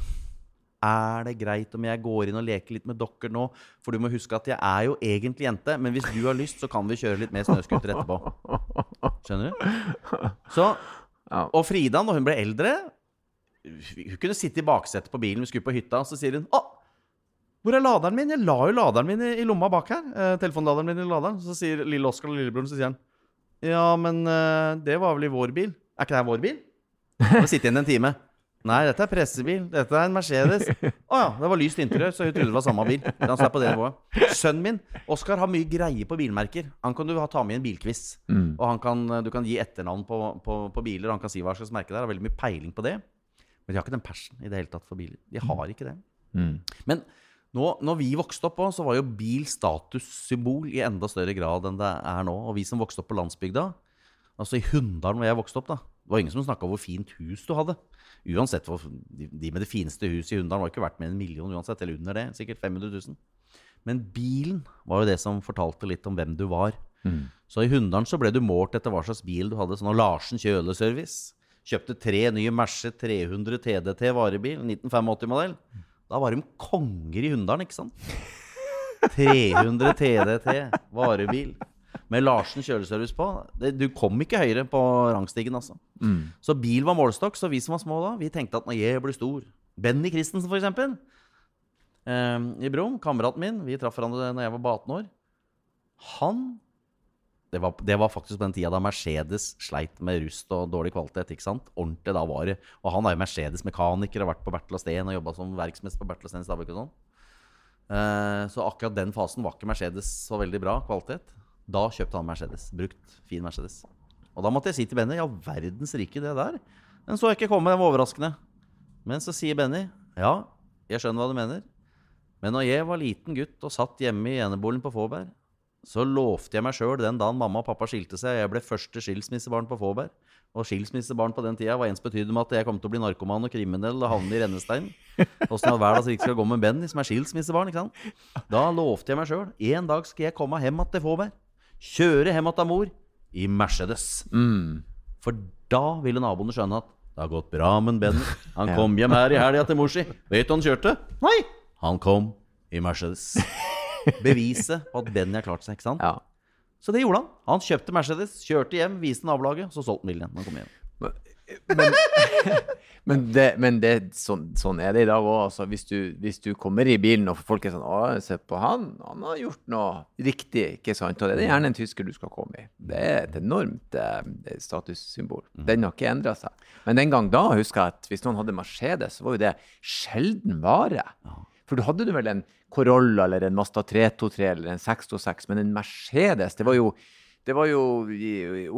er 0.83 1.23
det 1.29 1.37
greit 1.39 1.75
om 1.79 1.85
jeg 1.87 2.01
går 2.03 2.29
inn 2.29 2.39
og 2.41 2.45
leker 2.45 2.75
litt 2.75 2.89
med 2.91 2.99
dere 2.99 3.31
nå? 3.33 3.45
For 3.85 3.95
du 3.95 4.03
må 4.03 4.11
huske 4.13 4.37
at 4.37 4.49
jeg 4.51 4.59
er 4.59 4.89
jo 4.89 4.97
egentlig 4.99 5.47
jente, 5.47 5.77
men 5.79 5.95
hvis 5.95 6.09
du 6.11 6.19
har 6.27 6.37
lyst, 6.37 6.59
så 6.61 6.69
kan 6.69 6.89
vi 6.91 6.99
kjøre 6.99 7.21
litt 7.23 7.35
mer 7.35 7.47
snøscooter 7.47 7.95
etterpå. 7.95 8.17
Skjønner 9.29 9.55
du? 9.55 10.27
Så, 10.57 10.67
og 11.45 11.63
Frida, 11.69 12.03
når 12.03 12.19
hun 12.19 12.27
ble 12.27 12.37
eldre 12.43 12.75
hun 13.63 14.19
kunne 14.19 14.35
sitte 14.35 14.59
i 14.59 14.67
baksetet 14.67 15.13
på 15.13 15.21
bilen, 15.23 15.45
vi 15.45 15.51
skulle 15.53 15.67
på 15.67 15.75
hytta, 15.75 16.03
og 16.03 16.09
så 16.09 16.19
sier 16.19 16.41
hun 16.41 16.49
Å, 16.51 16.63
hvor 17.63 17.77
er 17.79 17.85
laderen 17.85 18.19
min? 18.19 18.33
Jeg 18.35 18.43
la 18.43 18.57
jo 18.67 18.75
laderen 18.75 19.07
min 19.07 19.23
i, 19.23 19.31
i 19.39 19.47
lomma 19.47 19.69
bak 19.71 19.93
her. 19.95 20.03
Eh, 20.11 20.35
telefonladeren 20.43 20.89
min 20.91 21.05
i 21.05 21.07
laderen. 21.07 21.39
Så 21.43 21.55
sier 21.55 21.85
lille 21.87 22.11
Oskar 22.11 22.33
og 22.33 22.35
lillebroren, 22.41 22.67
så 22.67 22.75
sier 22.75 22.91
han 22.91 22.99
Ja, 23.63 23.95
men 23.95 24.25
eh, 24.27 24.83
det 24.83 24.99
var 24.99 25.15
vel 25.15 25.29
i 25.29 25.33
vår 25.33 25.55
bil. 25.55 25.71
Er 25.95 26.03
ikke 26.03 26.17
det 26.17 26.19
her 26.19 26.27
vår 26.27 26.43
bil? 26.43 26.59
Må 27.23 27.47
sitte 27.47 27.69
igjen 27.69 27.79
en 27.79 27.87
time. 27.87 28.11
Nei, 28.67 28.81
dette 28.87 29.03
er 29.03 29.11
pressebil. 29.11 29.63
Dette 29.71 29.95
er 29.95 30.09
en 30.09 30.15
Mercedes. 30.15 30.69
Å 30.71 30.91
oh, 31.15 31.21
ja, 31.21 31.31
det 31.39 31.49
var 31.51 31.59
lyst 31.59 31.81
interiør, 31.83 32.13
så 32.15 32.27
hun 32.27 32.35
trodde 32.35 32.51
det 32.51 32.55
var 32.55 32.67
samme 32.67 32.85
bil. 32.87 33.07
Han 33.19 33.35
er 33.35 33.55
på 33.55 33.63
det 33.63 33.73
nivået. 33.73 33.97
Sønnen 34.39 34.67
min, 34.67 34.83
Oskar, 35.11 35.39
har 35.43 35.51
mye 35.51 35.67
greie 35.71 36.07
på 36.07 36.19
bilmerker. 36.19 36.69
Han 36.87 36.95
kan 36.99 37.11
du 37.11 37.17
ta 37.31 37.43
med 37.47 37.59
i 37.59 37.61
en 37.61 37.65
bilquiz. 37.65 38.05
Mm. 38.31 38.53
Og 38.55 38.83
kan, 38.83 39.03
du 39.27 39.33
kan 39.35 39.47
gi 39.47 39.59
etternavn 39.63 40.07
på, 40.07 40.21
på, 40.47 40.61
på 40.75 40.87
biler, 40.87 41.11
og 41.11 41.17
han 41.17 41.25
kan 41.25 41.35
si 41.35 41.43
hva 41.43 41.55
slags 41.59 41.75
merke 41.75 41.91
det 41.91 41.99
er. 41.99 42.07
Har 42.07 42.11
veldig 42.15 42.27
mye 42.27 42.39
peiling 42.39 42.75
på 42.75 42.87
det. 42.87 43.01
Men 43.63 43.75
de 43.75 43.79
har 43.79 43.87
ikke 43.87 43.95
den 43.95 44.05
passion 44.05 44.39
i 44.41 44.51
det 44.51 44.59
hele 44.59 44.73
tatt 44.73 44.87
for 44.89 44.99
biler. 44.99 45.19
De 45.31 45.43
har 45.43 45.63
mm. 45.63 45.75
ikke 45.75 45.87
det. 45.89 45.97
Mm. 46.37 46.55
Men 46.91 47.05
nå, 47.53 47.69
når 47.85 47.99
vi 48.01 48.11
vokste 48.17 48.49
opp, 48.49 48.61
så 48.73 48.85
var 48.87 48.97
jo 48.97 49.07
bil 49.19 49.45
statussymbol 49.49 50.71
i 50.73 50.83
enda 50.85 51.09
større 51.11 51.35
grad 51.37 51.69
enn 51.69 51.81
det 51.81 51.89
er 51.89 52.27
nå. 52.27 52.35
Og 52.49 52.57
vi 52.57 52.65
som 52.69 52.81
vokste 52.81 53.05
opp 53.05 53.11
på 53.13 53.19
landsbygda, 53.19 53.67
altså 54.41 54.59
i 54.59 54.65
Hunndalen 54.71 55.21
hvor 55.21 55.29
jeg 55.29 55.41
vokste 55.43 55.61
opp, 55.61 55.69
da, 55.69 55.79
det 56.03 56.15
var 56.15 56.23
ingen 56.23 56.35
som 56.35 56.47
snakka 56.47 56.67
om 56.67 56.73
hvor 56.73 56.81
fint 56.83 57.13
hus 57.19 57.45
du 57.47 57.53
hadde. 57.55 57.77
Uansett, 58.33 58.67
De 59.13 59.51
med 59.53 59.63
det 59.63 59.69
fineste 59.71 60.09
huset 60.11 60.35
i 60.35 60.41
Hunndalen 60.41 60.65
var 60.65 60.73
ikke 60.73 60.85
verdt 60.85 60.99
mer 61.03 61.11
enn 61.11 61.19
en 61.19 61.21
million 61.21 61.53
uansett, 61.53 61.83
eller 61.85 62.01
under 62.01 62.17
det. 62.19 62.27
Sikkert 62.39 62.63
500 62.65 62.91
000. 62.91 63.21
Men 63.89 64.01
bilen 64.15 64.63
var 64.89 65.03
jo 65.03 65.11
det 65.11 65.19
som 65.21 65.43
fortalte 65.45 65.89
litt 65.91 66.07
om 66.07 66.17
hvem 66.19 66.35
du 66.39 66.47
var. 66.51 66.75
Mm. 67.05 67.27
Så 67.51 67.65
i 67.65 67.71
Hunndalen 67.71 68.09
så 68.09 68.19
ble 68.21 68.31
du 68.35 68.41
målt 68.43 68.77
etter 68.79 68.95
hva 68.95 69.03
slags 69.05 69.25
bil 69.27 69.51
du 69.51 69.59
hadde. 69.59 69.79
Sånn 69.79 69.93
Larsen 69.99 70.41
kjøleservice. 70.41 71.35
Kjøpte 71.69 71.95
tre 71.99 72.25
nye 72.35 72.53
Merce 72.55 72.91
300 72.99 73.61
TDT 73.63 74.09
varebil, 74.17 74.63
1985-modell. 74.65 75.57
Da 76.11 76.19
var 76.21 76.35
de 76.35 76.43
konger 76.61 77.23
i 77.23 77.31
Hunndalen, 77.33 77.65
ikke 77.65 77.79
sant? 77.79 78.09
300 79.15 79.95
TDT 79.99 80.57
varebil 80.95 81.55
med 82.13 82.25
Larsen 82.25 82.65
kjøleservice 82.65 83.15
på. 83.17 83.27
Det, 83.59 83.73
du 83.79 83.87
kom 83.95 84.21
ikke 84.23 84.41
høyere 84.43 84.67
på 84.69 84.81
rangstigen, 85.15 85.55
altså. 85.57 85.79
Mm. 86.03 86.33
Så 86.45 86.57
bil 86.59 86.85
var 86.87 86.99
målestokk. 86.99 87.39
Så 87.39 87.49
vi 87.53 87.61
som 87.63 87.77
var 87.77 87.83
små 87.83 88.03
da, 88.05 88.13
vi 88.21 88.31
tenkte 88.33 88.61
at 88.61 88.69
når 88.69 88.77
jeg 88.79 89.03
blir 89.05 89.17
stor 89.17 89.47
Benny 89.81 90.13
Christensen, 90.13 90.51
for 90.51 90.59
eksempel. 90.59 90.97
Eh, 92.05 92.39
I 92.67 92.73
Brom, 92.75 92.99
kameraten 93.03 93.43
min, 93.43 93.63
vi 93.69 93.79
traff 93.81 93.97
hverandre 93.97 94.33
da 94.35 94.45
jeg 94.45 94.55
var 94.57 94.65
på 94.67 94.75
18 94.83 94.97
år. 94.99 95.09
Han 96.19 96.45
det 97.53 97.61
var, 97.61 97.75
det 97.85 97.97
var, 98.01 98.09
faktisk 98.09 98.39
på 98.39 98.47
den 98.47 98.55
tida 98.57 98.71
da 98.73 98.79
Mercedes 98.81 99.51
sleit 99.61 99.99
med 100.01 100.23
rust 100.23 100.49
og 100.57 100.71
dårlig 100.73 100.95
kvalitet. 100.95 101.35
ikke 101.35 101.45
sant? 101.45 101.67
Ordentlig 101.77 102.15
da 102.17 102.23
var 102.25 102.47
det. 102.49 102.55
Og 102.81 102.95
han 102.95 103.05
er 103.05 103.13
jo 103.13 103.21
Mercedes-mekaniker 103.21 104.23
og 104.23 104.25
har 104.25 104.31
vært 104.31 104.47
på 104.47 104.55
Bertel 104.55 104.79
og 104.79 104.81
Steen 104.81 105.11
og 105.11 105.17
jobba 105.19 105.35
som 105.37 105.51
verksmester 105.59 106.01
på 106.01 106.09
Bertel 106.09 106.31
og 106.31 106.33
Steen 106.33 106.47
Stabæk 106.47 106.71
og 106.73 106.79
sånn. 106.79 106.89
Eh, 107.93 108.45
så 108.55 108.65
akkurat 108.65 108.97
den 108.97 109.13
fasen 109.13 109.45
var 109.45 109.59
ikke 109.59 109.69
Mercedes 109.69 110.09
så 110.31 110.41
veldig 110.41 110.63
bra 110.65 110.79
kvalitet. 110.87 111.35
Da 111.77 111.85
kjøpte 111.93 112.23
han 112.23 112.31
Mercedes. 112.31 112.71
Brukt, 112.73 113.19
fin 113.29 113.45
Mercedes. 113.45 113.83
Og 114.33 114.49
da 114.49 114.55
måtte 114.55 114.73
jeg 114.73 114.81
si 114.81 114.89
til 114.89 115.03
Benny 115.03 115.21
ja, 115.21 115.29
verdens 115.45 115.93
rike, 116.01 116.25
det 116.25 116.33
der. 116.39 116.57
Den 117.05 117.21
så 117.21 117.29
jeg 117.29 117.43
ikke 117.43 117.53
komme, 117.53 117.69
den 117.69 117.83
var 117.83 117.93
overraskende. 117.93 118.33
Men 119.05 119.21
så 119.21 119.37
sier 119.37 119.61
Benny 119.61 119.85
ja, 120.17 120.33
jeg 120.89 121.05
skjønner 121.05 121.21
hva 121.21 121.29
du 121.29 121.37
mener. 121.37 121.61
Men 122.41 122.57
når 122.57 122.65
jeg 122.71 122.89
var 122.89 123.05
liten 123.05 123.37
gutt 123.37 123.61
og 123.61 123.77
satt 123.77 124.01
hjemme 124.01 124.33
i 124.33 124.41
eneboligen 124.41 124.81
på 124.89 124.97
Fåberg 124.97 125.29
så 125.83 126.05
lovte 126.07 126.55
jeg 126.55 126.63
meg 126.63 126.77
sjøl 126.77 127.01
den 127.01 127.19
dagen 127.19 127.39
mamma 127.39 127.61
og 127.63 127.67
pappa 127.67 127.89
skilte 127.91 128.19
seg, 128.21 128.39
jeg 128.39 128.51
ble 128.53 128.63
første 128.63 129.03
skilsmissebarn 129.03 129.67
på 129.67 129.79
Fåberg. 129.81 130.13
Og 130.53 130.67
skilsmissebarn 130.69 131.33
på 131.33 131.43
den 131.43 131.57
tida 131.57 131.79
var 131.81 131.89
ensbetydende 131.89 132.35
med 132.37 132.45
at 132.45 132.59
jeg 132.59 132.67
kom 132.69 132.77
til 132.79 132.91
å 132.91 132.93
bli 132.93 133.01
narkoman 133.01 133.49
og 133.49 133.53
kriminell 133.55 133.97
og 134.05 134.11
havne 134.13 134.37
i 134.37 134.43
rennestein. 134.43 134.91
Åssen 135.49 135.71
i 135.71 135.73
all 135.73 135.81
verden 135.81 136.19
skal 136.21 136.37
gå 136.39 136.45
med 136.47 136.61
Benny, 136.63 136.91
som 136.93 137.01
er 137.01 137.09
skilsmissebarn? 137.09 137.73
ikke 137.73 137.87
sant? 137.87 138.45
Da 138.53 138.67
lovte 138.71 139.15
jeg 139.15 139.19
meg 139.19 139.31
sjøl 139.31 139.49
en 139.73 139.89
dag 139.89 140.07
skal 140.07 140.29
jeg 140.29 140.37
komme 140.37 140.61
hjem 140.63 140.85
til 140.93 141.05
Fåberg. 141.09 141.35
Kjøre 141.83 142.37
hjem 142.37 142.53
til 142.53 142.69
mor 142.69 142.93
i 143.33 143.49
Mercedes. 143.49 144.07
Mm. 144.31 144.85
For 145.25 145.41
da 145.73 145.99
ville 146.05 146.23
naboene 146.23 146.55
skjønne 146.55 146.83
at 146.85 146.95
det 147.13 147.25
har 147.25 147.33
gått 147.33 147.51
bra 147.53 147.75
med 147.83 147.99
Benny. 148.05 148.23
Han 148.61 148.77
kom 148.77 148.95
hjem 149.01 149.19
her 149.19 149.35
i 149.35 149.41
helga 149.41 149.67
til 149.67 149.81
mor 149.81 149.91
si. 149.93 150.07
Vet 150.31 150.47
du 150.47 150.55
han 150.55 150.65
kjørte? 150.65 150.95
Nei! 151.25 151.39
Han 151.83 151.99
kom 151.99 152.35
i 152.71 152.81
Mercedes 152.85 153.33
beviset 154.25 154.87
på 154.93 155.03
at 155.03 155.11
Benny 155.15 155.39
har 155.39 155.47
klart 155.47 155.67
seg. 155.67 155.79
ikke 155.79 155.91
sant? 155.91 156.05
Ja. 156.05 156.19
Så 156.83 156.95
det 156.95 157.05
gjorde 157.05 157.23
han. 157.23 157.29
Han 157.47 157.63
kjøpte 157.63 157.95
Mercedes, 157.95 158.41
kjørte 158.43 158.79
hjem, 158.79 158.99
viste 159.03 159.29
nabolaget, 159.29 159.71
så 159.75 159.85
solgte 159.87 160.03
han 160.03 160.11
bilen 160.11 160.25
igjen. 160.25 160.39
Han 160.41 160.49
kom 160.49 160.57
hjem. 160.59 160.79
men, 161.79 161.95
men, 163.09 163.23
det, 163.35 163.47
men 163.63 163.79
det, 163.83 163.93
sånn, 164.19 164.49
sånn, 164.59 164.81
er 164.83 164.97
det 164.97 165.05
i 165.05 165.09
dag 165.11 165.23
òg. 165.23 165.45
Altså, 165.45 165.67
hvis, 165.71 165.87
hvis, 166.19 166.41
du 166.43 166.51
kommer 166.59 166.89
i 166.91 166.97
bilen 167.03 167.31
og 167.31 167.39
folk 167.39 167.69
er 167.69 167.75
sånn 167.77 167.87
'Å, 167.87 168.19
se 168.25 168.39
på 168.39 168.59
han. 168.59 168.89
Han 169.07 169.23
har 169.29 169.39
gjort 169.45 169.63
noe 169.71 169.93
riktig.' 170.27 170.81
ikke 170.81 170.97
sant? 170.99 171.23
Og 171.23 171.31
det 171.31 171.39
er 171.39 171.53
gjerne 171.53 171.71
en 171.71 171.79
tysker 171.79 172.09
du 172.09 172.11
skal 172.17 172.33
komme 172.35 172.65
i. 172.65 172.67
Det 172.91 172.99
er 172.99 173.21
et 173.29 173.39
enormt 173.39 173.99
eh, 173.99 174.57
statussymbol. 174.67 175.45
Mm. 175.55 175.67
Den 175.71 175.87
har 175.87 175.95
ikke 175.95 176.11
endra 176.11 176.35
seg. 176.39 176.67
Men 176.89 176.99
den 176.99 177.15
gang 177.15 177.31
da 177.31 177.45
husker 177.55 177.85
jeg 177.85 177.95
at 177.95 178.11
hvis 178.11 178.27
noen 178.27 178.41
hadde 178.43 178.59
Mercedes, 178.59 179.21
så 179.21 179.29
var 179.29 179.39
jo 179.39 179.45
det 179.45 179.55
sjelden 179.79 180.59
vare. 180.65 181.07
For 181.71 181.79
du 181.79 181.87
hadde 181.87 182.11
du 182.11 182.15
vel 182.17 182.27
en 182.33 182.43
Corolla 182.73 183.27
eller 183.29 183.47
en 183.47 183.57
Mazda 183.57 183.85
323 183.87 184.47
eller 184.51 184.75
en 184.75 184.81
626, 184.83 185.49
men 185.51 185.61
en 185.63 185.75
Mercedes, 185.75 186.57
det 186.59 186.67
var 186.69 186.79
jo 186.79 186.93
det 187.43 187.57
var 187.59 187.67
jo 187.67 187.81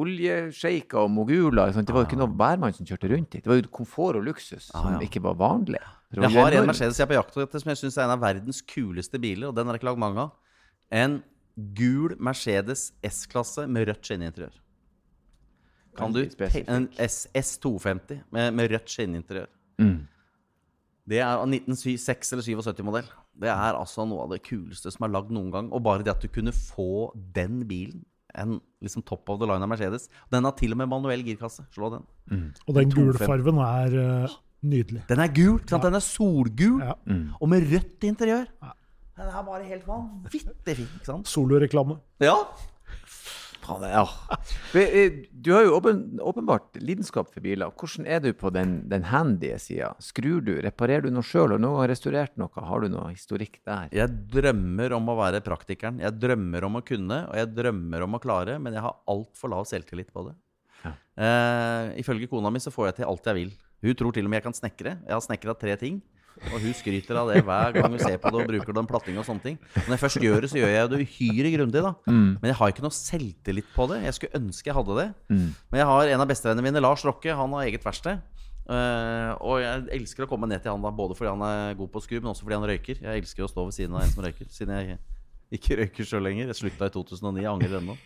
oljesjeiker 0.01 1.03
og 1.03 1.11
moguler. 1.12 1.68
Det 1.76 1.92
var 1.92 2.01
jo 2.01 2.09
ikke 2.09 2.16
noe 2.16 2.32
bærmann 2.32 2.72
som 2.72 2.86
kjørte 2.88 3.11
rundt 3.12 3.34
dit. 3.34 3.45
Det 3.45 3.51
var 3.51 3.59
jo 3.59 3.68
komfort 3.68 4.16
og 4.16 4.24
luksus 4.24 4.70
som 4.70 4.86
ah, 4.88 4.95
ja. 4.95 5.01
ikke 5.05 5.20
var 5.26 5.36
vanlig. 5.36 5.82
Jeg 6.16 6.30
har 6.32 6.57
en 6.57 6.70
Mercedes 6.70 6.97
jeg 6.97 7.05
er 7.05 7.11
på 7.11 7.18
jakt 7.18 7.36
etter 7.45 7.61
som 7.61 7.72
jeg 7.74 7.80
syns 7.82 7.99
er 7.99 8.07
en 8.07 8.14
av 8.14 8.22
verdens 8.22 8.62
kuleste 8.64 9.20
biler, 9.20 9.51
og 9.51 9.59
den 9.59 9.68
jeg 9.68 9.82
ikke 9.82 9.90
lagd 9.90 10.01
mange 10.01 10.24
av. 10.24 10.32
En 10.88 11.18
gul 11.76 12.14
Mercedes 12.16 12.86
S-klasse 13.05 13.66
med 13.68 13.90
rødt 13.90 14.09
skinninteriør. 14.09 14.57
Kan 15.95 16.16
du 16.16 16.24
En 16.64 16.88
S250 16.97 18.24
med, 18.32 18.49
med 18.57 18.72
rødt 18.72 18.88
skinninteriør. 18.90 19.53
Mm. 19.78 20.07
Det 21.05 21.20
er 21.20 21.28
av 21.28 21.45
1976 21.45 22.32
eller 22.32 22.49
77-modell. 22.49 23.12
Det 23.41 23.51
er 23.51 23.76
altså 23.76 24.07
noe 24.09 24.26
av 24.26 24.35
det 24.35 24.43
kuleste 24.47 24.93
som 24.95 25.07
er 25.07 25.14
lagd 25.14 25.32
noen 25.35 25.51
gang. 25.55 25.70
Og 25.74 25.82
bare 25.85 26.07
det 26.07 26.14
at 26.14 26.22
du 26.22 26.30
kunne 26.32 26.55
få 26.55 27.11
den 27.37 27.62
bilen 27.68 28.05
en 28.35 28.59
liksom 28.82 29.05
top 29.07 29.30
of 29.30 29.39
the 29.41 29.47
line 29.47 29.62
av 29.62 29.70
Mercedes. 29.70 30.09
Den 30.32 30.47
har 30.47 30.55
til 30.59 30.74
og 30.74 30.80
med 30.80 30.91
manuell 30.91 31.22
girkasse. 31.26 31.66
Slå 31.74 31.91
den. 31.93 32.07
Mm. 32.30 32.49
Og 32.66 32.78
den 32.78 32.95
gulfarven 32.95 33.61
er 33.62 33.95
uh, 33.95 34.37
nydelig. 34.66 35.05
Den 35.11 35.22
er 35.22 35.30
gul. 35.35 35.61
Ja. 35.70 35.80
Den 35.85 35.99
er 35.99 36.05
solgul, 36.05 36.80
ja. 36.82 36.97
mm. 37.07 37.26
og 37.39 37.53
med 37.53 37.68
rødt 37.70 38.09
interiør. 38.11 38.49
Ja. 38.62 38.74
Den 39.14 39.30
er 39.30 39.43
bare 39.47 39.62
helt 39.68 39.87
vanvittig 39.87 40.76
fin. 40.80 40.89
ikke 40.99 41.07
sant? 41.07 41.30
Soloreklame. 41.30 42.01
Ja. 42.22 42.35
Ja. 43.66 44.04
Du 45.44 45.50
har 45.52 45.64
jo 45.66 45.74
åpen, 45.76 46.02
åpenbart 46.22 46.76
lidenskap 46.80 47.30
for 47.32 47.44
biler. 47.44 47.72
Hvordan 47.74 48.06
er 48.06 48.20
du 48.24 48.30
på 48.36 48.52
den, 48.54 48.76
den 48.90 49.06
handy 49.10 49.52
sida? 49.60 49.92
Skrur 50.02 50.44
du, 50.44 50.54
reparerer 50.64 51.06
du 51.06 51.12
noe 51.14 51.26
sjøl? 51.26 51.56
Har 51.56 51.62
noen 51.62 51.88
restaurert 51.90 52.36
noe? 52.40 52.50
Har 52.54 52.84
du 52.84 52.90
noe 52.92 53.10
historikk 53.12 53.60
der? 53.66 53.90
Jeg 53.94 54.12
drømmer 54.32 54.96
om 54.98 55.12
å 55.12 55.18
være 55.20 55.42
praktikeren. 55.44 56.00
Jeg 56.04 56.18
drømmer 56.20 56.68
om 56.68 56.80
å 56.80 56.84
kunne, 56.86 57.20
og 57.30 57.38
jeg 57.40 57.52
drømmer 57.56 58.06
om 58.06 58.18
å 58.18 58.22
klare, 58.22 58.58
men 58.62 58.76
jeg 58.76 58.84
har 58.86 58.98
altfor 59.10 59.54
lav 59.54 59.68
selvtillit 59.70 60.12
på 60.14 60.28
det. 60.28 60.34
Ja. 60.84 60.96
Eh, 61.24 61.94
ifølge 62.02 62.28
kona 62.30 62.52
mi 62.52 62.60
så 62.60 62.72
får 62.74 62.90
jeg 62.90 63.00
til 63.00 63.08
alt 63.10 63.30
jeg 63.30 63.40
vil. 63.40 63.54
Hun 63.84 63.96
tror 64.00 64.16
til 64.16 64.26
og 64.26 64.32
med 64.32 64.40
jeg 64.40 64.48
kan 64.48 64.56
snekre. 64.56 64.98
Jeg 65.04 65.12
har 65.12 65.24
snekra 65.24 65.56
tre 65.60 65.76
ting. 65.80 66.02
Og 66.51 66.59
hun 66.61 66.74
skryter 66.76 67.18
av 67.20 67.30
det 67.30 67.43
hver 67.47 67.76
gang 67.76 67.93
hun 67.93 68.01
ser 68.03 68.18
på 68.20 68.32
det 68.32 68.41
og 68.43 68.51
bruker 68.51 68.74
det 68.74 68.82
om 68.82 68.89
platting 68.91 69.18
og 69.20 69.26
sånne 69.26 69.45
ting. 69.45 69.59
Når 69.76 69.95
jeg 69.95 70.03
først 70.03 70.20
gjør 70.26 70.45
det, 70.45 70.51
så 70.53 70.61
gjør 70.61 70.72
jeg 70.74 70.91
det 70.93 71.01
uhyre 71.05 71.53
grundig, 71.55 71.82
da. 71.87 71.93
Mm. 72.11 72.30
Men 72.43 72.51
jeg 72.51 72.59
har 72.61 72.74
ikke 72.74 72.85
noe 72.85 72.97
selvtillit 72.97 73.70
på 73.74 73.89
det. 73.93 74.01
Jeg 74.05 74.18
skulle 74.18 74.41
ønske 74.43 74.70
jeg 74.70 74.78
hadde 74.78 74.99
det. 75.01 75.09
Mm. 75.30 75.49
Men 75.70 75.82
jeg 75.82 75.91
har 75.93 76.14
en 76.14 76.24
av 76.24 76.30
bestevennene 76.30 76.66
mine, 76.66 76.85
Lars 76.85 77.05
Rokke, 77.07 77.37
han 77.39 77.57
har 77.59 77.68
eget 77.68 77.87
verksted. 77.87 78.22
Uh, 78.64 79.37
og 79.45 79.59
jeg 79.61 79.89
elsker 79.99 80.24
å 80.24 80.28
komme 80.30 80.49
ned 80.49 80.62
til 80.64 80.72
han 80.72 80.85
da 80.85 80.89
både 80.95 81.12
fordi 81.18 81.35
han 81.35 81.43
er 81.45 81.74
god 81.76 81.91
på 81.93 82.01
skru, 82.01 82.16
men 82.20 82.32
også 82.32 82.47
fordi 82.47 82.57
han 82.59 82.70
røyker. 82.70 83.03
Jeg 83.05 83.24
elsker 83.24 83.45
å 83.45 83.51
stå 83.51 83.66
ved 83.68 83.76
siden 83.76 83.97
av 83.97 84.05
en 84.07 84.14
som 84.14 84.24
røyker, 84.24 84.49
siden 84.53 84.72
jeg 84.78 84.99
ikke 85.55 85.78
røyker 85.78 86.09
sjøl 86.09 86.24
lenger. 86.24 86.49
Jeg 86.51 86.59
slutta 86.62 86.89
i 86.89 86.95
2009, 86.95 87.43
jeg 87.45 87.51
angrer 87.53 87.78
ennå. 87.78 87.97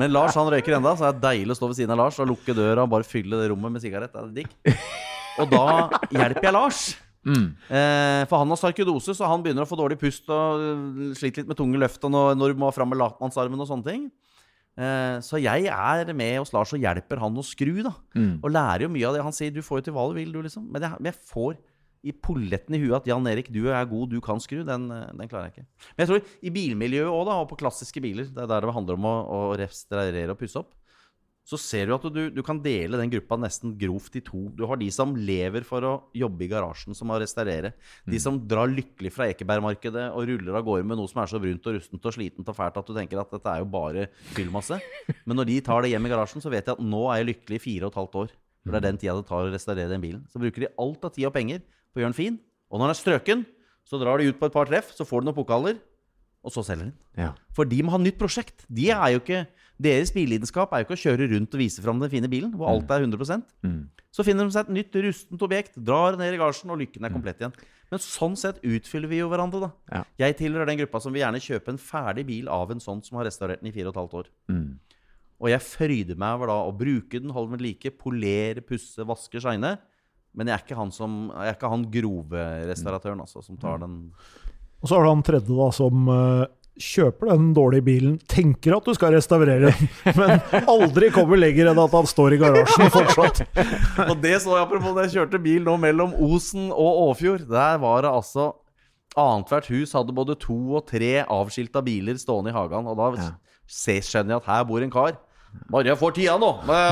Men 0.00 0.14
Lars 0.14 0.38
han 0.38 0.48
røyker 0.52 0.78
enda, 0.78 0.94
så 0.96 1.08
det 1.08 1.12
er 1.12 1.24
deilig 1.26 1.56
å 1.56 1.58
stå 1.58 1.70
ved 1.72 1.80
siden 1.80 1.94
av 1.96 2.04
Lars 2.04 2.20
og 2.22 2.30
lukke 2.30 2.56
døra 2.56 2.86
og 2.86 2.92
bare 2.94 3.08
fylle 3.08 3.40
det 3.40 3.50
rommet 3.52 3.74
med 3.74 3.84
sigarett. 3.84 4.14
Det 4.14 4.22
er 4.22 4.36
digg. 4.42 5.08
Og 5.38 5.52
da 5.52 5.66
hjelper 6.10 6.48
jeg 6.48 6.56
Lars. 6.56 6.82
Mm. 7.20 7.52
Eh, 7.68 8.22
for 8.30 8.40
han 8.40 8.48
har 8.48 8.58
sarkidose, 8.58 9.14
så 9.16 9.28
han 9.28 9.44
begynner 9.44 9.66
å 9.66 9.68
få 9.68 9.78
dårlig 9.78 9.98
pust 10.00 10.30
og 10.32 10.62
uh, 10.64 11.10
sliter 11.18 11.42
litt 11.42 11.50
med 11.50 11.58
tunge 11.58 11.80
løft 11.80 12.06
og 12.08 12.14
når, 12.14 12.54
du 12.54 12.62
må 12.62 12.70
fram 12.72 12.88
med 12.88 13.00
latmannsarmen 13.02 13.60
og 13.60 13.68
sånne 13.68 13.86
ting. 13.86 14.06
Eh, 14.80 15.16
så 15.24 15.40
jeg 15.42 15.66
er 15.68 16.12
med 16.16 16.38
hos 16.38 16.54
Lars 16.54 16.72
og 16.72 16.80
hjelper 16.80 17.20
han 17.20 17.36
å 17.36 17.44
skru, 17.44 17.82
da. 17.84 17.92
Mm. 18.16 18.38
Og 18.40 18.54
lærer 18.54 18.86
jo 18.86 18.92
mye 18.94 19.08
av 19.08 19.16
det. 19.16 19.26
Han 19.26 19.36
sier 19.36 19.52
'du 19.52 19.60
får 19.66 19.80
jo 19.80 19.88
til 19.88 19.96
hva 19.96 20.06
du 20.08 20.16
vil', 20.16 20.32
du, 20.32 20.40
liksom. 20.46 20.70
Men 20.70 20.86
jeg, 20.86 20.96
jeg 21.10 21.18
får 21.28 21.58
i 22.00 22.12
polletten 22.16 22.74
i 22.76 22.80
huet 22.80 22.96
at 22.96 23.08
Jan 23.10 23.26
Erik, 23.28 23.50
du 23.52 23.68
er 23.68 23.84
god, 23.84 24.08
du 24.08 24.20
kan 24.24 24.40
skru. 24.40 24.62
Den, 24.64 24.88
eh, 24.90 25.12
den 25.12 25.28
klarer 25.28 25.50
jeg 25.50 25.58
ikke. 25.58 25.66
Men 25.92 26.06
jeg 26.06 26.08
tror 26.08 26.22
i 26.40 26.54
bilmiljøet 26.54 27.12
òg, 27.12 27.32
og 27.34 27.48
på 27.50 27.60
klassiske 27.60 28.00
biler, 28.00 28.30
det 28.32 28.40
er 28.40 28.48
der 28.48 28.64
det 28.64 28.76
handler 28.76 28.96
om 28.96 29.04
å, 29.10 29.16
å 29.28 29.40
restaurere 29.60 30.32
og 30.32 30.40
pusse 30.40 30.62
opp, 30.62 30.72
så 31.50 31.58
ser 31.58 31.88
du 31.88 31.94
at 31.96 32.04
du, 32.14 32.20
du, 32.30 32.40
kan 32.46 32.60
dele 32.62 32.98
den 33.00 33.10
gruppa 33.10 33.34
nesten 33.40 33.72
grovt 33.78 34.14
i 34.14 34.22
to. 34.22 34.44
Du 34.54 34.62
har 34.70 34.78
de 34.78 34.86
som 34.94 35.16
lever 35.18 35.64
for 35.66 35.82
å 35.82 35.92
jobbe 36.14 36.44
i 36.46 36.50
garasjen, 36.52 36.94
som 36.94 37.10
må 37.10 37.16
restaurere. 37.18 37.72
De 38.06 38.20
mm. 38.20 38.22
som 38.22 38.38
drar 38.52 38.70
lykkelig 38.70 39.10
fra 39.16 39.26
Ekebergmarkedet 39.32 40.04
og 40.14 40.28
ruller 40.30 40.60
av 40.60 40.66
gårde 40.68 40.86
med 40.86 41.00
noe 41.00 41.10
som 41.10 41.18
er 41.24 41.32
så 41.32 41.40
brunt 41.42 41.66
og 41.66 41.74
rustent 41.74 42.06
og 42.06 42.14
slitent 42.14 42.52
og 42.52 42.56
fælt 42.56 42.78
at 42.78 42.86
du 42.86 42.94
tenker 42.94 43.18
at 43.18 43.34
dette 43.34 43.50
er 43.50 43.64
jo 43.64 43.70
bare 43.72 44.06
fyllmasse. 44.36 44.78
Men 45.26 45.40
når 45.40 45.50
de 45.50 45.58
tar 45.66 45.82
det 45.82 45.90
hjem 45.90 46.06
i 46.06 46.14
garasjen, 46.14 46.44
så 46.44 46.54
vet 46.54 46.70
de 46.70 46.76
at 46.76 46.86
nå 46.86 47.02
er 47.08 47.24
jeg 47.24 47.30
lykkelig 47.32 47.58
i 47.58 47.64
fire 47.66 47.88
og 47.88 47.90
et 47.90 48.00
halvt 48.04 48.18
år. 48.22 48.34
For 48.60 48.70
det 48.70 48.78
er 48.78 48.86
den 48.86 49.00
tida 49.02 49.18
det 49.18 49.26
tar 49.26 49.48
å 49.48 49.50
restaurere 49.50 49.90
den 49.90 50.04
bilen. 50.04 50.24
Så 50.30 50.38
bruker 50.38 50.68
de 50.68 50.72
alt 50.78 51.06
av 51.08 51.14
tid 51.16 51.26
og 51.26 51.34
penger 51.34 51.64
på 51.64 51.98
å 51.98 52.04
gjøre 52.04 52.12
den 52.12 52.20
fin. 52.20 52.40
Og 52.70 52.78
når 52.78 52.92
den 52.92 52.94
er 52.94 53.00
strøken, 53.02 53.46
så 53.90 53.98
drar 53.98 54.20
de 54.20 54.30
ut 54.30 54.38
på 54.38 54.46
et 54.46 54.54
par 54.54 54.70
treff, 54.70 54.92
så 54.94 55.06
får 55.08 55.24
de 55.24 55.30
noen 55.30 55.40
pokaler, 55.40 55.80
og 56.46 56.54
så 56.54 56.62
selger 56.62 56.86
de 56.86 56.92
den. 56.92 56.98
Ja. 57.18 57.32
For 57.56 57.66
de 57.66 57.80
må 57.82 57.96
ha 57.96 57.98
nytt 57.98 58.20
prosjekt. 58.20 58.62
De 58.70 58.86
er 58.94 59.16
jo 59.16 59.22
ikke 59.24 59.42
deres 59.80 60.12
billidenskap 60.12 60.72
er 60.72 60.82
jo 60.82 60.88
ikke 60.88 60.98
å 60.98 61.02
kjøre 61.04 61.28
rundt 61.32 61.56
og 61.56 61.62
vise 61.62 61.82
fram 61.84 62.00
den 62.02 62.12
fine 62.12 62.28
bilen, 62.30 62.52
hvor 62.56 62.70
alt 62.72 62.90
er 62.92 63.06
100 63.06 63.42
mm. 63.64 63.80
Så 64.12 64.24
finner 64.26 64.46
de 64.46 64.54
seg 64.54 64.66
et 64.66 64.74
nytt 64.74 64.96
rustent 65.06 65.44
objekt, 65.46 65.78
drar 65.78 66.18
ned 66.18 66.34
i 66.34 66.40
garasjen, 66.40 66.72
og 66.74 66.80
lykken 66.80 67.06
er 67.06 67.14
komplett 67.14 67.40
igjen. 67.40 67.54
Men 67.90 68.02
sånn 68.02 68.36
sett 68.38 68.60
utfyller 68.66 69.10
vi 69.10 69.20
jo 69.22 69.30
hverandre, 69.30 69.62
da. 69.64 69.70
Ja. 69.94 70.02
Jeg 70.26 70.36
tilhører 70.42 70.68
den 70.68 70.80
gruppa 70.82 71.00
som 71.02 71.14
vil 71.14 71.24
gjerne 71.24 71.42
kjøpe 71.42 71.74
en 71.74 71.80
ferdig 71.80 72.26
bil 72.28 72.50
av 72.52 72.74
en 72.74 72.82
sånn 72.82 73.00
som 73.06 73.18
har 73.18 73.26
restaurert 73.30 73.62
den 73.62 73.70
i 73.70 73.74
fire 73.74 73.88
og 73.88 73.94
et 73.94 74.02
halvt 74.02 74.18
år. 74.20 74.30
Mm. 74.52 74.68
Og 75.40 75.50
jeg 75.54 75.64
fryder 75.64 76.20
meg 76.20 76.36
over 76.36 76.52
da 76.52 76.58
å 76.66 76.76
bruke 76.76 77.22
den, 77.22 77.32
holde 77.34 77.56
den 77.56 77.64
like, 77.64 77.94
polere, 77.98 78.62
pusse, 78.66 79.06
vaske, 79.08 79.40
shine. 79.42 79.74
Men 80.36 80.50
jeg 80.50 80.58
er 80.58 80.66
ikke 80.66 80.78
han, 80.78 80.92
som, 80.94 81.20
jeg 81.32 81.54
er 81.54 81.56
ikke 81.56 81.72
han 81.72 81.88
grove 81.90 82.46
restauratøren 82.68 83.24
altså, 83.24 83.42
som 83.42 83.56
tar 83.58 83.80
den 83.82 83.96
Og 84.78 84.84
så 84.86 84.94
har 84.94 85.02
du 85.02 85.10
han 85.10 85.24
tredje 85.26 85.56
da, 85.56 85.70
som 85.74 86.10
uh 86.10 86.44
kjøper 86.80 87.30
den 87.30 87.50
dårlige 87.56 87.84
bilen, 87.86 88.16
tenker 88.30 88.76
at 88.76 88.86
du 88.86 88.94
skal 88.96 89.14
restaurere 89.14 89.70
den, 89.70 89.90
men 90.18 90.64
aldri 90.70 91.10
kommer 91.14 91.40
lenger 91.40 91.70
enn 91.70 91.82
at 91.82 91.96
han 91.96 92.08
står 92.08 92.36
i 92.36 92.40
garasjen 92.40 92.92
fortsatt. 92.94 93.44
og 94.10 94.16
det 94.22 94.38
så 94.42 94.56
jeg 94.56 94.64
apropos 94.64 94.96
da 94.96 95.06
jeg 95.06 95.18
kjørte 95.18 95.42
bil 95.44 95.64
nå 95.66 95.76
mellom 95.80 96.16
Osen 96.16 96.70
og 96.72 97.04
Åfjord. 97.10 97.46
Der 97.50 97.80
var 97.82 98.06
det 98.06 98.12
altså 98.14 98.52
Annethvert 99.18 99.66
hus 99.72 99.90
hadde 99.96 100.14
både 100.14 100.36
to 100.38 100.54
og 100.78 100.84
tre 100.86 101.24
avskilta 101.24 101.80
biler 101.82 102.14
stående 102.20 102.52
i 102.52 102.54
hagen. 102.54 102.86
Og 102.86 102.94
da 102.94 103.08
ja. 103.18 103.32
skjønner 103.66 104.36
jeg 104.36 104.38
at 104.38 104.46
her 104.52 104.68
bor 104.68 104.84
en 104.86 104.92
kar 104.94 105.18
bare 105.70 105.86
jeg 105.86 105.98
får 105.98 106.14
tida 106.14 106.36
nå, 106.38 106.48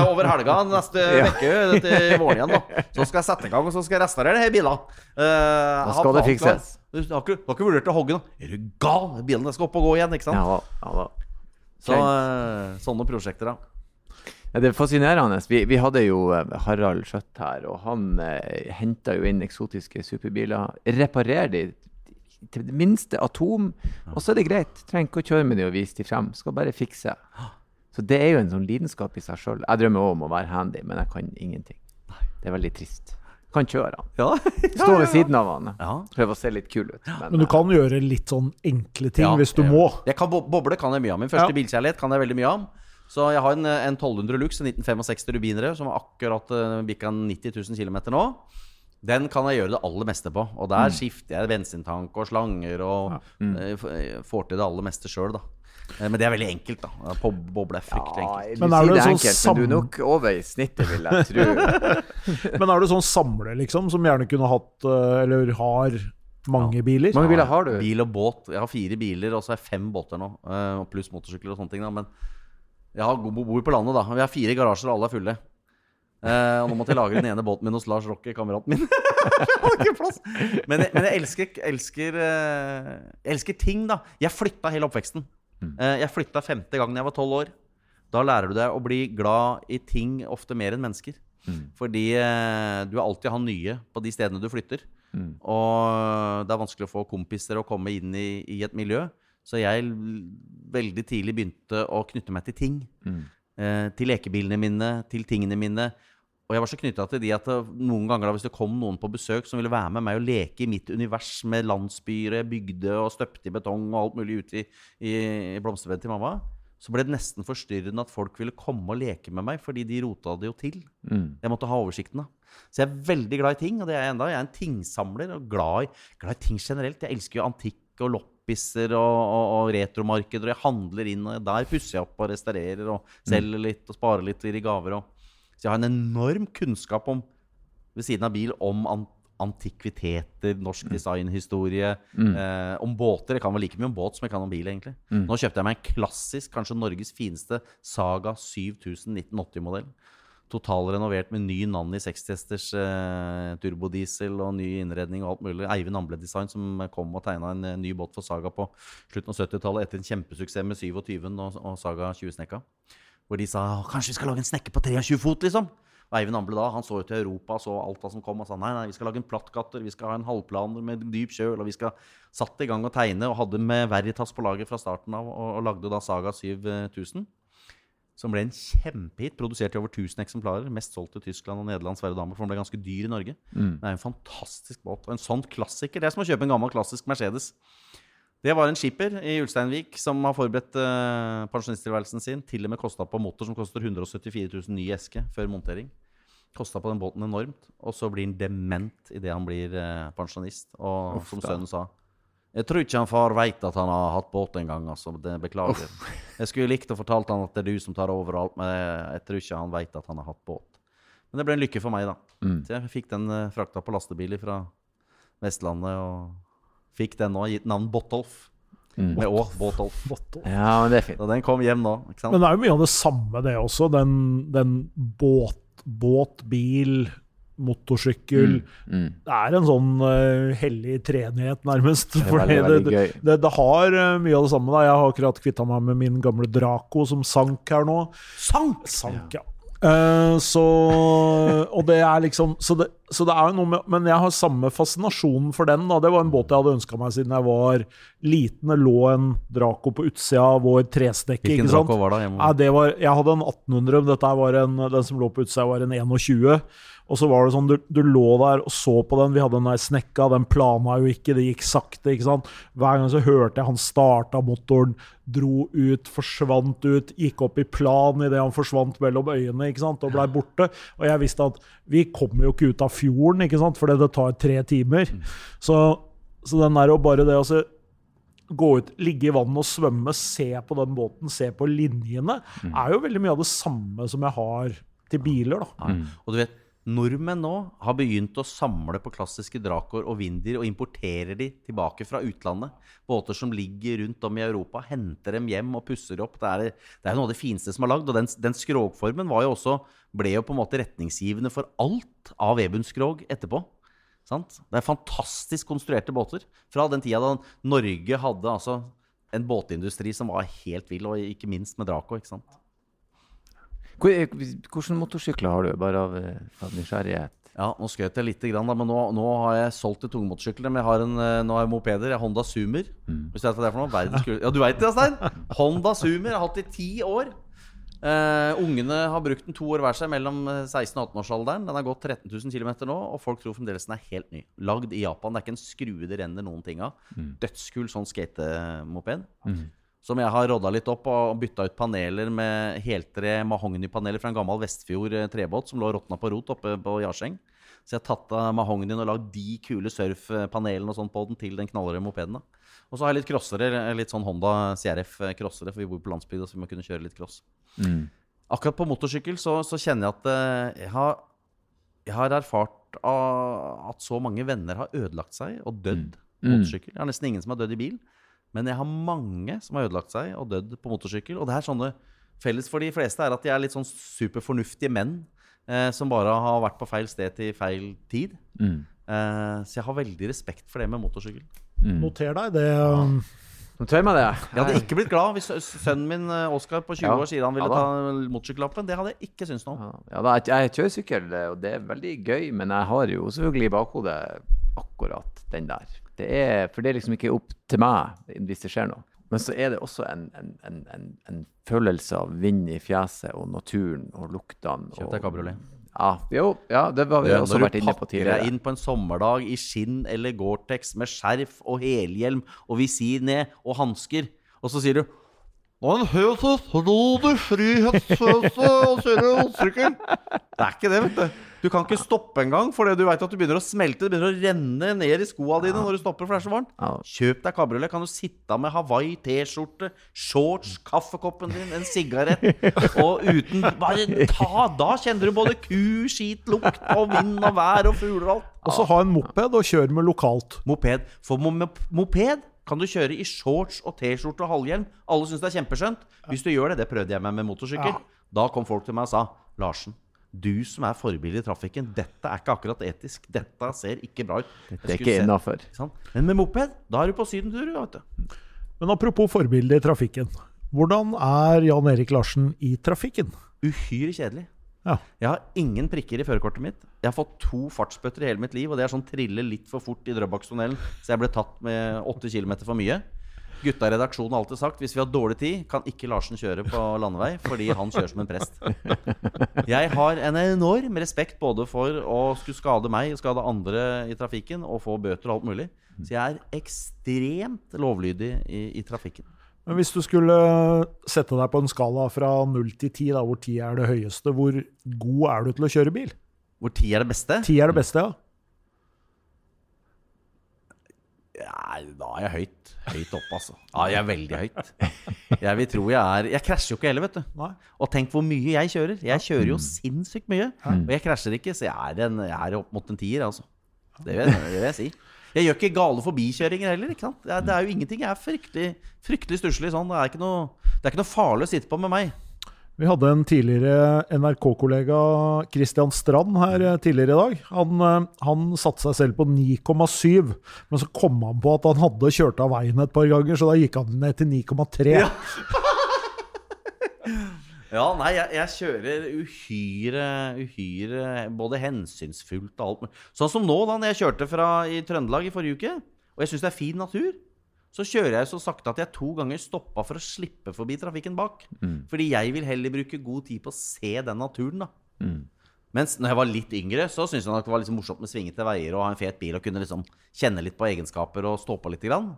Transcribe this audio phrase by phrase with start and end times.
[0.07, 2.83] over helga neste uke til våren igjen, da.
[2.95, 4.99] Så skal jeg sette i gang og så skal jeg restaurere disse bilene.
[5.15, 6.69] Uh, da skal det fikses.
[6.89, 8.21] Du har ikke, du har ikke vurdert å hogge nå?
[8.41, 9.11] Er du gal?
[9.25, 10.39] Bilen skal opp og gå igjen, ikke sant?
[10.39, 11.35] Ja, ja, da.
[11.79, 13.69] Så, uh, sånne prosjekter, da.
[14.49, 15.37] Ja, det er fascinerende.
[15.45, 20.01] Vi, vi, hadde jo eh, Harald Skjøtt her, og han eh, henta jo inn eksotiske
[20.07, 20.73] superbiler.
[20.97, 21.61] Reparerer de
[22.49, 23.69] til det minste atom,
[24.09, 24.81] og så er det greit.
[24.89, 26.31] Trenger ikke å kjøre med de og vise de frem.
[26.33, 27.13] Skal bare fikse.
[27.93, 29.61] Så det er jo en sånn lidenskap i seg sjøl.
[29.67, 31.79] Jeg drømmer òg om å være handy, men jeg kan ingenting.
[32.39, 33.18] Det er veldig trist.
[33.53, 34.09] Kan kjøre han.
[34.19, 34.27] Ja.
[34.75, 35.71] Stå ved siden av han.
[35.79, 35.93] Ja.
[36.13, 36.99] Prøve å se litt kul ut.
[37.07, 39.87] Men, men du kan gjøre litt sånn enkle ting hvis du må.
[40.05, 41.21] Jeg kan Boble kan jeg mye av.
[41.23, 42.67] Min første bilkjærlighet kan jeg veldig mye om.
[43.09, 47.55] Så jeg har en, en 1200 Lux, en 1965 rubinere, som akkurat uh, bikka 90
[47.57, 48.25] 000 km nå.
[49.09, 50.43] Den kan jeg gjøre det aller meste på.
[50.53, 50.97] Og der mm.
[50.99, 53.21] skifter jeg bensintank og slanger og ja.
[53.41, 53.55] mm.
[53.57, 55.41] uh, får til det aller meste sjøl, da.
[55.97, 57.15] Eh, men det er veldig enkelt, da.
[57.23, 58.61] Boble er fryktelig enkelt.
[58.61, 61.47] men er du, sånn enkelt, men du er nok over i snittet, vil jeg tro.
[62.61, 65.99] men er du sånn samler, liksom, som gjerne kunne hatt, eh, eller har
[66.49, 67.13] mange biler?
[67.17, 67.75] Mange biler har du?
[67.81, 68.49] Bil og båt.
[68.53, 70.31] Jeg har fire biler, og så har jeg fem båter nå.
[70.47, 71.85] Eh, pluss motorsykler og sånne ting.
[71.85, 71.91] Da.
[71.93, 72.09] Men
[72.95, 74.05] jeg har bor på landet, da.
[74.07, 75.39] Vi har fire garasjer, og alle er fulle.
[76.19, 78.81] Uh, og nå måtte jeg lagre den ene båten min hos Lars Rocke, kameraten min.
[80.67, 82.89] men, jeg, men jeg elsker, elsker, uh,
[83.23, 84.01] elsker ting, da.
[84.19, 85.23] Jeg flytta hele oppveksten.
[85.59, 87.51] Uh, jeg flytta femte gangen jeg var tolv år.
[88.09, 91.17] Da lærer du deg å bli glad i ting ofte mer enn mennesker.
[91.45, 91.59] Mm.
[91.77, 92.05] Fordi
[92.89, 94.81] du vil alltid han nye på de stedene du flytter.
[95.13, 95.37] Mm.
[95.41, 99.05] Og det er vanskelig å få kompiser å komme inn i, i, et miljø.
[99.45, 99.85] Så jeg
[100.73, 102.79] veldig tidlig begynte å knytte meg til ting.
[103.05, 103.21] Mm.
[103.59, 105.89] Eh, til lekebilene mine, til tingene mine.
[106.49, 107.47] Og jeg var så knytta til de at
[107.77, 110.23] noen ganger da, hvis det kom noen på besøk som ville være med meg og
[110.25, 114.39] leke i mitt univers med landsbyer jeg bygde og støpte i betong og alt mulig
[114.41, 114.63] ute i,
[114.97, 115.11] i,
[115.53, 116.39] i blomsterbedet til mamma,
[116.79, 119.99] så ble det nesten forstyrrende at folk ville komme og leke med meg, fordi de
[120.05, 120.79] rota det jo til.
[121.11, 121.37] Mm.
[121.43, 122.23] Jeg måtte ha oversikten.
[122.23, 122.55] da.
[122.71, 124.31] Så jeg er veldig glad i ting, og det er jeg enda.
[124.31, 125.89] Jeg er en tingsamler og glad i,
[126.23, 127.03] glad i ting generelt.
[127.03, 131.47] Jeg elsker jo antikk og loppisser og, og, og retromarkeder, og jeg handler inn, og
[131.51, 133.17] der pusser jeg opp og restaurerer og mm.
[133.35, 134.97] selger litt og sparer litt og gir gaver.
[135.01, 135.18] Og,
[135.59, 137.21] så jeg har en enorm kunnskap om,
[137.97, 138.85] ved siden av bil om
[139.39, 140.93] antikviteter, norsk mm.
[140.93, 142.31] designhistorie, mm.
[142.35, 143.37] eh, om båter.
[143.37, 144.95] Jeg kan vel like mye om båt som jeg kan om bil, egentlig.
[145.11, 145.25] Mm.
[145.27, 149.87] Nå kjøpte jeg meg en klassisk, kanskje Norges fineste Saga 7000 1980-modell.
[150.49, 155.67] Totalrenovert med ny Nanny 6-hesters eh, turbodiesel og ny innredning og alt mulig.
[155.69, 158.65] Eivind Amble Design som kom og tegna en, en eh, ny båt for Saga på
[159.11, 162.63] slutten av 70-tallet etter en kjempesuksess med 27 og, og Saga 20-snekka.
[163.29, 165.69] Hvor de sa kanskje vi skal lage en snekke på 23 fot, liksom.
[166.09, 168.47] Og Eivind Amble da, han så jo til Europa, så alt hva som kom, og
[168.49, 171.35] sa nei, nei, vi skal lage en plattkatter, vi skal ha en halvplaner med dyp
[171.35, 171.93] kjøl, og vi skal
[172.33, 175.59] satt i gang og tegne, og hadde med Veritas på laget fra starten av, og,
[175.59, 177.27] og lagde da Saga 7000.
[178.19, 180.65] Som ble en kjempehit, produsert i over 1000 eksemplarer.
[180.75, 183.11] Mest solgt til Tyskland og Nederland, Sverige og Danmark, for den ble ganske dyr i
[183.13, 183.35] Norge.
[183.53, 183.77] Mm.
[183.79, 185.05] Det er en fantastisk båt.
[185.07, 186.03] Og en sånn klassiker.
[186.03, 187.53] Det er som å kjøpe en gammel klassisk Mercedes.
[188.39, 192.43] Det var en skipper i Ulsteinvik som har forberedt uh, pensjonisttilværelsen sin.
[192.47, 195.89] Til og med kosta på motor som koster 174 000 ny eske før montering.
[196.55, 197.67] Kosta på den båten enormt.
[197.83, 200.71] Og så blir han dement idet han blir uh, pensjonist.
[200.79, 201.83] Og Uff, som sønnen sa
[202.55, 204.87] Jeg tror ikke han far veit at han har hatt båt en gang.
[204.95, 205.83] Altså, det beklager.
[205.83, 206.09] Uff.
[206.39, 208.69] Jeg skulle likt å fortalt han at det er du som tar over alt, men
[208.71, 210.77] jeg tror ikke han veit at han har hatt båt.
[211.27, 212.13] Men det ble en lykke for meg, da.
[212.39, 212.61] Mm.
[212.63, 214.61] Så jeg fikk den uh, frakta på lastebiler fra
[215.43, 215.99] Vestlandet.
[215.99, 216.48] og
[216.97, 218.49] Fikk den nå, gitt navn Bottolf.
[218.99, 219.13] Mm.
[219.15, 219.45] Med Å.
[219.55, 220.03] Bottolf.
[220.43, 221.21] Ja, men det er fint.
[221.23, 221.95] Og den kom hjem nå.
[222.25, 223.87] Men det er jo mye av det samme, det også.
[223.93, 224.13] Den,
[224.51, 227.07] den båt, båt, bil,
[227.59, 228.75] motorsykkel mm.
[228.87, 229.07] Mm.
[229.27, 232.15] Det er en sånn uh, hellig treenighet, nærmest.
[232.15, 234.73] Det, veldig, veldig det, det, det, har uh, mye av det samme.
[234.75, 234.83] Da.
[234.87, 238.01] Jeg har akkurat kvitta meg med min gamle Draco, som sank her nå.
[238.39, 238.87] Sank?
[238.91, 239.43] Sank, ja.
[239.79, 240.61] Uh, så
[241.71, 244.33] Og det er liksom så det, så det, er jo noe med Men jeg har
[244.35, 245.85] samme fascinasjonen for den.
[245.87, 247.85] da Det var en båt jeg hadde ønska meg siden jeg var
[248.21, 248.73] liten.
[248.73, 251.47] Det lå en Draco på utsida av vår trestekke.
[251.47, 252.27] Hvilken Draco var det?
[252.35, 254.05] Nei, det var, jeg hadde en 1800.
[254.11, 256.59] Dette var en, den som lå på utsida, var en 21.
[257.09, 259.33] Og så var det sånn, du, du, lå der og så på den.
[259.33, 262.13] Vi hadde den der snekka, den plana jo ikke, det gikk sakte.
[262.13, 262.51] ikke sant?
[262.77, 264.93] Hver gang så hørte jeg han starta motoren,
[265.29, 270.05] dro ut, forsvant ut, gikk opp i plan idet han forsvant mellom øyene ikke sant?
[270.05, 270.69] og blei borte.
[271.01, 273.81] Og jeg visste at vi kommer jo ikke ut av fjorden, ikke sant?
[273.81, 275.09] fordi det tar tre timer.
[275.09, 275.35] Mm.
[275.65, 275.81] Så,
[276.45, 277.45] så den der og bare det å
[278.49, 282.71] gå ut, ligge i vannet og svømme, se på den båten, se på linjene, mm.
[282.73, 284.79] er jo veldig mye av det samme som jeg har
[285.09, 285.65] til biler.
[285.65, 285.89] da.
[285.89, 286.01] Mm.
[286.25, 286.55] Og du vet,
[286.89, 292.05] Nordmenn nå har begynt å samle på klassiske Dracor og Windier og importerer de tilbake
[292.07, 292.71] fra utlandet.
[293.09, 294.81] Båter som ligger rundt om i Europa.
[294.87, 296.39] Henter dem hjem og pusser opp.
[296.41, 296.63] Det er,
[297.03, 298.09] det er noe av det fineste som er lagd.
[298.09, 299.75] Og den, den skrogformen jo også,
[300.17, 303.61] ble jo på en måte retningsgivende for alt av Vebund-skrog etterpå.
[304.29, 304.57] Sant?
[304.69, 306.47] Det er fantastisk konstruerte båter.
[306.73, 307.35] Fra den tida da
[307.69, 308.79] Norge hadde altså
[309.35, 312.17] en båtindustri som var helt vill, og ikke minst med Draco.
[312.17, 312.59] ikke sant?
[313.99, 316.15] Hvilke motorsykler har du, bare av,
[316.65, 317.35] av nysgjerrighet?
[317.59, 320.71] Ja, nå skjøt jeg litt, men nå, nå, har jeg solgt til tungmotorsyklene.
[320.71, 322.07] Men jeg har en, eh, nå har jeg mopeder.
[322.07, 322.87] Jeg har Honda Zoomer.
[323.09, 323.25] Mm.
[323.33, 323.91] Hvis du vet hva det er for noe?
[323.91, 325.17] Verdens Ja, du veit det, Stein?
[325.57, 326.31] Honda Zoomer.
[326.31, 327.33] Jeg har hatt det i ti år.
[327.99, 331.65] Uh, ungene har brukt den to år hver seg mellom 16- og 18-årsalderen.
[331.67, 334.45] Den har gått 13 000 km nå, og folk tror fremdeles den er helt ny.
[334.63, 335.35] Lagd i Japan.
[335.35, 336.95] Det er ikke en skrue det renner noen ting av.
[337.17, 337.33] Mm.
[337.43, 339.27] Dødskul sånn skatemoped.
[339.43, 339.65] Mm.
[340.05, 344.37] Som jeg har rodda litt opp og bytta ut paneler med heltre mahognipaneler fra en
[344.37, 347.35] gammel Vestfjord eh, trebåt som lå råtna på rot oppe på Jarseng.
[347.83, 351.39] Så jeg har tatt av mahognien og lagd de kule surfpanelene og sånn på den
[351.39, 352.39] til den knallrøde mopeden.
[352.89, 356.47] Og så har jeg litt crossere, litt sånn Honda CRF-crossere, for vi bor på landsbygda,
[356.47, 357.41] så vi må kunne kjøre litt cross.
[357.81, 358.07] Mm.
[358.53, 361.19] Akkurat på motorsykkel så, så, kjenner jeg at eh, jeg har,
[362.09, 366.23] jeg har erfart at så mange venner har ødelagt seg og dødd mm.
[366.41, 366.93] på motorsykkel.
[366.95, 367.99] Jeg har nesten ingen som har dødd i bil.
[368.55, 371.37] Men jeg har mange som har ødelagt seg og dødd på motorsykkel.
[371.37, 371.91] Og det er sånne
[372.41, 375.19] felles for de fleste er at de er litt sånn superfornuftige menn.
[375.69, 378.31] Eh, som bare har vært på feil sted til feil tid.
[378.57, 378.79] Mm.
[379.05, 381.43] Eh, så jeg har veldig respekt for det med motorsykkel.
[381.83, 381.99] Mm.
[382.01, 382.65] Noter deg det.
[382.81, 383.19] um,
[383.79, 384.23] jeg meg det.
[384.25, 387.13] Jeg hadde ikke blitt glad hvis sønnen min eh, Oskar på 20 Ja.
[387.15, 387.85] år sier han ville Ja ta
[388.33, 388.89] motorsykkellappen.
[388.89, 390.01] Det hadde jeg ikke syntes noe om.
[390.09, 393.29] Ja, da, jeg, jeg kjører sykkel, og det er veldig gøy, men jeg har jo
[393.37, 394.17] selvfølgelig i bakhodet
[394.81, 395.85] akkurat den der.
[396.19, 399.05] Det er, for det er liksom ikke opp til meg hvis det skjer noe.
[399.29, 403.35] Men så er det også en, en, en, en, en følelse av vind i fjeset
[403.37, 404.89] og naturen og luktene.
[404.97, 405.59] Kjøp deg kabriolet.
[405.99, 408.39] Ja, jo, ja, det har vi også vært inne på tidligere.
[408.39, 408.49] pakker deg tidligere.
[408.53, 413.51] inn på en sommerdag i skinn eller Gore-Tex med skjerf og helhjelm og visir ned
[413.65, 414.29] og hansker,
[414.63, 415.03] og så sier du
[415.79, 419.93] og en helt snodig frihetsfølelse å kjøre motorsykkel.
[419.95, 421.37] Det er ikke det, vet du.
[421.63, 424.07] Du kan ikke stoppe engang for du vet at du begynner å smelte.
[424.07, 426.53] Det begynner å renne ned i skoa dine når du stopper, for det er så
[426.53, 426.73] varmt.
[427.07, 427.91] Kjøp deg kabriolet.
[427.91, 432.43] Kan du sitte med Hawaii T-skjorte, shorts, kaffekoppen din, en sigarett
[433.03, 437.89] og uten Bare ta Da kjenner du både ku, skit, lukt og vind og vær
[437.91, 438.53] og fugler og alt.
[438.69, 440.59] Og så ha en moped og kjøre med lokalt.
[440.69, 441.05] Moped.
[441.25, 444.85] For moped kan du kjøre i shorts og T-skjorte og halvhjelm.
[445.09, 446.03] Alle syns det er kjempeskjønt.
[446.29, 447.97] Hvis du gjør det, det prøvde jeg meg med motorsykkel.
[448.35, 449.23] Da kom folk til meg og sa
[449.59, 449.95] Larsen,
[450.33, 453.25] du som er forbilde i trafikken, dette er ikke akkurat etisk.
[453.33, 454.51] Dette ser ikke bra ut.
[454.69, 455.65] Dette Det er ikke se- innafor.
[456.13, 458.01] Men med moped, da er du på sydentur, du.
[458.79, 460.27] Men apropos forbilde i trafikken.
[460.73, 463.31] Hvordan er Jan Erik Larsen i trafikken?
[463.65, 464.45] Uhyre kjedelig.
[464.85, 464.97] Ja.
[465.19, 466.75] Jeg har ingen prikker i førerkortet mitt.
[467.03, 469.67] Jeg har fått to fartsbøtter i hele mitt liv, og det er sånn trille litt
[469.67, 473.01] for fort i Drøbakstunnelen, så jeg ble tatt med åtte km for mye.
[473.59, 476.63] Gutta i redaksjonen har alltid sagt hvis vi har dårlig tid, kan ikke Larsen kjøre
[476.67, 478.55] på landevei, fordi han kjører som en prest.
[479.73, 484.15] Jeg har en enorm respekt både for å skulle skade meg og skade andre i
[484.19, 485.67] trafikken, og få bøter og alt mulig.
[485.99, 489.27] Så jeg er ekstremt lovlydig i, i trafikken.
[489.67, 490.37] Men hvis du skulle
[491.09, 494.33] sette deg på en skala fra 0 til 10, da, hvor 10 er det høyeste,
[494.33, 494.55] hvor
[495.03, 496.15] god er du til å kjøre bil?
[496.63, 497.41] Hvor 10 er det beste?
[497.45, 498.15] 10 er det beste, ja.
[501.39, 502.71] Ja, da er jeg høyt.
[502.89, 503.53] Høyt oppe, altså.
[503.71, 504.71] Ja, jeg er veldig høyt.
[505.39, 507.21] Jeg vil tro jeg er Jeg krasjer jo ikke heller, vet du.
[507.39, 507.51] Nei.
[507.79, 509.03] Og tenk hvor mye jeg kjører.
[509.07, 510.49] Jeg kjører jo sinnssykt mye.
[510.67, 513.45] Og jeg krasjer ikke, så jeg er, en, jeg er opp mot en tier, altså.
[514.03, 514.89] Det vil, det vil jeg si.
[515.35, 516.93] Jeg gjør ikke gale forbikjøringer heller.
[516.95, 517.19] ikke sant?
[517.23, 518.01] Det er, det er jo ingenting.
[518.01, 518.69] Jeg er fryktelig,
[519.05, 519.91] fryktelig stusslig sånn.
[519.91, 520.47] Det er, ikke noe,
[520.79, 522.11] det er ikke noe farlig å sitte på med meg.
[522.79, 524.97] Vi hadde en tidligere NRK-kollega,
[525.51, 527.41] Christian Strand, her eh, tidligere i dag.
[527.49, 530.29] Han, eh, han satte seg selv på 9,7,
[530.71, 533.49] men så kom han på at han hadde kjørt av veien et par ganger, så
[533.49, 534.95] da gikk han ned til 9,3.
[534.95, 535.09] Ja.
[537.69, 540.05] Ja, nei, jeg, jeg kjører uhyre,
[540.41, 543.01] uhyre både hensynsfullt og alt mulig.
[543.13, 545.73] Sånn som nå, da når jeg kjørte fra i Trøndelag i forrige uke,
[546.17, 547.11] og jeg syns det er fin natur,
[547.71, 551.17] så kjører jeg så sakte at jeg to ganger stoppa for å slippe forbi trafikken
[551.17, 551.43] bak.
[551.91, 554.69] Fordi jeg vil heller bruke god tid på å se den naturen, da.
[555.77, 558.09] Mens når jeg var litt yngre, så syntes jeg nok det var liksom morsomt med
[558.09, 559.83] svingete veier og ha en fet bil og kunne liksom
[560.17, 561.85] kjenne litt på egenskaper og stå på litt.
[561.85, 562.15] Grann.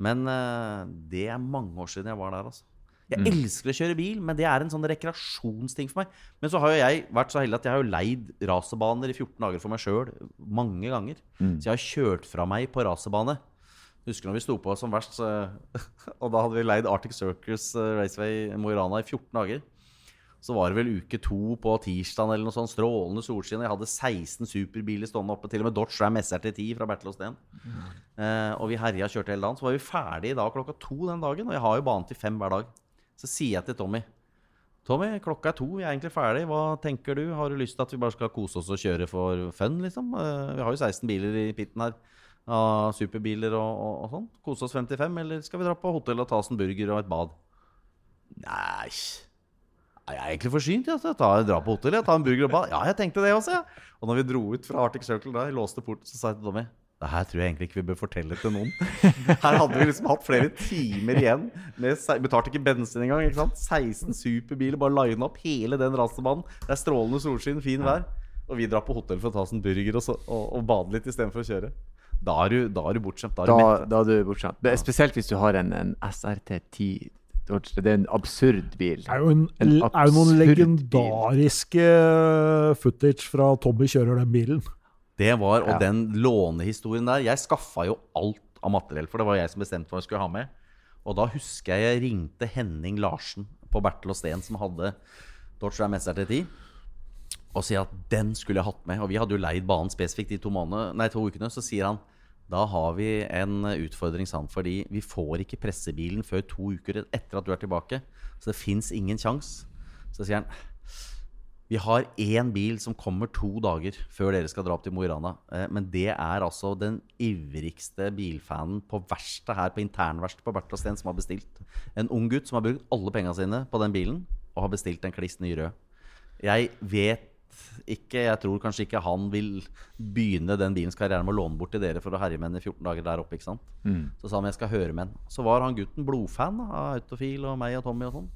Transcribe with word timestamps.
Men 0.00 0.24
uh, 0.28 0.88
det 1.12 1.26
er 1.28 1.40
mange 1.40 1.76
år 1.80 1.92
siden 1.92 2.08
jeg 2.12 2.20
var 2.20 2.32
der, 2.32 2.48
altså. 2.48 2.64
Jeg 3.06 3.22
elsker 3.30 3.70
å 3.70 3.76
kjøre 3.76 3.94
bil, 3.94 4.22
men 4.24 4.34
det 4.34 4.48
er 4.50 4.64
en 4.64 4.70
sånn 4.72 4.82
rekreasjonsting 4.90 5.86
for 5.92 6.02
meg. 6.02 6.14
Men 6.42 6.50
så 6.50 6.58
har 6.58 6.72
jo 6.72 6.80
jeg 6.80 7.04
vært 7.14 7.30
så 7.30 7.38
heldig 7.38 7.58
at 7.60 7.68
jeg 7.68 7.76
har 7.76 7.84
jo 7.84 7.90
leid 7.92 8.32
racerbaner 8.50 9.12
i 9.12 9.14
14 9.14 9.44
dager 9.44 9.62
for 9.62 9.70
meg 9.70 9.82
sjøl 9.84 10.10
mange 10.40 10.90
ganger. 10.90 11.20
Så 11.60 11.68
jeg 11.68 11.70
har 11.70 11.84
kjørt 11.84 12.26
fra 12.26 12.48
meg 12.50 12.66
på 12.74 12.82
racerbane. 12.88 13.36
Husker 14.06 14.30
når 14.30 14.36
vi 14.38 14.44
sto 14.44 14.54
på 14.62 14.74
som 14.78 14.92
verst, 14.94 15.18
og 16.22 16.28
da 16.30 16.42
hadde 16.44 16.54
vi 16.54 16.66
leid 16.66 16.86
Arctic 16.90 17.16
Circus 17.16 17.72
eh, 17.74 17.96
Raceway 17.98 18.52
Mo 18.60 18.70
i 18.70 18.78
Rana 18.78 19.02
i 19.02 19.06
14 19.06 19.32
dager. 19.34 19.64
Så 20.46 20.54
var 20.54 20.70
det 20.70 20.78
vel 20.78 20.92
uke 21.00 21.18
to 21.18 21.56
på 21.58 21.72
tirsdag 21.82 22.30
eller 22.30 22.46
noe 22.46 22.54
sånn 22.54 22.70
strålende 22.70 23.24
solskinn. 23.24 23.64
Jeg 23.64 23.72
hadde 23.72 23.88
16 23.88 24.46
superbiler 24.46 25.10
stående 25.10 25.34
oppe, 25.34 25.50
til 25.50 25.64
og 25.64 25.70
med 25.70 25.74
Dodge 25.74 25.98
Ram 25.98 26.20
SRT10 26.20 26.68
fra 26.78 26.86
Bertil 26.86 27.10
Osten. 27.10 27.38
Eh, 28.14 28.52
og 28.54 28.70
vi 28.70 28.78
herja 28.78 29.08
kjørte 29.10 29.34
hele 29.34 29.42
dagen. 29.42 29.58
Så 29.58 29.66
var 29.66 29.74
vi 29.74 29.82
ferdige 29.82 30.38
da 30.38 30.46
klokka 30.54 30.76
to 30.78 31.00
den 31.08 31.24
dagen. 31.24 31.50
Og 31.50 31.56
jeg 31.56 31.64
har 31.64 31.80
jo 31.80 31.86
banen 31.88 32.06
til 32.06 32.20
fem 32.20 32.38
hver 32.38 32.54
dag. 32.54 32.70
Så 33.18 33.30
sier 33.32 33.56
jeg 33.56 33.66
til 33.66 33.78
Tommy 33.80 34.04
Tommy, 34.86 35.16
klokka 35.18 35.50
er 35.50 35.56
to, 35.58 35.66
vi 35.74 35.82
er 35.82 35.90
egentlig 35.90 36.12
ferdig. 36.14 36.44
Hva 36.46 36.76
tenker 36.78 37.18
du? 37.18 37.24
Har 37.34 37.50
du 37.50 37.58
lyst 37.58 37.74
til 37.74 37.82
at 37.82 37.90
vi 37.90 37.98
bare 37.98 38.14
skal 38.14 38.30
kose 38.30 38.60
oss 38.60 38.68
og 38.70 38.78
kjøre 38.78 39.08
for 39.10 39.48
fun, 39.56 39.80
liksom? 39.82 40.12
Eh, 40.14 40.52
vi 40.54 40.62
har 40.62 40.70
jo 40.70 40.78
16 40.78 41.10
biler 41.10 41.38
i 41.40 41.46
pitten 41.58 41.82
her. 41.82 41.96
Av 42.46 42.92
superbiler 42.94 43.54
og, 43.58 43.84
og, 43.86 43.94
og 44.04 44.12
sånn. 44.14 44.26
Kose 44.46 44.68
oss 44.68 44.76
55, 44.76 45.22
eller 45.22 45.42
skal 45.42 45.62
vi 45.62 45.66
dra 45.66 45.74
på 45.78 45.94
hotell 45.96 46.22
og 46.22 46.28
ta 46.30 46.38
oss 46.38 46.52
en 46.52 46.60
burger 46.60 46.94
og 46.94 47.02
et 47.02 47.10
bad? 47.10 47.34
Nei 48.46 48.90
jeg 50.06 50.22
er 50.22 50.32
egentlig 50.32 50.52
forsynt. 50.54 50.86
Ja. 50.86 50.96
Jeg 51.02 51.18
tar, 51.18 51.42
drar 51.42 51.62
på 51.66 51.74
hotell, 51.74 51.96
jeg 51.98 52.06
tar 52.06 52.18
en 52.20 52.24
burger 52.26 52.46
og 52.46 52.52
bad. 52.52 52.70
Ja, 52.70 52.84
jeg 52.86 52.94
tenkte 52.98 53.24
det 53.24 53.34
også, 53.34 53.58
ja. 53.58 53.86
Og 54.00 54.10
når 54.10 54.20
vi 54.20 54.26
dro 54.28 54.42
ut 54.54 54.66
fra 54.68 54.84
Arctic 54.84 55.06
Circle 55.06 55.32
da, 55.34 55.48
jeg 55.48 55.56
låste 55.56 55.82
porten, 55.82 56.06
så 56.06 56.18
sa 56.18 56.30
jeg 56.30 56.38
til 56.40 56.50
Tommy 56.50 56.66
det 56.96 57.10
her 57.12 57.24
tror 57.28 57.40
jeg 57.42 57.50
egentlig 57.50 57.66
ikke 57.68 57.76
vi 57.76 57.82
bør 57.90 57.96
fortelle 58.00 58.36
til 58.40 58.52
noen. 58.54 58.70
Her 59.42 59.58
hadde 59.60 59.74
vi 59.76 59.84
liksom 59.84 60.06
hatt 60.08 60.22
flere 60.24 60.48
timer 60.56 61.18
igjen. 61.20 61.42
Med, 61.76 61.98
betalte 62.24 62.48
ikke 62.48 62.62
bensin 62.64 63.02
engang. 63.04 63.26
ikke 63.26 63.36
sant? 63.36 63.60
16 63.60 64.16
superbiler, 64.16 64.78
bare 64.80 64.94
line 64.96 65.26
opp 65.26 65.36
hele 65.42 65.76
den 65.76 65.92
racerbanen. 66.00 66.46
Det 66.62 66.72
er 66.72 66.80
strålende 66.80 67.20
solskinn, 67.20 67.60
fin 67.60 67.84
vær. 67.84 68.06
Og 68.48 68.56
vi 68.56 68.70
drar 68.72 68.80
på 68.86 68.96
hotell 68.96 69.20
for 69.20 69.28
å 69.28 69.34
ta 69.34 69.44
oss 69.44 69.52
en 69.52 69.60
burger 69.60 70.00
og, 70.00 70.06
så, 70.06 70.16
og, 70.24 70.46
og 70.56 70.64
bade 70.72 70.96
litt 70.96 71.10
istedenfor 71.12 71.44
å 71.44 71.48
kjøre. 71.50 71.70
Da 72.24 72.44
er 72.44 72.48
du, 72.48 72.68
da 72.68 72.80
er 72.88 72.94
du 72.94 73.00
bortskjemt. 73.04 73.36
Da 73.36 73.42
er 73.42 73.46
du 73.46 73.58
Da, 73.58 73.84
da 73.90 74.00
er 74.00 74.04
du 74.04 74.24
bortskjemt. 74.30 74.56
Det 74.62 74.72
er 74.72 74.76
Spesielt 74.80 75.14
hvis 75.14 75.28
du 75.28 75.36
har 75.38 75.54
en, 75.60 75.72
en 75.72 75.94
SRT10 76.02 76.88
Det 77.46 77.86
er 77.86 77.92
en 77.94 78.06
absurd 78.10 78.76
bil. 78.78 79.02
Det 79.04 79.12
er 79.12 79.18
jo, 79.22 79.28
en, 79.30 79.48
En 79.60 79.76
er 79.82 80.08
jo 80.08 80.16
noen 80.16 80.32
legendariske 80.40 81.78
legendariske 81.78 82.80
footage 82.82 83.28
fra 83.30 83.52
Tommy 83.62 83.86
kjører 83.90 84.18
den 84.22 84.32
bilen. 84.32 84.62
Det 85.16 85.32
var, 85.40 85.62
Og 85.62 85.68
Ja. 85.68 85.78
den 85.78 86.12
lånehistorien 86.12 87.06
der 87.06 87.22
Jeg 87.24 87.38
skaffa 87.38 87.86
jo 87.86 87.98
alt 88.14 88.40
av 88.62 88.70
materiell, 88.72 89.06
for 89.06 89.18
det 89.18 89.26
var 89.26 89.36
jeg 89.36 89.50
som 89.50 89.60
bestemte 89.60 89.88
hva 89.90 90.00
jeg 90.00 90.08
skulle 90.08 90.20
ha 90.20 90.28
med. 90.28 90.48
Og 91.06 91.14
da 91.16 91.26
husker 91.26 91.76
jeg 91.76 92.00
jeg 92.00 92.02
ringte 92.10 92.48
Henning 92.50 92.98
Larsen 92.98 93.46
på 93.70 93.80
Bertel 93.80 94.10
og 94.10 94.16
Steen, 94.16 94.42
som 94.42 94.56
hadde 94.56 94.94
Dodge 95.60 95.80
Ram 95.80 95.94
SRT10, 95.94 96.46
og 97.56 97.64
sier 97.64 97.86
at 97.86 97.94
den 98.12 98.34
skulle 98.36 98.60
jeg 98.60 98.68
hatt 98.68 98.84
med. 98.88 99.00
Og 99.00 99.08
vi 99.10 99.16
hadde 99.20 99.32
jo 99.32 99.40
leid 99.40 99.64
banen 99.68 99.92
spesifikt 99.92 100.34
de 100.34 100.40
to, 100.42 100.52
månedene, 100.52 100.92
nei, 101.00 101.08
to 101.12 101.24
ukene. 101.24 101.48
Så 101.52 101.64
sier 101.64 101.88
han 101.88 102.02
da 102.46 102.62
har 102.70 102.92
vi 102.94 103.08
en 103.24 103.64
utfordring, 103.66 104.26
sant, 104.28 104.52
fordi 104.54 104.84
vi 104.92 105.02
får 105.02 105.42
ikke 105.42 105.58
pressebilen 105.64 106.22
før 106.26 106.44
to 106.46 106.70
uker 106.76 107.02
etter 107.02 107.40
at 107.40 107.46
du 107.46 107.50
er 107.50 107.58
tilbake. 107.58 107.98
Så 108.38 108.52
det 108.52 108.58
fins 108.58 108.92
ingen 108.94 109.18
sjanse. 109.18 109.66
Så 110.14 110.24
sier 110.24 110.42
han 110.42 110.50
Vi 111.66 111.80
har 111.82 112.04
én 112.22 112.52
bil 112.54 112.76
som 112.78 112.94
kommer 112.94 113.26
to 113.34 113.56
dager 113.58 113.96
før 114.14 114.36
dere 114.36 114.46
skal 114.46 114.62
dra 114.62 114.76
opp 114.76 114.84
til 114.84 114.92
Mo 114.94 115.02
i 115.02 115.08
Rana. 115.10 115.32
Eh, 115.50 115.64
men 115.66 115.88
det 115.90 116.12
er 116.12 116.44
altså 116.46 116.76
den 116.78 117.00
ivrigste 117.18 118.12
bilfanen 118.14 118.78
på 118.86 119.00
verkstedet 119.10 119.56
her, 119.58 119.72
på 119.74 119.82
internverkstedet 119.82 120.46
på 120.46 120.54
Bertha 120.54 120.78
Steen, 120.78 120.94
som 120.94 121.10
har 121.10 121.18
bestilt. 121.18 121.58
En 121.98 122.06
ung 122.14 122.28
gutt 122.30 122.46
som 122.46 122.60
har 122.60 122.68
brukt 122.68 122.86
alle 122.94 123.10
penga 123.10 123.34
sine 123.34 123.64
på 123.66 123.82
den 123.82 123.96
bilen, 123.96 124.20
og 124.54 124.68
har 124.68 124.76
bestilt 124.76 125.02
en 125.02 125.16
kliss 125.16 125.40
ny 125.42 125.56
rød. 125.58 125.74
Jeg 126.46 126.70
vet 126.78 127.26
ikke, 127.86 128.24
jeg 128.26 128.40
tror 128.42 128.62
kanskje 128.62 128.86
ikke 128.86 129.02
han 129.04 129.28
vil 129.32 129.50
begynne 129.96 130.58
den 130.60 130.74
bilens 130.76 130.98
karriere 130.98 131.24
med 131.24 131.34
å 131.34 131.38
låne 131.40 131.58
bort 131.60 131.72
til 131.74 131.82
dere 131.82 132.02
for 132.04 132.14
å 132.14 132.20
herje 132.20 132.40
med 132.40 132.52
den 132.52 132.60
i 132.60 132.64
14 132.64 132.82
dager 132.86 133.06
der 133.06 133.22
oppe. 133.22 133.38
ikke 133.38 133.50
sant? 133.50 133.62
Mm. 133.84 134.10
Så 134.20 134.30
sa 134.30 134.40
han 134.40 134.48
jeg 134.50 134.58
skal 134.58 134.72
høre 134.72 134.96
med 134.96 135.08
den. 135.08 135.30
Så 135.32 135.44
var 135.46 135.64
han 135.64 135.76
gutten 135.78 136.08
blodfan 136.08 136.60
av 136.66 136.96
Autofil 136.96 137.46
og 137.48 137.60
meg 137.60 137.78
og 137.78 137.86
Tommy 137.86 138.08
og 138.08 138.18
sånn 138.18 138.34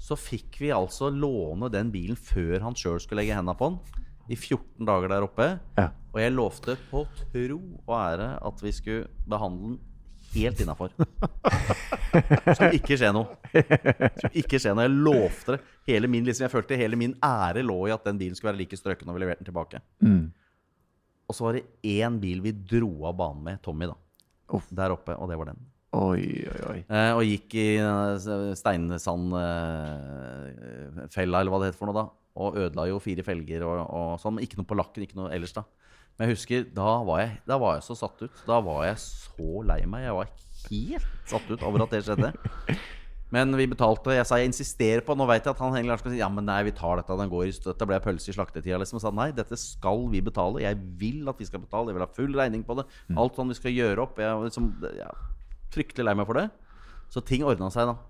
så 0.00 0.16
fikk 0.16 0.56
vi 0.62 0.72
altså 0.72 1.10
låne 1.12 1.68
den 1.72 1.90
bilen 1.92 2.16
før 2.16 2.64
han 2.64 2.76
sjøl 2.78 3.00
skulle 3.02 3.20
legge 3.20 3.36
henda 3.36 3.54
på 3.56 3.68
den. 3.68 4.06
I 4.30 4.36
14 4.38 4.86
dager 4.88 5.12
der 5.12 5.26
oppe. 5.26 5.46
Ja. 5.76 5.90
Og 6.14 6.18
jeg 6.22 6.34
lovte 6.34 6.76
på 6.90 7.04
tro 7.18 7.58
og 7.84 7.94
ære 7.98 8.32
at 8.46 8.62
vi 8.64 8.72
skulle 8.74 9.10
behandle 9.28 9.74
den 9.74 9.78
helt 10.34 10.60
innafor. 10.62 10.92
Skulle 12.54 12.76
ikke 12.78 12.98
skje 13.00 13.10
noe. 13.14 13.38
Skal 13.50 14.36
ikke 14.42 14.60
skje 14.60 14.74
noe. 14.74 14.86
Jeg 14.86 14.94
lovte 15.06 15.56
det. 15.56 15.60
Hele 15.90 16.10
min, 16.10 16.26
liksom, 16.26 16.46
jeg 16.46 16.52
følte 16.52 16.78
hele 16.78 16.98
min 17.00 17.16
ære 17.24 17.64
lå 17.66 17.78
i 17.88 17.94
at 17.94 18.06
den 18.06 18.20
bilen 18.20 18.38
skulle 18.38 18.52
være 18.52 18.62
like 18.62 18.78
strøken 18.78 19.08
når 19.08 19.16
vi 19.16 19.24
leverte 19.24 19.42
den 19.42 19.50
tilbake. 19.50 19.82
Mm. 20.04 20.22
Og 21.30 21.36
så 21.36 21.46
var 21.46 21.58
det 21.58 21.66
én 21.86 22.16
bil 22.22 22.40
vi 22.42 22.52
dro 22.52 22.92
av 23.06 23.18
banen 23.18 23.44
med, 23.46 23.60
Tommy, 23.62 23.86
da. 23.90 23.96
Der 24.74 24.94
oppe, 24.94 25.14
og 25.14 25.30
det 25.30 25.38
var 25.38 25.52
den. 25.52 25.60
Oi, 25.94 26.22
oi, 26.46 26.60
oi. 26.70 26.78
Eh, 26.86 27.12
og 27.18 27.22
gikk 27.26 27.54
i 27.58 27.66
uh, 27.82 28.14
steinsandfella, 28.58 29.38
eh, 31.06 31.22
eller 31.26 31.50
hva 31.50 31.60
det 31.62 31.70
heter 31.70 31.78
for 31.80 31.90
noe, 31.90 31.98
da. 31.98 32.06
Og 32.40 32.58
ødela 32.62 32.86
jo 32.86 33.00
fire 33.02 33.24
felger 33.26 33.64
og, 33.66 33.82
og 33.86 34.10
sånn. 34.22 34.38
Ikke 34.42 34.58
noe 34.60 34.68
på 34.70 34.78
lakken, 34.78 35.02
ikke 35.06 35.18
noe 35.18 35.32
ellers, 35.34 35.54
da. 35.56 35.66
Men 36.20 36.28
jeg 36.28 36.36
husker, 36.36 36.64
da 36.76 36.98
var 37.08 37.22
jeg, 37.22 37.36
da 37.48 37.56
var 37.56 37.78
jeg 37.78 37.84
så 37.86 37.94
satt 37.96 38.18
ut. 38.20 38.40
Da 38.44 38.58
var 38.60 38.82
jeg 38.84 38.98
så 39.00 39.62
lei 39.64 39.78
meg. 39.88 40.02
Jeg 40.04 40.16
var 40.18 40.32
helt 40.66 41.06
satt 41.30 41.46
ut 41.48 41.62
over 41.64 41.86
at 41.86 41.94
det 41.94 42.02
skjedde. 42.04 42.28
Men 43.32 43.56
vi 43.56 43.64
betalte. 43.70 44.12
Jeg 44.12 44.26
sa 44.28 44.36
jeg 44.36 44.50
insisterer 44.50 45.00
på 45.06 45.14
Nå 45.16 45.24
vet 45.30 45.48
jeg 45.48 45.54
at 45.54 45.62
han 45.64 45.78
egentlig 45.78 45.96
skal 46.02 46.12
si 46.12 46.20
ja, 46.20 46.28
men 46.28 46.44
nei, 46.44 46.58
vi 46.66 46.74
tar 46.76 47.00
dette. 47.00 47.16
Den 47.16 47.32
går 47.32 47.46
i 47.46 47.54
støtte. 47.56 47.78
Det 47.80 47.88
ble 47.88 48.02
pølse 48.04 48.34
i 48.34 48.36
slaktetida. 48.36 48.82
Liksom. 48.82 49.00
Og 49.00 49.04
sa 49.06 49.14
nei, 49.16 49.30
dette 49.32 49.56
skal 49.56 50.04
vi 50.12 50.20
betale. 50.26 50.60
Jeg 50.66 50.76
vil 51.00 51.24
at 51.32 51.40
vi 51.40 51.48
skal 51.48 51.64
betale. 51.64 51.88
Jeg 51.88 51.96
vil 51.96 52.04
ha 52.04 52.12
full 52.20 52.36
regning 52.36 52.68
på 52.68 52.76
det. 52.82 52.84
Mm. 53.08 53.16
Alt 53.24 53.40
sånn 53.40 53.54
vi 53.54 53.56
skal 53.56 53.78
gjøre 53.78 54.04
opp. 54.04 54.20
Jeg, 54.20 54.44
liksom, 54.50 54.68
ja, 55.00 55.08
fryktelig 55.72 56.04
lei 56.04 56.18
meg 56.20 56.28
for 56.28 56.42
det. 56.42 56.50
Så 57.16 57.24
ting 57.24 57.48
ordna 57.48 57.72
seg, 57.72 57.94
da. 57.94 58.09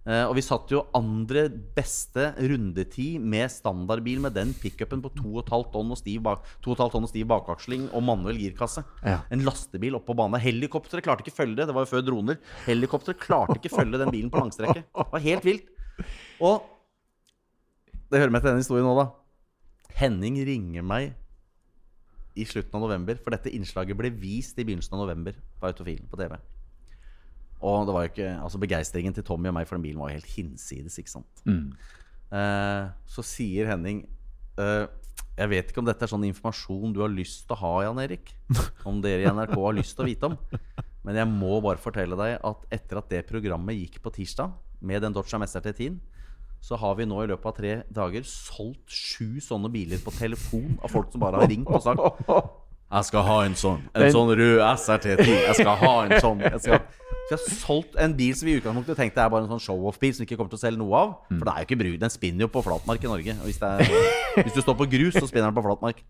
Uh, 0.00 0.24
og 0.30 0.32
vi 0.38 0.42
satt 0.44 0.70
jo 0.72 0.86
andre 0.96 1.42
beste 1.76 2.30
rundetid 2.38 3.20
med 3.20 3.52
standardbil 3.52 4.22
med 4.24 4.32
den 4.32 4.54
pickupen 4.56 5.02
på 5.04 5.10
2,5 5.18 5.66
tonn 5.74 5.92
bak, 6.24 6.46
tonn 6.64 7.04
og 7.04 7.10
stiv 7.10 7.26
bakaksling 7.28 7.86
og 7.92 8.04
manuell 8.06 8.40
girkasse. 8.40 8.84
Ja. 9.04 9.18
En 9.28 9.44
lastebil 9.44 9.98
oppå 9.98 10.16
banen. 10.16 10.40
Helikopteret 10.40 11.04
klarte 11.04 11.26
ikke 11.26 11.36
følge 11.36 11.60
det. 11.60 11.68
Det 11.68 11.76
var 11.76 11.84
jo 11.84 11.92
før 11.92 12.06
droner. 12.06 12.40
Helikopteret 12.64 13.20
klarte 13.20 13.58
ikke 13.60 13.74
følge 13.74 14.00
den 14.00 14.12
bilen 14.14 14.32
på 14.32 14.40
langstrekket. 14.40 14.88
Det 14.88 15.08
var 15.12 15.26
helt 15.26 15.48
vilt. 15.48 15.72
Og 16.40 16.64
det 18.10 18.18
hører 18.22 18.32
med 18.32 18.42
til 18.42 18.50
denne 18.50 18.64
historien 18.64 18.88
nå, 18.88 18.94
da. 18.98 19.10
Henning 20.00 20.38
ringer 20.46 20.86
meg 20.86 21.12
i 22.38 22.46
slutten 22.48 22.78
av 22.78 22.86
november, 22.86 23.18
for 23.20 23.34
dette 23.34 23.52
innslaget 23.52 23.98
ble 23.98 24.10
vist 24.16 24.58
i 24.58 24.64
begynnelsen 24.64 24.96
av 24.96 25.04
november 25.04 25.36
på 25.60 25.68
Autofilen 25.68 26.08
på 26.08 26.18
TV. 26.18 26.38
Og 27.60 27.88
det 27.88 27.94
var 27.94 28.06
jo 28.06 28.12
ikke, 28.14 28.30
altså 28.40 28.60
begeistringen 28.62 29.16
til 29.16 29.26
Tommy 29.26 29.50
og 29.50 29.56
meg 29.58 29.68
for 29.68 29.76
den 29.76 29.84
bilen 29.84 30.00
var 30.00 30.12
jo 30.12 30.20
helt 30.20 30.32
hinsides. 30.32 30.96
ikke 31.00 31.12
sant? 31.12 31.42
Mm. 31.44 31.72
Eh, 32.30 32.84
så 33.10 33.24
sier 33.26 33.66
Henning 33.66 34.04
eh, 34.62 34.84
Jeg 35.34 35.50
vet 35.50 35.72
ikke 35.72 35.80
om 35.82 35.88
dette 35.88 36.06
er 36.06 36.12
sånn 36.12 36.28
informasjon 36.28 36.92
du 36.94 37.00
har 37.02 37.10
lyst 37.10 37.48
til 37.48 37.56
å 37.56 37.60
ha, 37.64 37.72
Jan 37.88 38.00
Erik. 38.02 38.32
Om 38.88 39.02
dere 39.04 39.26
i 39.26 39.32
NRK 39.32 39.56
har 39.56 39.76
lyst 39.76 39.96
til 39.98 40.06
å 40.06 40.08
vite 40.08 40.30
om. 40.30 40.38
Men 41.06 41.16
jeg 41.16 41.28
må 41.32 41.58
bare 41.64 41.80
fortelle 41.80 42.16
deg 42.18 42.38
at 42.44 42.64
etter 42.76 43.00
at 43.00 43.12
det 43.12 43.24
programmet 43.28 43.78
gikk 43.78 44.02
på 44.04 44.12
tirsdag, 44.14 44.52
med 44.80 45.02
den 45.04 45.12
Dodge 45.16 45.36
Messer 45.40 45.64
T10, 45.64 45.98
så 46.60 46.76
har 46.76 46.96
vi 46.96 47.06
nå 47.08 47.22
i 47.24 47.28
løpet 47.28 47.48
av 47.48 47.56
tre 47.56 47.72
dager 47.92 48.24
solgt 48.28 48.92
sju 48.92 49.40
sånne 49.44 49.70
biler 49.72 50.00
på 50.04 50.12
telefon 50.12 50.76
av 50.84 50.92
folk 50.92 51.08
som 51.12 51.22
bare 51.24 51.40
har 51.40 51.48
ringt 51.48 51.68
og 51.72 51.84
sagt 51.84 52.28
Jeg 52.90 53.06
skal 53.06 53.22
ha 53.22 53.36
en 53.46 53.54
sånn. 53.54 53.84
En 53.94 54.10
sånn 54.10 54.32
rød 54.34 54.60
SRT10. 54.66 55.28
Jeg 55.30 55.56
skal 55.60 55.76
ha 55.78 55.92
en 56.02 56.14
sånn. 56.18 56.40
Jeg 56.42 56.58
skal 56.64 56.80
vi 57.30 57.36
har 57.36 57.56
solgt 57.60 57.96
en 58.02 58.14
bil 58.18 58.32
som 58.34 58.48
vi 58.48 58.56
i 58.56 58.58
utgangspunktet 58.58 58.98
tenkte 58.98 59.22
er 59.22 59.30
bare 59.30 59.46
en 59.46 59.52
sånn 59.52 59.62
show-off-bil 59.62 60.14
som 60.16 60.24
vi 60.24 60.26
ikke 60.26 60.40
kommer 60.40 60.50
til 60.50 60.58
å 60.58 60.62
selge 60.64 60.80
noe 60.80 60.98
av. 60.98 61.12
For 61.28 61.46
det 61.46 61.52
er 61.52 61.62
jo 61.62 61.68
ikke 61.68 61.80
bruk. 61.82 61.98
Den 62.02 62.12
spinner 62.12 62.46
jo 62.46 62.50
på 62.50 62.62
flatmark 62.66 63.04
i 63.06 63.10
Norge. 63.10 63.36
Hvis, 63.44 63.60
er, 63.62 63.84
hvis, 64.40 64.56
du 64.56 64.62
står 64.64 64.76
på 64.80 64.88
grus, 64.90 65.14
så 65.14 65.28
spinner 65.30 65.52
den 65.52 65.58
på 65.58 65.64
flatmark. 65.68 66.02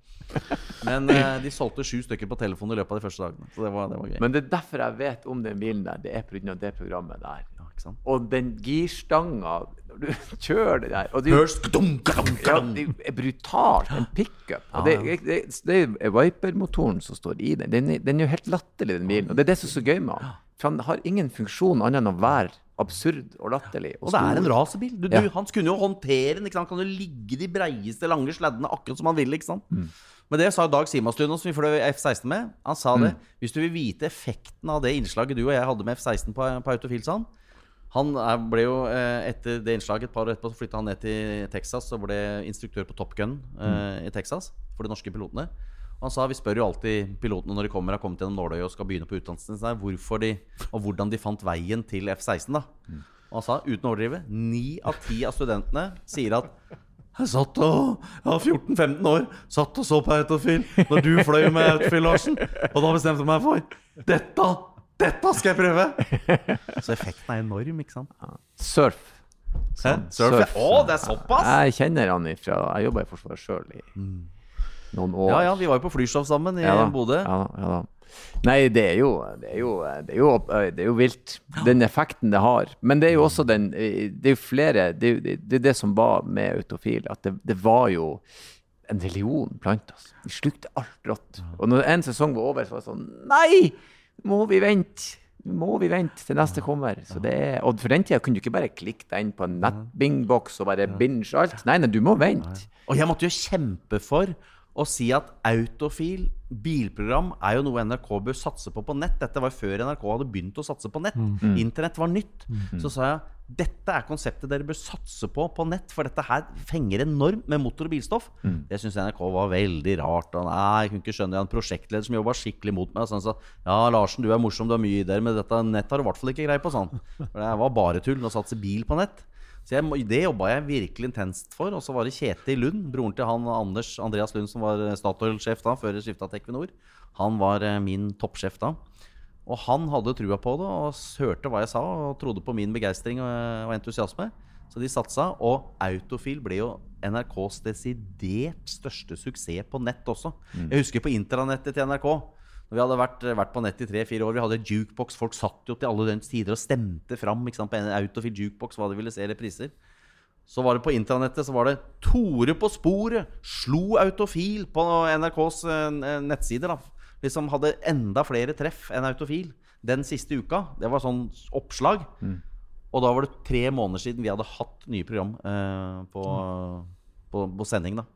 Men 0.88 1.10
eh, 1.12 1.36
de 1.44 1.52
solgte 1.52 1.84
sju 1.84 2.00
stykker 2.06 2.30
på 2.30 2.38
telefon 2.40 2.72
i 2.72 2.78
løpet 2.78 2.96
av 2.96 3.02
de 3.02 3.04
første 3.04 3.26
dagene. 3.26 3.50
Så 3.52 3.66
det 3.66 3.74
var, 3.74 3.92
det 3.92 4.00
var 4.00 4.12
gøy. 4.14 4.18
Men 4.24 4.34
det 4.34 4.44
er 4.44 4.50
derfor 4.56 4.84
jeg 4.86 4.98
vet 5.00 5.28
om 5.34 5.44
den 5.44 5.60
bilen 5.60 5.84
der. 5.84 6.00
Det 6.00 6.16
er 6.16 6.24
pga. 6.28 6.56
det 6.64 6.72
programmet 6.78 7.20
der. 7.20 7.44
Ja, 7.58 7.92
og 8.12 8.26
den 8.32 8.54
girstanga 8.60 9.60
når 9.90 10.02
du 10.02 10.10
kjører 10.46 10.82
det 10.82 10.90
der 10.92 11.14
og 11.16 11.24
du, 11.24 11.30
ja, 11.32 12.58
Det 12.76 12.84
er 13.08 13.14
brutalt. 13.16 13.90
En 13.96 14.06
pickup. 14.14 14.64
Og 14.72 14.86
det, 14.86 15.20
det, 15.26 15.40
det 15.66 15.80
er 16.00 16.12
Viper-motoren 16.14 17.00
som 17.04 17.18
står 17.18 17.40
i 17.40 17.54
den. 17.60 17.72
Den, 17.72 17.96
den 18.04 18.20
er 18.20 18.28
jo 18.28 18.30
helt 18.34 18.48
latterlig, 18.52 19.00
den 19.00 19.10
bilen. 19.10 19.30
Og 19.30 19.36
det 19.36 19.44
er 19.44 19.52
det 19.52 19.58
som 19.60 19.68
er 19.68 19.74
så 19.76 19.84
gøy 19.84 19.98
med 19.98 20.14
den. 20.16 20.38
For 20.60 20.68
han 20.68 20.82
har 20.86 21.00
ingen 21.08 21.30
funksjon 21.32 21.80
annet 21.82 22.02
enn 22.02 22.12
å 22.12 22.18
være 22.20 22.52
absurd 22.80 23.34
og 23.40 23.52
latterlig. 23.52 23.94
Og, 23.98 24.08
og 24.08 24.14
det 24.14 24.20
er 24.20 24.40
en 24.40 24.48
racerbil. 24.52 24.94
Du, 25.00 25.08
ja. 25.12 25.24
Han 25.34 25.48
kunne 25.48 25.72
jo 25.72 25.76
håndtere 25.80 26.38
den. 26.38 26.48
Han 26.54 26.68
kan 26.68 26.80
jo 26.80 26.86
ligge 26.86 27.36
de 27.40 27.48
breieste, 27.52 28.08
lange 28.08 28.32
sleddene 28.36 28.70
akkurat 28.72 29.00
som 29.00 29.10
han 29.10 29.18
vil. 29.18 29.36
ikke 29.36 29.50
sant? 29.50 29.66
Mm. 29.68 29.90
Men 30.30 30.40
det 30.44 30.52
sa 30.54 30.68
Dag 30.70 30.86
Simastuen, 30.88 31.32
som 31.34 31.50
vi 31.50 31.56
fløy 31.56 31.80
F-16 31.90 32.28
med. 32.30 32.52
Han 32.66 32.78
sa 32.78 32.94
det. 33.00 33.12
Mm. 33.16 33.34
Hvis 33.42 33.56
du 33.56 33.60
vil 33.64 33.74
vite 33.74 34.08
effekten 34.08 34.72
av 34.72 34.80
det 34.84 34.94
innslaget 34.96 35.36
du 35.36 35.42
og 35.42 35.52
jeg 35.52 35.66
hadde 35.72 35.86
med 35.86 35.98
F-16 35.98 36.36
på, 36.36 36.48
på 36.64 36.74
Autofilsand 36.76 37.28
han. 37.96 38.12
Ble 38.52 38.66
jo, 38.66 38.76
eh, 38.86 39.30
Etter 39.30 39.58
det 39.64 39.78
innslaget 39.78 40.08
et 40.08 40.14
par 40.14 40.28
år 40.28 40.36
etterpå 40.36 40.52
så 40.52 40.60
flytta 40.60 40.78
han 40.78 40.86
ned 40.90 41.00
til 41.02 41.48
Texas 41.50 41.90
og 41.96 42.04
ble 42.06 42.20
instruktør 42.46 42.86
på 42.86 42.96
Top 42.98 43.16
Gun 43.18 43.40
eh, 43.58 43.66
mm. 43.66 44.06
i 44.06 44.14
Texas 44.14 44.52
for 44.76 44.86
de 44.86 44.92
norske 44.92 45.10
pilotene. 45.10 45.48
Han 46.00 46.12
sa 46.12 46.24
vi 46.30 46.36
spør 46.36 46.62
jo 46.62 46.66
alltid 46.70 47.16
pilotene 47.20 47.52
når 47.56 47.66
de 47.66 47.72
kommer 47.72 47.92
har 47.92 48.00
kommet 48.00 48.22
gjennom 48.22 48.38
nåløyet 48.40 48.64
og 48.64 48.72
skal 48.72 48.86
begynne 48.88 49.08
på 49.08 49.18
utdannelsen 49.18 49.58
sin, 49.60 49.80
hvorfor 49.82 50.22
de, 50.22 50.30
og 50.70 50.86
hvordan 50.86 51.10
de 51.12 51.20
fant 51.20 51.42
veien 51.44 51.82
til 51.84 52.08
F-16. 52.14 52.56
da. 52.56 52.62
Og 53.30 53.38
han 53.38 53.44
sa 53.46 53.58
uten 53.66 53.84
å 53.84 53.92
overdrive 53.92 54.22
ni 54.32 54.80
av 54.80 54.96
ti 55.04 55.20
av 55.28 55.36
studentene 55.36 55.90
sier 56.08 56.38
at 56.40 56.48
jeg 57.20 57.28
satt 57.34 57.58
og 57.60 58.00
Jeg 58.00 58.24
var 58.24 58.40
14-15 58.40 59.08
år, 59.10 59.24
satt 59.50 59.78
og 59.82 59.86
så 59.86 60.00
på 60.06 60.14
Autofil 60.14 60.64
når 60.88 61.04
du 61.04 61.10
fløy 61.26 61.50
med 61.52 61.68
Autofil, 61.74 62.04
Larsen. 62.06 62.38
Og 62.70 62.80
da 62.80 62.92
bestemte 62.96 63.20
jeg 63.20 63.28
meg 63.28 63.44
for 63.44 64.04
dette! 64.08 64.50
Dette 65.00 65.32
skal 65.36 65.52
jeg 65.52 65.58
prøve! 65.58 65.86
Så 66.84 66.94
effekten 66.94 67.34
er 67.34 67.42
enorm, 67.44 67.78
ikke 67.84 67.98
sant? 67.98 68.10
Surf. 68.60 69.00
Sånn. 69.76 70.06
Surf. 70.12 70.36
Surf. 70.38 70.56
Å, 70.56 70.82
det 70.88 70.96
er 70.96 71.02
såpass! 71.04 71.48
Jeg 71.66 71.76
kjenner 71.80 72.12
han 72.14 72.28
ifra 72.30 72.60
Jeg 72.78 72.88
jobba 72.88 73.04
i 73.04 73.10
Forsvaret 73.10 73.42
sjøl 73.42 73.72
i 73.74 73.82
mm 73.96 74.20
noen 74.96 75.14
år. 75.14 75.32
Ja, 75.32 75.40
ja, 75.50 75.54
vi 75.58 75.68
var 75.70 75.80
jo 75.80 75.86
på 75.86 75.94
flystoff 75.94 76.28
sammen 76.28 76.58
i 76.60 76.66
ja, 76.66 76.76
Bodø. 76.92 77.20
Ja, 77.22 77.40
ja, 77.60 77.80
Nei, 78.42 78.64
det 78.72 78.82
er, 78.82 78.96
jo, 78.98 79.10
det, 79.38 79.50
er 79.52 79.58
jo, 79.60 79.72
det, 80.06 80.14
er 80.14 80.18
jo, 80.18 80.30
det 80.48 80.82
er 80.82 80.88
jo 80.88 80.94
vilt, 80.98 81.36
den 81.66 81.84
effekten 81.86 82.32
det 82.32 82.40
har. 82.42 82.72
Men 82.82 83.02
det 83.02 83.10
er 83.10 83.14
jo 83.14 83.26
også 83.28 83.44
den 83.46 83.68
Det 83.70 84.32
er 84.32 84.34
jo 84.34 84.40
flere 84.40 84.86
Det 84.96 85.12
er 85.12 85.38
det, 85.38 85.60
det 85.62 85.76
som 85.78 85.92
var 85.94 86.26
med 86.26 86.56
Autofil, 86.58 87.04
at 87.10 87.22
det, 87.22 87.58
var 87.62 87.86
jo 87.94 88.16
en 88.90 88.98
religion 88.98 89.52
blant 89.62 89.94
oss. 89.94 90.10
Vi 90.24 90.34
slukte 90.40 90.72
alt 90.74 91.06
rått. 91.06 91.42
Og 91.58 91.70
når 91.70 91.86
en 91.86 92.02
sesong 92.02 92.34
var 92.34 92.50
over, 92.50 92.66
så 92.66 92.78
var 92.78 92.82
det 92.82 92.90
sånn 92.90 93.08
Nei! 93.30 93.70
Må 94.26 94.44
vi 94.50 94.58
vente? 94.60 95.20
må 95.48 95.78
vi 95.80 95.88
vente 95.88 96.24
til 96.24 96.38
neste 96.38 96.62
kommer. 96.64 96.98
Er, 97.00 97.60
og 97.64 97.80
for 97.80 97.92
den 97.92 98.04
tida 98.04 98.20
kunne 98.20 98.36
du 98.36 98.42
ikke 98.42 98.54
bare 98.54 98.72
klikke 98.72 99.06
deg 99.08 99.24
inn 99.24 99.32
på 99.36 99.46
en 99.46 99.58
nettbingboks 99.62 100.60
og 100.60 100.68
bare 100.68 100.88
binge 101.00 101.32
alt. 101.38 101.62
Nei, 101.68 101.78
nei, 101.80 101.88
du 101.88 102.00
må 102.04 102.16
vente. 102.20 102.66
Og 102.90 102.98
jeg 102.98 103.08
måtte 103.08 103.28
jo 103.28 103.32
kjempe 103.32 104.00
for 104.04 104.34
å 104.78 104.86
si 104.86 105.10
at 105.14 105.32
autofil 105.46 106.28
bilprogram 106.50 107.32
er 107.46 107.58
jo 107.58 107.66
noe 107.66 107.82
NRK 107.86 108.08
bør 108.26 108.36
satse 108.38 108.72
på 108.74 108.82
på 108.86 108.96
nett. 108.98 109.18
Dette 109.20 109.42
var 109.42 109.54
før 109.54 109.84
NRK 109.86 110.06
hadde 110.06 110.30
begynt 110.30 110.58
å 110.58 110.66
satse 110.66 110.90
på 110.90 111.02
nett. 111.02 111.18
Mm. 111.18 111.36
mm. 111.38 111.58
Internett 111.62 112.00
var 112.00 112.10
nytt. 112.10 112.46
Mm. 112.48 112.80
Så 112.82 112.92
sa 112.94 113.06
jeg 113.06 113.20
dette 113.50 113.90
er 113.90 114.04
konseptet 114.06 114.46
dere 114.50 114.66
bør 114.66 114.76
satse 114.78 115.26
på 115.34 115.42
på 115.56 115.64
nett, 115.66 115.90
for 115.90 116.06
dette 116.06 116.22
her 116.22 116.44
fenger 116.68 117.02
enormt 117.02 117.48
med 117.50 117.62
motor- 117.62 117.88
og 117.88 117.94
bilstoff. 117.94 118.28
Mm. 118.44 118.60
Det 118.70 118.78
syns 118.78 118.98
NRK 119.00 119.22
var 119.34 119.50
veldig 119.50 119.96
rart. 119.98 120.36
Og 120.38 120.46
nei, 120.46 120.84
jeg 120.84 120.92
kunne 120.92 121.02
ikke 121.02 121.16
skjønne 121.18 121.34
det. 121.34 121.40
En 121.42 121.50
prosjektleder 121.56 122.06
som 122.06 122.18
jobba 122.18 122.36
skikkelig 122.38 122.76
mot 122.76 122.94
meg. 122.94 123.08
Sånn, 123.10 123.24
så, 123.24 123.34
ja, 123.66 123.80
Larsen, 123.90 124.22
du 124.26 124.30
er 124.30 124.42
morsom, 124.42 124.70
du 124.70 124.76
har 124.76 124.82
mye 124.82 125.02
ideer, 125.02 125.24
men 125.24 125.38
dette 125.38 125.62
nett 125.66 125.90
har 125.90 125.98
du 125.98 126.06
i 126.06 126.08
hvert 126.10 126.20
fall 126.20 126.32
ikke 126.34 126.46
greie 126.46 126.62
på. 126.62 126.74
sånn. 126.74 126.92
For 127.18 127.42
det 127.42 127.50
var 127.64 127.74
bare 127.74 128.04
tull 128.04 128.22
å 128.22 128.32
satse 128.32 128.58
bil 128.60 128.86
på 128.86 128.98
nett. 129.00 129.26
Så 129.70 129.78
jeg, 129.78 130.06
Det 130.10 130.24
jobba 130.24 130.48
jeg 130.50 130.66
virkelig 130.66 131.12
intenst 131.12 131.54
for. 131.54 131.70
Og 131.70 131.78
så 131.78 131.94
var 131.94 132.02
det 132.02 132.16
Kjetil 132.16 132.58
Lund, 132.58 132.88
broren 132.90 133.14
til 133.14 133.28
han 133.28 133.46
Anders 133.46 133.92
Andreas 134.02 134.34
Lund, 134.34 134.50
som 134.50 134.64
var 134.66 134.82
Statoil-sjef 134.98 135.62
da, 135.62 135.76
før 135.78 136.00
skifta 136.02 136.26
til 136.26 136.40
Equinor. 136.40 136.72
Han 137.20 137.38
var 137.38 137.62
eh, 137.62 137.78
min 137.78 138.08
toppsjef 138.18 138.58
da. 138.58 138.74
Og 139.46 139.62
han 139.68 139.86
hadde 139.92 140.16
trua 140.18 140.38
på 140.42 140.56
det 140.58 140.66
og 140.66 140.98
hørte 141.22 141.50
hva 141.50 141.62
jeg 141.62 141.70
sa 141.70 141.82
og 141.82 142.18
trodde 142.18 142.42
på 142.42 142.54
min 142.54 142.74
begeistring 142.74 143.22
og, 143.22 143.30
og 143.70 143.76
entusiasme. 143.78 144.26
Så 144.70 144.82
de 144.82 144.90
satsa, 144.90 145.30
og 145.38 145.70
Autofil 145.82 146.42
ble 146.42 146.60
jo 146.60 146.68
NRKs 147.06 147.62
desidert 147.62 148.70
største 148.70 149.16
suksess 149.18 149.70
på 149.70 149.80
nett 149.82 150.06
også. 150.06 150.34
Mm. 150.50 150.66
Jeg 150.66 150.82
husker 150.82 151.06
på 151.06 151.14
intranettet 151.14 151.78
til 151.78 151.86
NRK. 151.86 152.10
Når 152.70 152.78
vi 152.78 152.82
hadde 152.84 152.98
vært, 153.00 153.24
vært 153.34 153.50
på 153.50 153.60
nett 153.64 153.80
i 153.82 153.86
tre-fire 153.90 154.26
år, 154.26 154.36
vi 154.36 154.42
hadde 154.44 154.60
jukebox. 154.62 155.16
Folk 155.18 155.34
satt 155.34 155.66
jo 155.66 155.74
til 155.74 155.88
alle 155.88 156.04
døgns 156.06 156.30
tider 156.30 156.54
og 156.54 156.60
stemte 156.60 157.16
fram 157.18 157.42
på 157.42 157.66
en 157.74 157.88
Autofil 157.96 158.44
jukebox 158.44 158.78
hva 158.78 158.86
de 158.92 158.98
ville 159.00 159.10
se 159.10 159.26
repriser. 159.26 159.72
Så 160.46 160.62
var 160.62 160.78
det 160.78 160.84
på 160.84 160.94
intranettet 160.94 161.46
så 161.46 161.54
var 161.54 161.66
det 161.66 161.80
Tore 162.02 162.54
på 162.58 162.70
sporet 162.70 163.26
slo 163.42 163.98
Autofil 163.98 164.68
på 164.70 164.84
NRKs 165.18 165.58
eh, 165.66 166.22
nettsider. 166.22 166.70
da 166.70 166.78
Liksom 167.24 167.50
hadde 167.52 167.74
enda 167.90 168.22
flere 168.24 168.54
treff 168.56 168.86
enn 168.94 169.06
Autofil 169.08 169.50
den 169.82 170.06
siste 170.06 170.38
uka. 170.38 170.68
Det 170.78 170.90
var 170.90 171.02
sånn 171.02 171.26
oppslag. 171.56 172.06
Mm. 172.22 172.38
Og 172.90 173.02
da 173.02 173.10
var 173.14 173.26
det 173.26 173.42
tre 173.46 173.66
måneder 173.74 174.02
siden 174.06 174.22
vi 174.22 174.30
hadde 174.30 174.46
hatt 174.46 174.86
nye 174.90 175.06
program 175.06 175.34
eh, 175.42 175.98
på, 176.14 176.24
på, 177.34 177.44
på, 177.50 177.66
sending. 177.66 177.98
Da 177.98 178.06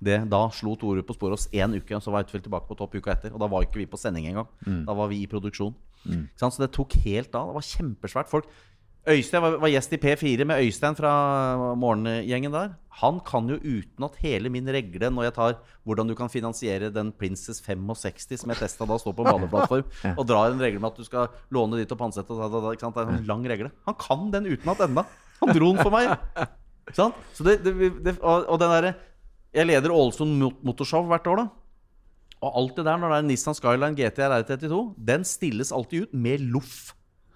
det, 0.00 0.16
Da 0.32 0.42
slo 0.54 0.74
Tore 0.80 1.04
på 1.04 1.16
sporet 1.16 1.36
oss 1.36 1.48
én 1.52 1.76
uke, 1.76 1.94
og 1.96 2.02
så 2.04 2.12
var 2.12 2.24
Autofil 2.24 2.44
tilbake 2.44 2.68
på 2.68 2.78
topp 2.78 2.96
uka 2.96 3.12
etter. 3.14 3.34
Og 3.34 3.42
da 3.42 3.48
var 3.50 3.66
ikke 3.66 3.82
vi 3.82 3.88
på 3.90 4.00
sending 4.00 4.30
engang. 4.30 4.48
Mm. 4.66 4.82
Da 4.88 4.96
var 4.96 5.10
vi 5.12 5.22
i 5.22 5.30
produksjon. 5.30 5.74
Mm. 6.08 6.26
Så 6.40 6.50
det 6.60 6.72
tok 6.72 6.96
helt 7.04 7.34
av. 7.36 7.50
Det 7.50 7.58
var 7.58 7.68
kjempesvært. 7.68 8.30
Folk 8.32 8.48
Øystein 9.08 9.40
var, 9.40 9.54
var, 9.62 9.70
gjest 9.72 9.94
i 9.96 9.98
P4 10.00 10.44
med 10.44 10.60
Øystein 10.60 10.96
fra 10.96 11.10
morgengjengen 11.80 12.52
der. 12.52 12.74
Han 13.00 13.20
kan 13.24 13.48
jo 13.48 13.56
utenat 13.56 14.18
hele 14.20 14.50
min 14.52 14.68
regle 14.68 15.08
når 15.08 15.30
jeg 15.30 15.34
tar 15.38 15.54
hvordan 15.88 16.10
du 16.10 16.14
kan 16.18 16.28
finansiere 16.28 16.90
den 16.92 17.12
Princess 17.16 17.62
65 17.64 18.42
som 18.42 18.52
jeg 18.52 18.60
testa 18.60 18.84
da 18.84 18.98
står 19.00 19.16
på 19.16 19.24
baneplattform, 19.24 19.86
badeplattform, 19.88 20.18
og 20.20 20.28
drar 20.28 20.52
en 20.52 20.60
regle 20.60 20.82
med 20.82 20.92
at 20.92 21.00
du 21.00 21.08
skal 21.08 21.32
låne 21.48 21.80
ditt 21.80 21.92
og 21.96 22.00
pantsette. 22.02 22.36
Det 22.36 22.76
er 22.84 23.14
en 23.16 23.28
lang 23.30 23.46
regle. 23.48 23.72
Han 23.88 23.96
kan 24.00 24.28
den 24.34 24.50
utenat 24.52 24.84
enda. 24.84 25.06
Han 25.40 25.54
dro 25.56 25.72
den 25.72 25.80
for 25.80 25.96
meg. 25.96 26.12
Det, 26.90 27.52
det, 27.62 27.70
det, 28.02 28.16
og, 28.18 28.48
og 28.50 28.56
den 28.58 28.72
derre 28.72 28.88
Jeg 29.54 29.66
leder 29.66 29.92
Ålesund 29.94 30.38
Motorshow 30.62 31.08
hvert 31.10 31.26
år, 31.26 31.42
da. 31.42 31.48
Og 32.40 32.54
alt 32.56 32.78
det 32.78 32.84
der 32.86 33.00
når 33.00 33.12
det 33.12 33.18
er 33.18 33.26
Nissan 33.28 33.56
Skyline 33.56 33.96
GTR 33.98 34.36
R32, 34.38 34.78
den 35.10 35.26
stilles 35.28 35.72
alltid 35.76 36.06
ut 36.06 36.14
med 36.16 36.46
loff 36.54 36.94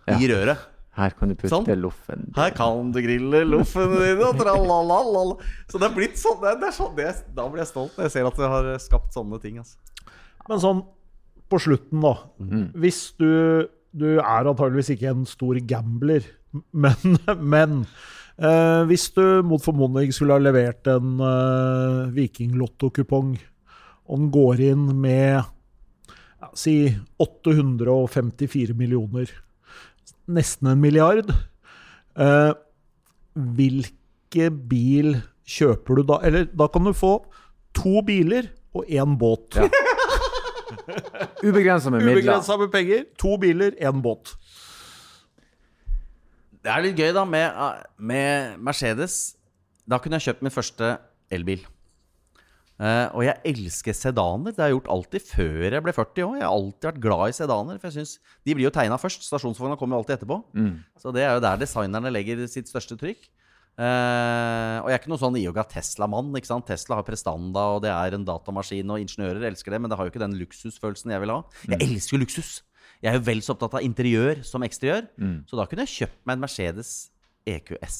i 0.08 0.30
røret. 0.30 0.70
Her 0.94 1.14
kan 1.18 1.30
du 1.30 1.34
putte 1.34 1.50
sånn. 1.50 1.66
loffen 1.82 2.28
Her 2.36 2.52
kan 2.54 2.92
du 2.94 3.00
grille 3.02 3.40
loffen 3.48 3.96
din, 3.98 4.20
og 4.22 4.38
tralalala. 4.38 5.24
Så 5.66 5.80
det 5.82 5.88
er 5.88 5.96
blitt 5.96 6.20
sånn. 6.20 6.38
Det 6.42 6.52
er, 6.52 6.58
det 6.60 6.68
er 6.68 6.76
sånn 6.76 6.92
det 6.98 7.08
da 7.34 7.46
blir 7.50 7.64
jeg 7.64 7.70
stolt 7.72 7.96
når 7.98 8.06
jeg 8.06 8.14
ser 8.14 8.28
at 8.28 8.38
jeg 8.38 8.52
har 8.52 8.68
skapt 8.84 9.16
sånne 9.16 9.40
ting. 9.42 9.58
Altså. 9.58 10.12
Men 10.46 10.62
sånn 10.62 10.84
på 11.50 11.60
slutten, 11.60 12.04
da. 12.04 12.14
Mm. 12.38 12.68
Hvis 12.84 13.06
du 13.18 13.30
Du 13.94 14.16
er 14.18 14.48
antageligvis 14.50 14.88
ikke 14.90 15.12
en 15.12 15.20
stor 15.22 15.54
gambler, 15.70 16.24
men, 16.84 17.18
men 17.38 17.84
eh, 18.38 18.82
hvis 18.88 19.08
du 19.16 19.24
mot 19.46 19.62
formodning 19.62 20.12
skulle 20.14 20.36
ha 20.36 20.42
levert 20.42 20.86
en 20.90 21.18
eh, 21.20 22.12
Viking-lottokupong, 22.16 23.34
og 24.04 24.20
den 24.20 24.30
går 24.34 24.60
inn 24.72 24.88
med 25.00 25.40
ja, 25.40 26.50
si 26.58 26.76
854 27.22 28.76
millioner 28.76 29.30
nesten 30.30 30.70
en 30.70 30.80
milliard. 30.80 31.30
Eh, 32.16 32.52
hvilke 33.34 34.50
bil 34.70 35.16
kjøper 35.44 36.00
du 36.00 36.06
da? 36.08 36.20
Eller 36.26 36.46
da 36.52 36.68
kan 36.72 36.86
du 36.86 36.94
få 36.96 37.16
to 37.74 38.02
biler 38.06 38.50
og 38.74 38.88
én 38.88 39.16
båt. 39.18 39.58
Ja. 39.58 39.68
Ubegrensa 41.44 41.90
med 41.90 42.02
midler. 42.02 42.20
Ubegrensa 42.20 42.56
med 42.60 42.72
penger. 42.72 43.04
To 43.20 43.36
biler, 43.40 43.76
én 43.80 44.00
båt. 44.04 44.34
Det 46.64 46.72
er 46.72 46.80
litt 46.80 46.96
gøy, 46.96 47.10
da, 47.12 47.26
med, 47.28 47.84
med 48.00 48.58
Mercedes. 48.64 49.36
Da 49.84 49.98
kunne 50.00 50.16
jeg 50.16 50.30
kjøpt 50.30 50.44
min 50.46 50.54
første 50.54 50.94
elbil. 51.34 51.60
Uh, 52.74 53.06
og 53.14 53.22
jeg 53.22 53.36
elsker 53.52 53.94
sedaner. 53.94 54.54
Det 54.54 54.62
har 54.62 54.72
jeg 54.72 54.78
gjort 54.78 54.90
alltid 54.96 55.26
før 55.28 55.76
jeg 55.76 55.84
ble 55.84 55.94
40 55.94 56.24
òg. 56.24 56.38
Jeg 56.40 56.46
har 56.46 56.56
alltid 56.56 56.88
vært 56.88 57.04
glad 57.04 57.30
i 57.30 57.36
sedaner. 57.36 57.78
For 57.78 57.90
jeg 57.90 57.98
synes, 58.00 58.16
De 58.42 58.56
blir 58.56 58.66
jo 58.66 58.74
tegna 58.74 58.98
først. 58.98 59.28
Stasjonsvogna 59.28 59.76
kommer 59.78 59.98
jo 59.98 60.02
alltid 60.02 60.16
etterpå. 60.16 60.40
Mm. 60.56 60.74
Så 60.98 61.12
det 61.14 61.26
er 61.26 61.36
jo 61.36 61.44
der 61.44 61.60
designerne 61.60 62.12
legger 62.16 62.42
sitt 62.50 62.72
største 62.72 62.98
trykk. 62.98 63.28
Uh, 63.74 64.80
og 64.80 64.88
jeg 64.88 64.96
er 64.96 65.00
ikke 65.02 65.10
noen 65.12 65.22
sånn 65.22 65.38
Ioga 65.38 65.66
Tesla-mann. 65.68 66.32
ikke 66.38 66.50
sant? 66.50 66.66
Tesla 66.66 66.98
har 66.98 67.06
prestanda, 67.06 67.68
og 67.76 67.84
det 67.84 67.92
er 67.92 68.16
en 68.16 68.26
datamaskin, 68.26 68.88
og 68.88 69.04
ingeniører 69.04 69.50
elsker 69.50 69.74
det, 69.74 69.82
men 69.82 69.92
det 69.92 69.98
har 70.00 70.08
jo 70.08 70.14
ikke 70.14 70.22
den 70.22 70.38
luksusfølelsen 70.40 71.12
jeg 71.12 71.22
vil 71.26 71.34
ha. 71.34 71.42
Jeg 71.68 71.76
mm. 71.76 71.84
elsker 71.90 72.16
jo 72.16 72.24
luksus! 72.24 72.52
Jeg 73.04 73.12
er 73.12 73.18
jo 73.18 73.26
vel 73.26 73.42
så 73.44 73.52
opptatt 73.52 73.74
av 73.76 73.84
interiør 73.84 74.40
som 74.48 74.64
eksteriør. 74.64 75.08
Mm. 75.20 75.42
Så 75.48 75.58
da 75.58 75.66
kunne 75.68 75.84
jeg 75.84 75.92
kjøpt 75.98 76.22
meg 76.24 76.38
en 76.38 76.44
Mercedes 76.46 76.92
EQS 77.44 77.98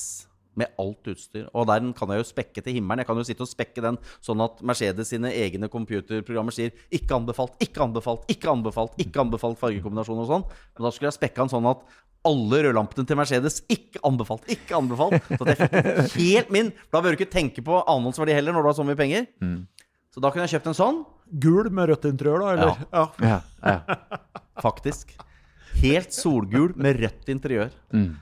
med 0.58 0.70
alt 0.80 1.10
utstyr. 1.10 1.48
Og 1.52 1.66
der 1.68 1.84
kan 1.98 2.12
jeg 2.14 2.22
jo 2.22 2.28
spekke 2.28 2.62
til 2.62 2.78
himmelen. 2.78 3.02
Jeg 3.02 3.08
kan 3.10 3.18
jo 3.18 3.26
sitte 3.26 3.44
og 3.44 3.50
spekke 3.50 3.82
den 3.84 3.98
sånn 4.24 4.40
at 4.44 4.62
Mercedes 4.64 5.10
sine 5.12 5.32
egne 5.34 5.68
computerprogrammer 5.68 6.54
sier 6.54 6.72
'ikke 6.88 7.18
anbefalt', 7.18 7.58
'ikke 7.60 7.82
anbefalt', 7.84 8.24
'ikke 8.30 8.48
anbefalt', 8.54 8.96
ikke 8.96 9.20
anbefalt 9.20 9.58
fargekombinasjon 9.58 10.22
og 10.24 10.30
sånn. 10.30 10.46
Men 10.46 10.86
da 10.86 10.90
skulle 10.90 11.10
jeg 11.10 11.18
spekka 11.18 11.42
den 11.42 11.52
sånn 11.52 11.68
at 11.68 11.84
alle 12.24 12.62
rødlampene 12.64 13.06
til 13.06 13.16
Mercedes 13.16 13.60
ikke 13.68 14.00
anbefalt, 14.00 14.48
ikke 14.48 14.78
anbefalt. 14.78 15.20
Så 15.28 15.44
det 15.44 15.58
jeg 15.58 15.68
fikk 15.68 16.16
helt 16.16 16.50
min. 16.50 16.72
Da 16.90 17.02
bør 17.02 17.12
du 17.12 17.20
ikke 17.20 17.34
tenke 17.34 17.60
på 17.60 17.84
annonsverdi 17.84 18.32
heller 18.32 18.52
når 18.54 18.62
du 18.62 18.68
har 18.68 18.78
så 18.80 18.86
mye 18.86 18.96
penger. 18.96 19.26
Mm. 19.42 19.66
Så 20.14 20.22
da 20.22 20.30
kunne 20.30 20.46
jeg 20.46 20.56
kjøpt 20.56 20.70
en 20.72 20.80
sånn. 20.80 21.04
Gul 21.42 21.68
med 21.68 21.90
rødt 21.90 22.06
interiør, 22.08 22.40
da? 22.40 22.48
Eller? 22.54 22.86
Ja. 22.92 23.10
ja. 23.20 23.40
ja. 23.66 24.40
Faktisk. 24.62 25.14
Helt 25.80 26.14
solgul 26.14 26.74
med 26.78 27.00
rødt 27.02 27.32
interiør. 27.32 27.74
Mm. 27.94 28.12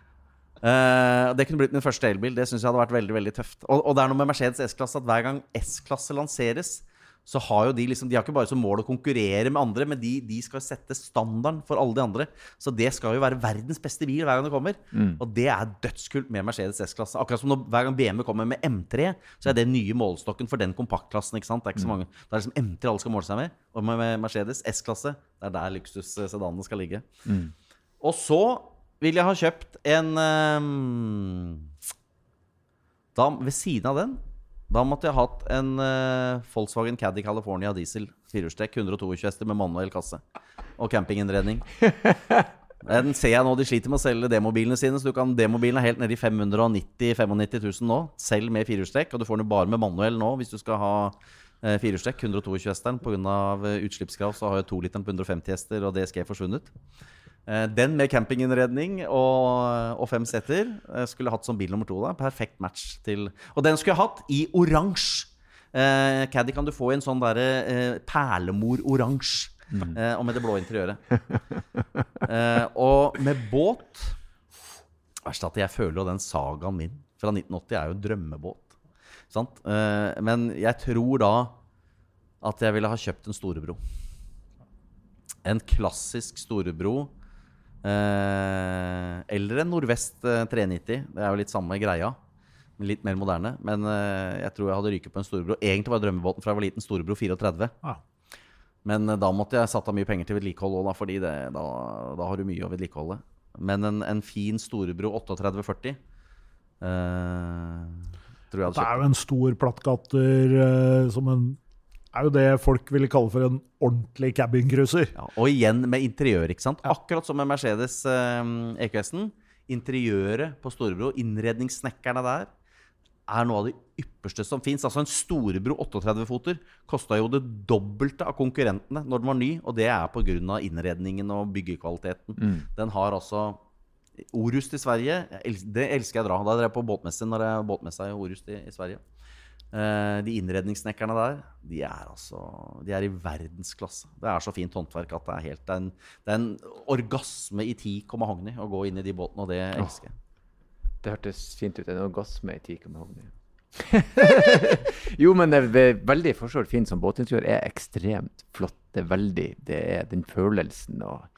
Uh, 0.62 1.35
det 1.35 1.49
kunne 1.49 1.59
blitt 1.59 1.74
min 1.74 1.85
første 1.85 2.09
elbil. 2.09 2.37
Det 2.37 2.47
syns 2.49 2.62
jeg 2.62 2.70
hadde 2.70 2.80
vært 2.80 2.95
veldig 2.95 3.16
veldig 3.18 3.35
tøft. 3.35 3.59
Og, 3.66 3.83
og 3.83 3.97
det 3.97 4.05
er 4.05 4.12
noe 4.12 4.20
med 4.20 4.30
Mercedes 4.30 4.62
S-klasse 4.72 5.01
at 5.01 5.09
hver 5.09 5.24
gang 5.26 5.43
S-klasse 5.59 6.14
lanseres, 6.16 6.76
så 7.22 7.38
har 7.38 7.68
jo 7.68 7.74
de 7.76 7.84
liksom 7.86 8.08
De 8.10 8.16
har 8.16 8.24
ikke 8.24 8.34
bare 8.34 8.50
som 8.50 8.58
mål 8.58 8.82
å 8.82 8.86
konkurrere 8.86 9.50
med 9.50 9.60
andre, 9.60 9.86
men 9.88 10.00
de, 10.00 10.16
de, 10.26 10.40
skal 10.42 10.62
sette 10.64 10.94
standarden 10.98 11.60
for 11.68 11.78
alle 11.78 11.94
de 11.94 12.02
andre. 12.02 12.26
Så 12.60 12.72
det 12.74 12.90
skal 12.96 13.14
jo 13.16 13.22
være 13.22 13.38
verdens 13.42 13.78
beste 13.82 14.08
bil 14.08 14.24
hver 14.26 14.40
gang 14.40 14.48
det 14.48 14.52
kommer. 14.54 14.78
Mm. 14.90 15.14
Og 15.22 15.30
det 15.36 15.46
er 15.54 15.70
dødskult 15.84 16.32
med 16.34 16.48
Mercedes 16.48 16.82
S-klasse. 16.82 17.20
Akkurat 17.20 17.42
som 17.42 17.52
når, 17.52 17.62
hver 17.70 17.86
gang 17.86 17.98
BMW 17.98 18.26
kommer 18.26 18.48
med 18.50 18.66
M3, 18.66 19.12
så 19.38 19.52
er 19.52 19.58
det 19.58 19.68
nye 19.70 19.96
målestokken 19.96 20.50
for 20.50 20.60
den 20.60 20.74
kompaktklassen. 20.76 21.38
ikke 21.38 21.50
sant? 21.50 21.62
Det 21.62 21.70
er 21.70 21.78
ikke 21.78 21.84
så 21.84 21.90
mm. 21.90 21.94
mange. 21.94 22.10
Det 22.10 22.34
er 22.34 22.42
liksom 22.42 22.58
M3 22.58 22.90
alle 22.90 23.04
skal 23.04 23.14
måle 23.14 23.28
seg 23.28 23.40
med. 23.44 23.56
Og 23.72 23.86
med 23.86 24.04
Mercedes 24.24 24.64
S-klasse, 24.74 25.14
det 25.14 25.50
er 25.50 25.56
der 25.60 25.76
luksussedanene 25.78 26.66
skal 26.66 26.82
ligge. 26.82 27.04
Mm. 27.22 27.46
Og 28.02 28.18
så 28.18 28.42
vil 29.02 29.18
jeg 29.18 29.26
ha 29.26 29.38
kjøpt 29.38 29.78
en 29.94 30.12
um, 30.18 31.54
da, 33.18 33.30
Ved 33.38 33.54
siden 33.54 33.88
av 33.90 33.98
den 33.98 34.18
da 34.72 34.82
måtte 34.88 35.08
jeg 35.08 35.16
ha 35.16 35.26
hatt 35.26 35.44
en 35.52 35.74
uh, 35.76 36.40
Volkswagen 36.54 36.96
Caddy 36.96 37.24
California 37.24 37.74
diesel 37.76 38.08
firehjulstrekk 38.32 38.78
122 38.80 39.26
hester 39.26 39.48
med 39.48 39.58
manuell 39.60 39.92
kasse 39.92 40.20
og 40.78 40.90
campinginnredning. 40.92 41.60
Den 42.82 43.12
ser 43.14 43.36
jeg 43.36 43.46
nå 43.46 43.52
de 43.54 43.66
sliter 43.68 43.92
med 43.92 44.00
å 44.00 44.02
selge 44.02 44.30
demobilene 44.32 44.78
sine. 44.78 44.98
Så 44.98 45.10
du 45.10 45.14
kan, 45.14 45.36
Demobilen 45.38 45.78
er 45.78 45.86
helt 45.86 46.00
nede 46.02 46.16
i 46.16 46.18
590 46.18 47.14
95 47.14 47.62
000 47.62 47.86
nå, 47.86 48.00
selv 48.18 48.50
med 48.54 48.66
firehjulstrekk. 48.66 49.12
Og 49.14 49.22
du 49.22 49.28
får 49.28 49.42
den 49.42 49.50
bare 49.50 49.70
med 49.70 49.82
manuell 49.82 50.18
nå 50.18 50.32
hvis 50.40 50.50
du 50.50 50.58
skal 50.58 50.80
ha 50.80 50.94
uh, 51.12 51.76
firehjulstrekk. 51.76 52.24
122 52.26 52.72
hesteren. 52.72 52.98
Pga. 53.02 53.36
utslippskrav 53.86 54.34
så 54.38 54.50
har 54.50 54.62
jo 54.62 54.70
2-literen 54.72 55.06
på 55.06 55.14
150 55.14 55.54
hester 55.54 55.86
og 55.86 55.94
DSG 55.94 56.24
forsvunnet. 56.26 56.72
Eh, 57.43 57.64
den 57.74 57.97
med 57.99 58.07
campinginnredning 58.07 59.01
og, 59.09 59.99
og, 59.99 60.07
fem 60.07 60.22
seter 60.28 60.68
eh, 60.95 61.07
skulle 61.11 61.32
hatt 61.34 61.47
som 61.47 61.59
bil 61.59 61.72
nummer 61.74 61.88
to. 61.88 61.99
da 62.05 62.14
Perfekt 62.14 62.61
match 62.62 63.01
til 63.03 63.26
Og 63.57 63.64
den 63.66 63.78
skulle 63.78 63.97
jeg 63.97 64.03
hatt 64.03 64.20
i 64.30 64.43
oransje. 64.55 65.26
Eh, 65.72 66.28
Caddy 66.30 66.53
kan 66.55 66.66
du 66.68 66.70
få 66.74 66.93
i 66.93 66.99
en 66.99 67.03
sånn 67.03 67.22
derre 67.22 67.47
eh, 67.66 67.95
perlemor-oransje. 68.07 69.51
Mm. 69.72 69.95
Eh, 69.97 70.14
og 70.18 70.26
med 70.28 70.36
det 70.36 70.43
blå 70.45 70.59
interiøret. 70.61 71.01
eh, 72.28 72.66
og 72.76 73.16
med 73.24 73.49
båt 73.51 74.11
Verst 75.22 75.45
at 75.47 75.57
jeg 75.57 75.70
føler 75.70 76.01
jo 76.01 76.05
den 76.05 76.18
sagaen 76.18 76.74
min 76.74 76.95
fra 77.22 77.30
1980 77.30 77.76
er 77.78 77.90
jo 77.93 77.99
drømmebåt. 78.03 78.59
Sant? 79.30 79.61
men 79.64 80.49
jeg 80.59 80.74
tror 80.82 81.22
da 81.22 81.28
at 82.51 82.64
jeg 82.66 82.74
ville 82.74 82.90
ha 82.90 82.99
kjøpt 82.99 83.30
en 83.30 83.36
storebro. 83.36 83.76
En 85.47 85.62
klassisk 85.62 86.43
storebro 86.43 87.07
Eh, 87.07 87.21
eller 87.83 89.62
en 89.62 89.70
Nordvest 89.72 90.20
390. 90.22 91.01
Eh, 91.01 91.09
det 91.16 91.22
er 91.22 91.33
jo 91.33 91.41
litt 91.41 91.53
samme 91.53 91.78
greia. 91.83 92.12
Litt 92.83 93.03
mer 93.07 93.18
moderne. 93.18 93.57
Men 93.64 93.85
eh, 93.89 94.43
jeg 94.45 94.55
tror 94.57 94.70
jeg 94.70 94.78
hadde 94.78 94.95
ryket 94.97 95.14
på 95.14 95.22
en 95.22 95.26
storebro. 95.26 95.59
Egentlig 95.59 95.95
var 95.95 96.03
drømmebåten 96.05 96.45
fra 96.45 96.53
jeg 96.53 96.61
var 96.61 96.66
liten 96.68 96.85
storebro 96.85 97.18
34. 97.18 97.70
Ah. 97.83 98.01
Men 98.89 99.07
da 99.07 99.28
måtte 99.35 99.59
jeg 99.59 99.70
satt 99.70 99.89
av 99.91 99.95
mye 99.95 100.09
penger 100.09 100.26
til 100.26 100.41
vedlikehold 100.41 100.80
òg, 100.80 100.95
fordi 100.99 101.20
det, 101.22 101.35
da, 101.55 101.66
da, 102.18 102.26
har 102.26 102.41
du 102.41 102.49
mye 102.49 102.64
å 102.66 102.70
vedlikeholde. 102.72 103.20
Men 103.62 103.85
en, 103.87 104.01
en 104.07 104.22
fin 104.24 104.59
storebro 104.59 105.12
3840 105.20 105.93
eh, 105.93 105.97
tror 108.51 108.62
jeg 108.62 108.68
hadde 108.68 108.76
kjøpt. 108.76 108.80
Det 108.80 108.87
er 108.89 109.03
jo 109.03 109.09
en 109.09 109.18
stor 109.18 109.59
plattgatter 109.61 110.57
eh, 110.66 111.11
som 111.14 111.30
en 111.33 111.45
er 112.12 112.26
jo 112.26 112.32
det 112.34 112.46
folk 112.62 112.90
ville 112.92 113.10
kalle 113.10 113.32
for 113.32 113.46
en 113.46 113.60
ordentlig 113.82 114.32
cabincruiser. 114.36 115.12
Ja, 115.14 115.28
og 115.32 115.50
igjen 115.50 115.84
med 115.88 116.04
interiør, 116.04 116.52
ikke 116.52 116.64
sant. 116.64 116.82
Akkurat 116.84 117.26
som 117.26 117.38
med 117.40 117.48
Mercedes 117.50 118.02
eh, 118.08 118.42
EQS-en. 118.86 119.30
interiøret 119.72 120.58
på 120.60 120.72
Storebro, 120.74 121.12
innredningssnekkerne 121.16 122.22
der, 122.26 122.50
er 123.32 123.46
noe 123.46 123.60
av 123.60 123.68
det 123.68 123.74
ypperste 124.02 124.44
som 124.44 124.60
fins. 124.64 124.84
Altså 124.84 125.02
en 125.02 125.08
Storebro 125.08 125.76
38-foter 125.84 126.58
kosta 126.90 127.16
jo 127.16 127.30
det 127.32 127.40
dobbelte 127.68 128.26
av 128.26 128.36
konkurrentene 128.36 129.04
når 129.06 129.22
den 129.22 129.30
var 129.30 129.38
ny, 129.38 129.50
og 129.62 129.76
det 129.78 129.88
er 129.88 130.10
pga. 130.12 130.58
innredningen 130.60 131.30
og 131.30 131.52
byggekvaliteten. 131.54 132.36
Mm. 132.36 132.58
Den 132.76 132.90
har 132.90 133.12
altså 133.12 133.52
Orust 134.36 134.74
i 134.74 134.78
Sverige, 134.78 135.22
det 135.72 135.86
elsker 135.94 136.20
jeg 136.20 136.26
å 136.26 136.28
dra. 136.28 136.36
Da 136.44 136.58
drev 136.58 136.66
jeg 136.68 136.74
på 136.74 136.84
båtmesse 136.84 137.24
når 137.24 137.46
jeg 137.46 137.66
båtmessa 137.70 138.10
i 138.10 138.12
Orust 138.12 138.50
i, 138.52 138.58
i 138.68 138.74
Sverige. 138.74 138.98
Uh, 139.72 140.20
de 140.20 140.34
innredningssnekkerne 140.36 141.14
der, 141.16 141.38
de 141.64 141.78
er 141.88 142.08
altså 142.10 142.42
De 142.84 142.92
er 142.92 143.06
i 143.06 143.08
verdensklasse. 143.08 144.10
Det 144.20 144.28
er 144.28 144.44
så 144.44 144.52
fint 144.52 144.74
håndverk 144.76 145.14
at 145.16 145.24
det 145.24 145.36
er 145.36 145.46
helt 145.46 145.62
Det 145.64 145.72
er 145.72 145.80
en, 145.80 145.86
det 146.26 146.34
er 146.34 146.40
en 146.40 146.50
orgasme 146.92 147.64
i 147.64 147.72
ti 147.78 147.94
og 148.04 148.20
mahogni 148.20 148.52
å 148.60 148.68
gå 148.68 148.82
inn 148.90 149.00
i 149.00 149.06
de 149.06 149.14
båtene, 149.16 149.46
og 149.46 149.48
det 149.48 149.62
elsker 149.62 150.10
jeg. 150.10 150.18
Oh, 150.18 150.90
det 151.02 151.14
hørtes 151.14 151.40
fint 151.56 151.80
ut. 151.80 151.88
En 151.88 152.02
orgasme 152.04 152.58
i 152.58 152.64
ti 152.66 152.76
og 152.82 152.92
mahogni. 152.98 153.24
jo, 155.22 155.32
men 155.38 155.54
det 155.54 155.62
er 155.64 156.00
veldig 156.04 156.34
forskjell. 156.36 156.68
fint 156.68 156.92
som 156.92 157.00
båtinteriør 157.00 157.48
er 157.54 157.64
ekstremt 157.64 158.44
flott. 158.52 158.76
Det 158.92 159.06
er 159.06 159.08
veldig 159.08 159.48
Det 159.64 159.78
er 159.96 160.08
den 160.10 160.24
følelsen 160.28 161.00
og 161.00 161.32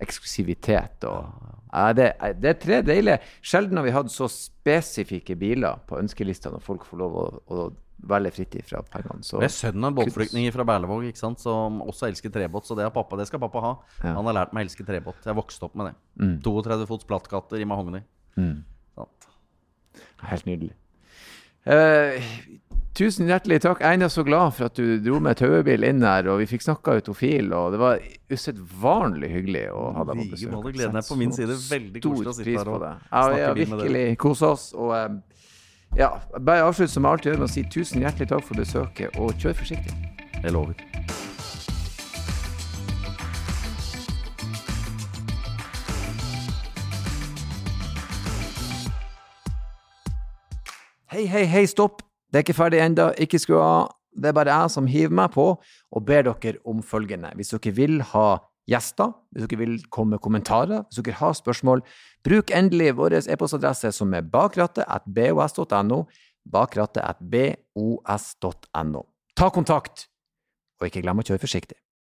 eksklusivitet 0.00 1.06
og 1.08 1.48
ja, 1.70 1.92
det, 1.94 2.08
det, 2.42 2.48
er 2.50 2.56
tre 2.58 2.80
deilige. 2.82 3.20
Sjelden 3.46 3.78
har 3.78 3.86
vi 3.86 3.92
hatt 3.94 4.10
så 4.10 4.26
spesifikke 4.30 5.36
biler 5.38 5.78
på 5.86 6.00
ønskelista 6.00 6.50
når 6.50 6.64
folk 6.64 6.86
får 6.88 6.98
lov 6.98 7.18
å, 7.20 7.26
å 7.46 7.66
velge 8.10 8.32
fritt 8.34 8.56
fra 8.66 8.80
pengene. 8.90 9.22
Så. 9.26 9.38
Det 9.38 9.46
er 9.46 9.54
sønnen 9.54 9.86
av 9.86 9.92
en 9.92 9.98
båtflyktning 10.00 10.48
fra 10.54 10.66
Berlevåg 10.66 11.06
som 11.20 11.80
også 11.84 12.08
elsker 12.08 12.32
trebåt. 12.34 12.66
Så 12.66 12.76
det 12.78 12.88
pappa. 12.94 13.18
Det 13.20 13.28
skal 13.30 13.42
pappa 13.42 13.62
ha. 13.64 13.72
Ja. 14.00 14.16
Han 14.16 14.26
har 14.30 14.40
lært 14.40 14.56
meg 14.56 14.64
å 14.64 14.68
elske 14.68 14.86
trebåt. 14.88 15.22
Jeg 15.26 15.38
vokste 15.38 15.68
opp 15.68 15.78
med 15.78 15.90
det. 15.90 15.94
Mm. 16.22 16.36
32 16.46 16.90
fots 16.90 17.08
plattkatter 17.08 17.62
i 17.62 17.68
mahogni. 17.68 18.02
Mm. 18.40 18.58
Helt 20.30 20.46
nydelig. 20.48 20.74
Uh, 21.60 22.16
Tusen 22.98 23.28
hjertelig 23.30 23.60
takk. 23.62 23.80
Jeg 23.84 24.02
er 24.02 24.10
så 24.10 24.22
glad 24.26 24.50
for 24.56 24.66
at 24.66 24.74
du 24.74 24.98
dro 24.98 25.20
med 25.22 25.38
taubil 25.38 25.84
inn 25.86 26.02
her, 26.02 26.26
og 26.32 26.40
vi 26.42 26.48
fikk 26.50 26.64
snakka 26.64 26.96
autofil, 26.98 27.52
Og 27.54 27.72
det 27.72 27.78
var 27.78 28.02
usedvanlig 28.32 29.30
hyggelig 29.30 29.62
å 29.70 29.84
ha 29.94 30.04
deg 30.08 30.18
på 30.18 30.26
besøk. 30.32 30.52
Måte, 30.56 30.72
gleden 30.74 30.98
er 30.98 31.06
på 31.06 31.18
min 31.20 31.32
side. 31.32 31.54
Veldig 31.70 32.02
koselig 32.02 32.32
å 32.32 32.34
sitte 32.34 32.56
her 32.58 32.72
og 32.72 32.82
ja, 32.82 32.98
snakke 33.06 33.38
ja, 33.38 33.52
virkelig 33.54 34.04
kose 34.18 34.50
oss. 34.50 34.66
Og 34.74 34.92
eh, 34.98 35.08
ja, 36.02 36.10
bare 36.38 36.66
avslutt 36.66 36.90
som 36.90 37.06
jeg 37.06 37.14
alltid 37.14 37.32
gjør 37.32 37.40
med 37.44 37.48
å 37.48 37.54
si 37.54 37.64
tusen 37.70 38.02
hjertelig 38.02 38.28
takk 38.34 38.44
for 38.50 38.58
besøket, 38.58 39.16
og 39.22 39.38
kjør 39.38 39.58
forsiktig. 39.62 39.94
Jeg 40.42 40.54
lover. 40.58 40.74
Hei, 51.10 51.26
hei, 51.26 51.46
hei, 51.46 51.66
stopp! 51.70 52.09
Det 52.30 52.38
er 52.38 52.46
ikke 52.46 52.58
ferdig 52.60 52.80
ennå, 52.84 53.10
ikke 53.18 53.40
skru 53.42 53.58
av. 53.58 53.90
Det 54.10 54.30
er 54.30 54.34
bare 54.34 54.54
jeg 54.54 54.70
som 54.74 54.88
hiver 54.90 55.14
meg 55.14 55.32
på 55.34 55.46
og 55.54 56.06
ber 56.06 56.26
dere 56.26 56.58
om 56.68 56.82
følgende. 56.82 57.30
Hvis 57.38 57.52
dere 57.54 57.74
vil 57.74 58.00
ha 58.12 58.40
gjester, 58.70 59.12
hvis 59.34 59.46
dere 59.46 59.60
vil 59.60 59.76
komme 59.90 60.16
med 60.16 60.22
kommentarer, 60.22 60.84
hvis 60.86 61.02
dere 61.02 61.18
har 61.18 61.36
spørsmål, 61.38 61.82
bruk 62.26 62.50
endelig 62.54 62.94
vår 62.98 63.18
e-postadresse 63.22 63.92
som 63.96 64.14
er 64.14 64.26
bakrattet 64.26 64.86
at 64.86 65.06
bos.no, 65.06 66.04
bakrattet 66.50 67.02
at 67.02 67.22
bos.no. 67.22 69.04
Ta 69.36 69.50
kontakt, 69.54 70.08
og 70.80 70.90
ikke 70.90 71.02
glem 71.04 71.22
å 71.22 71.26
kjøre 71.26 71.42
forsiktig. 71.42 71.78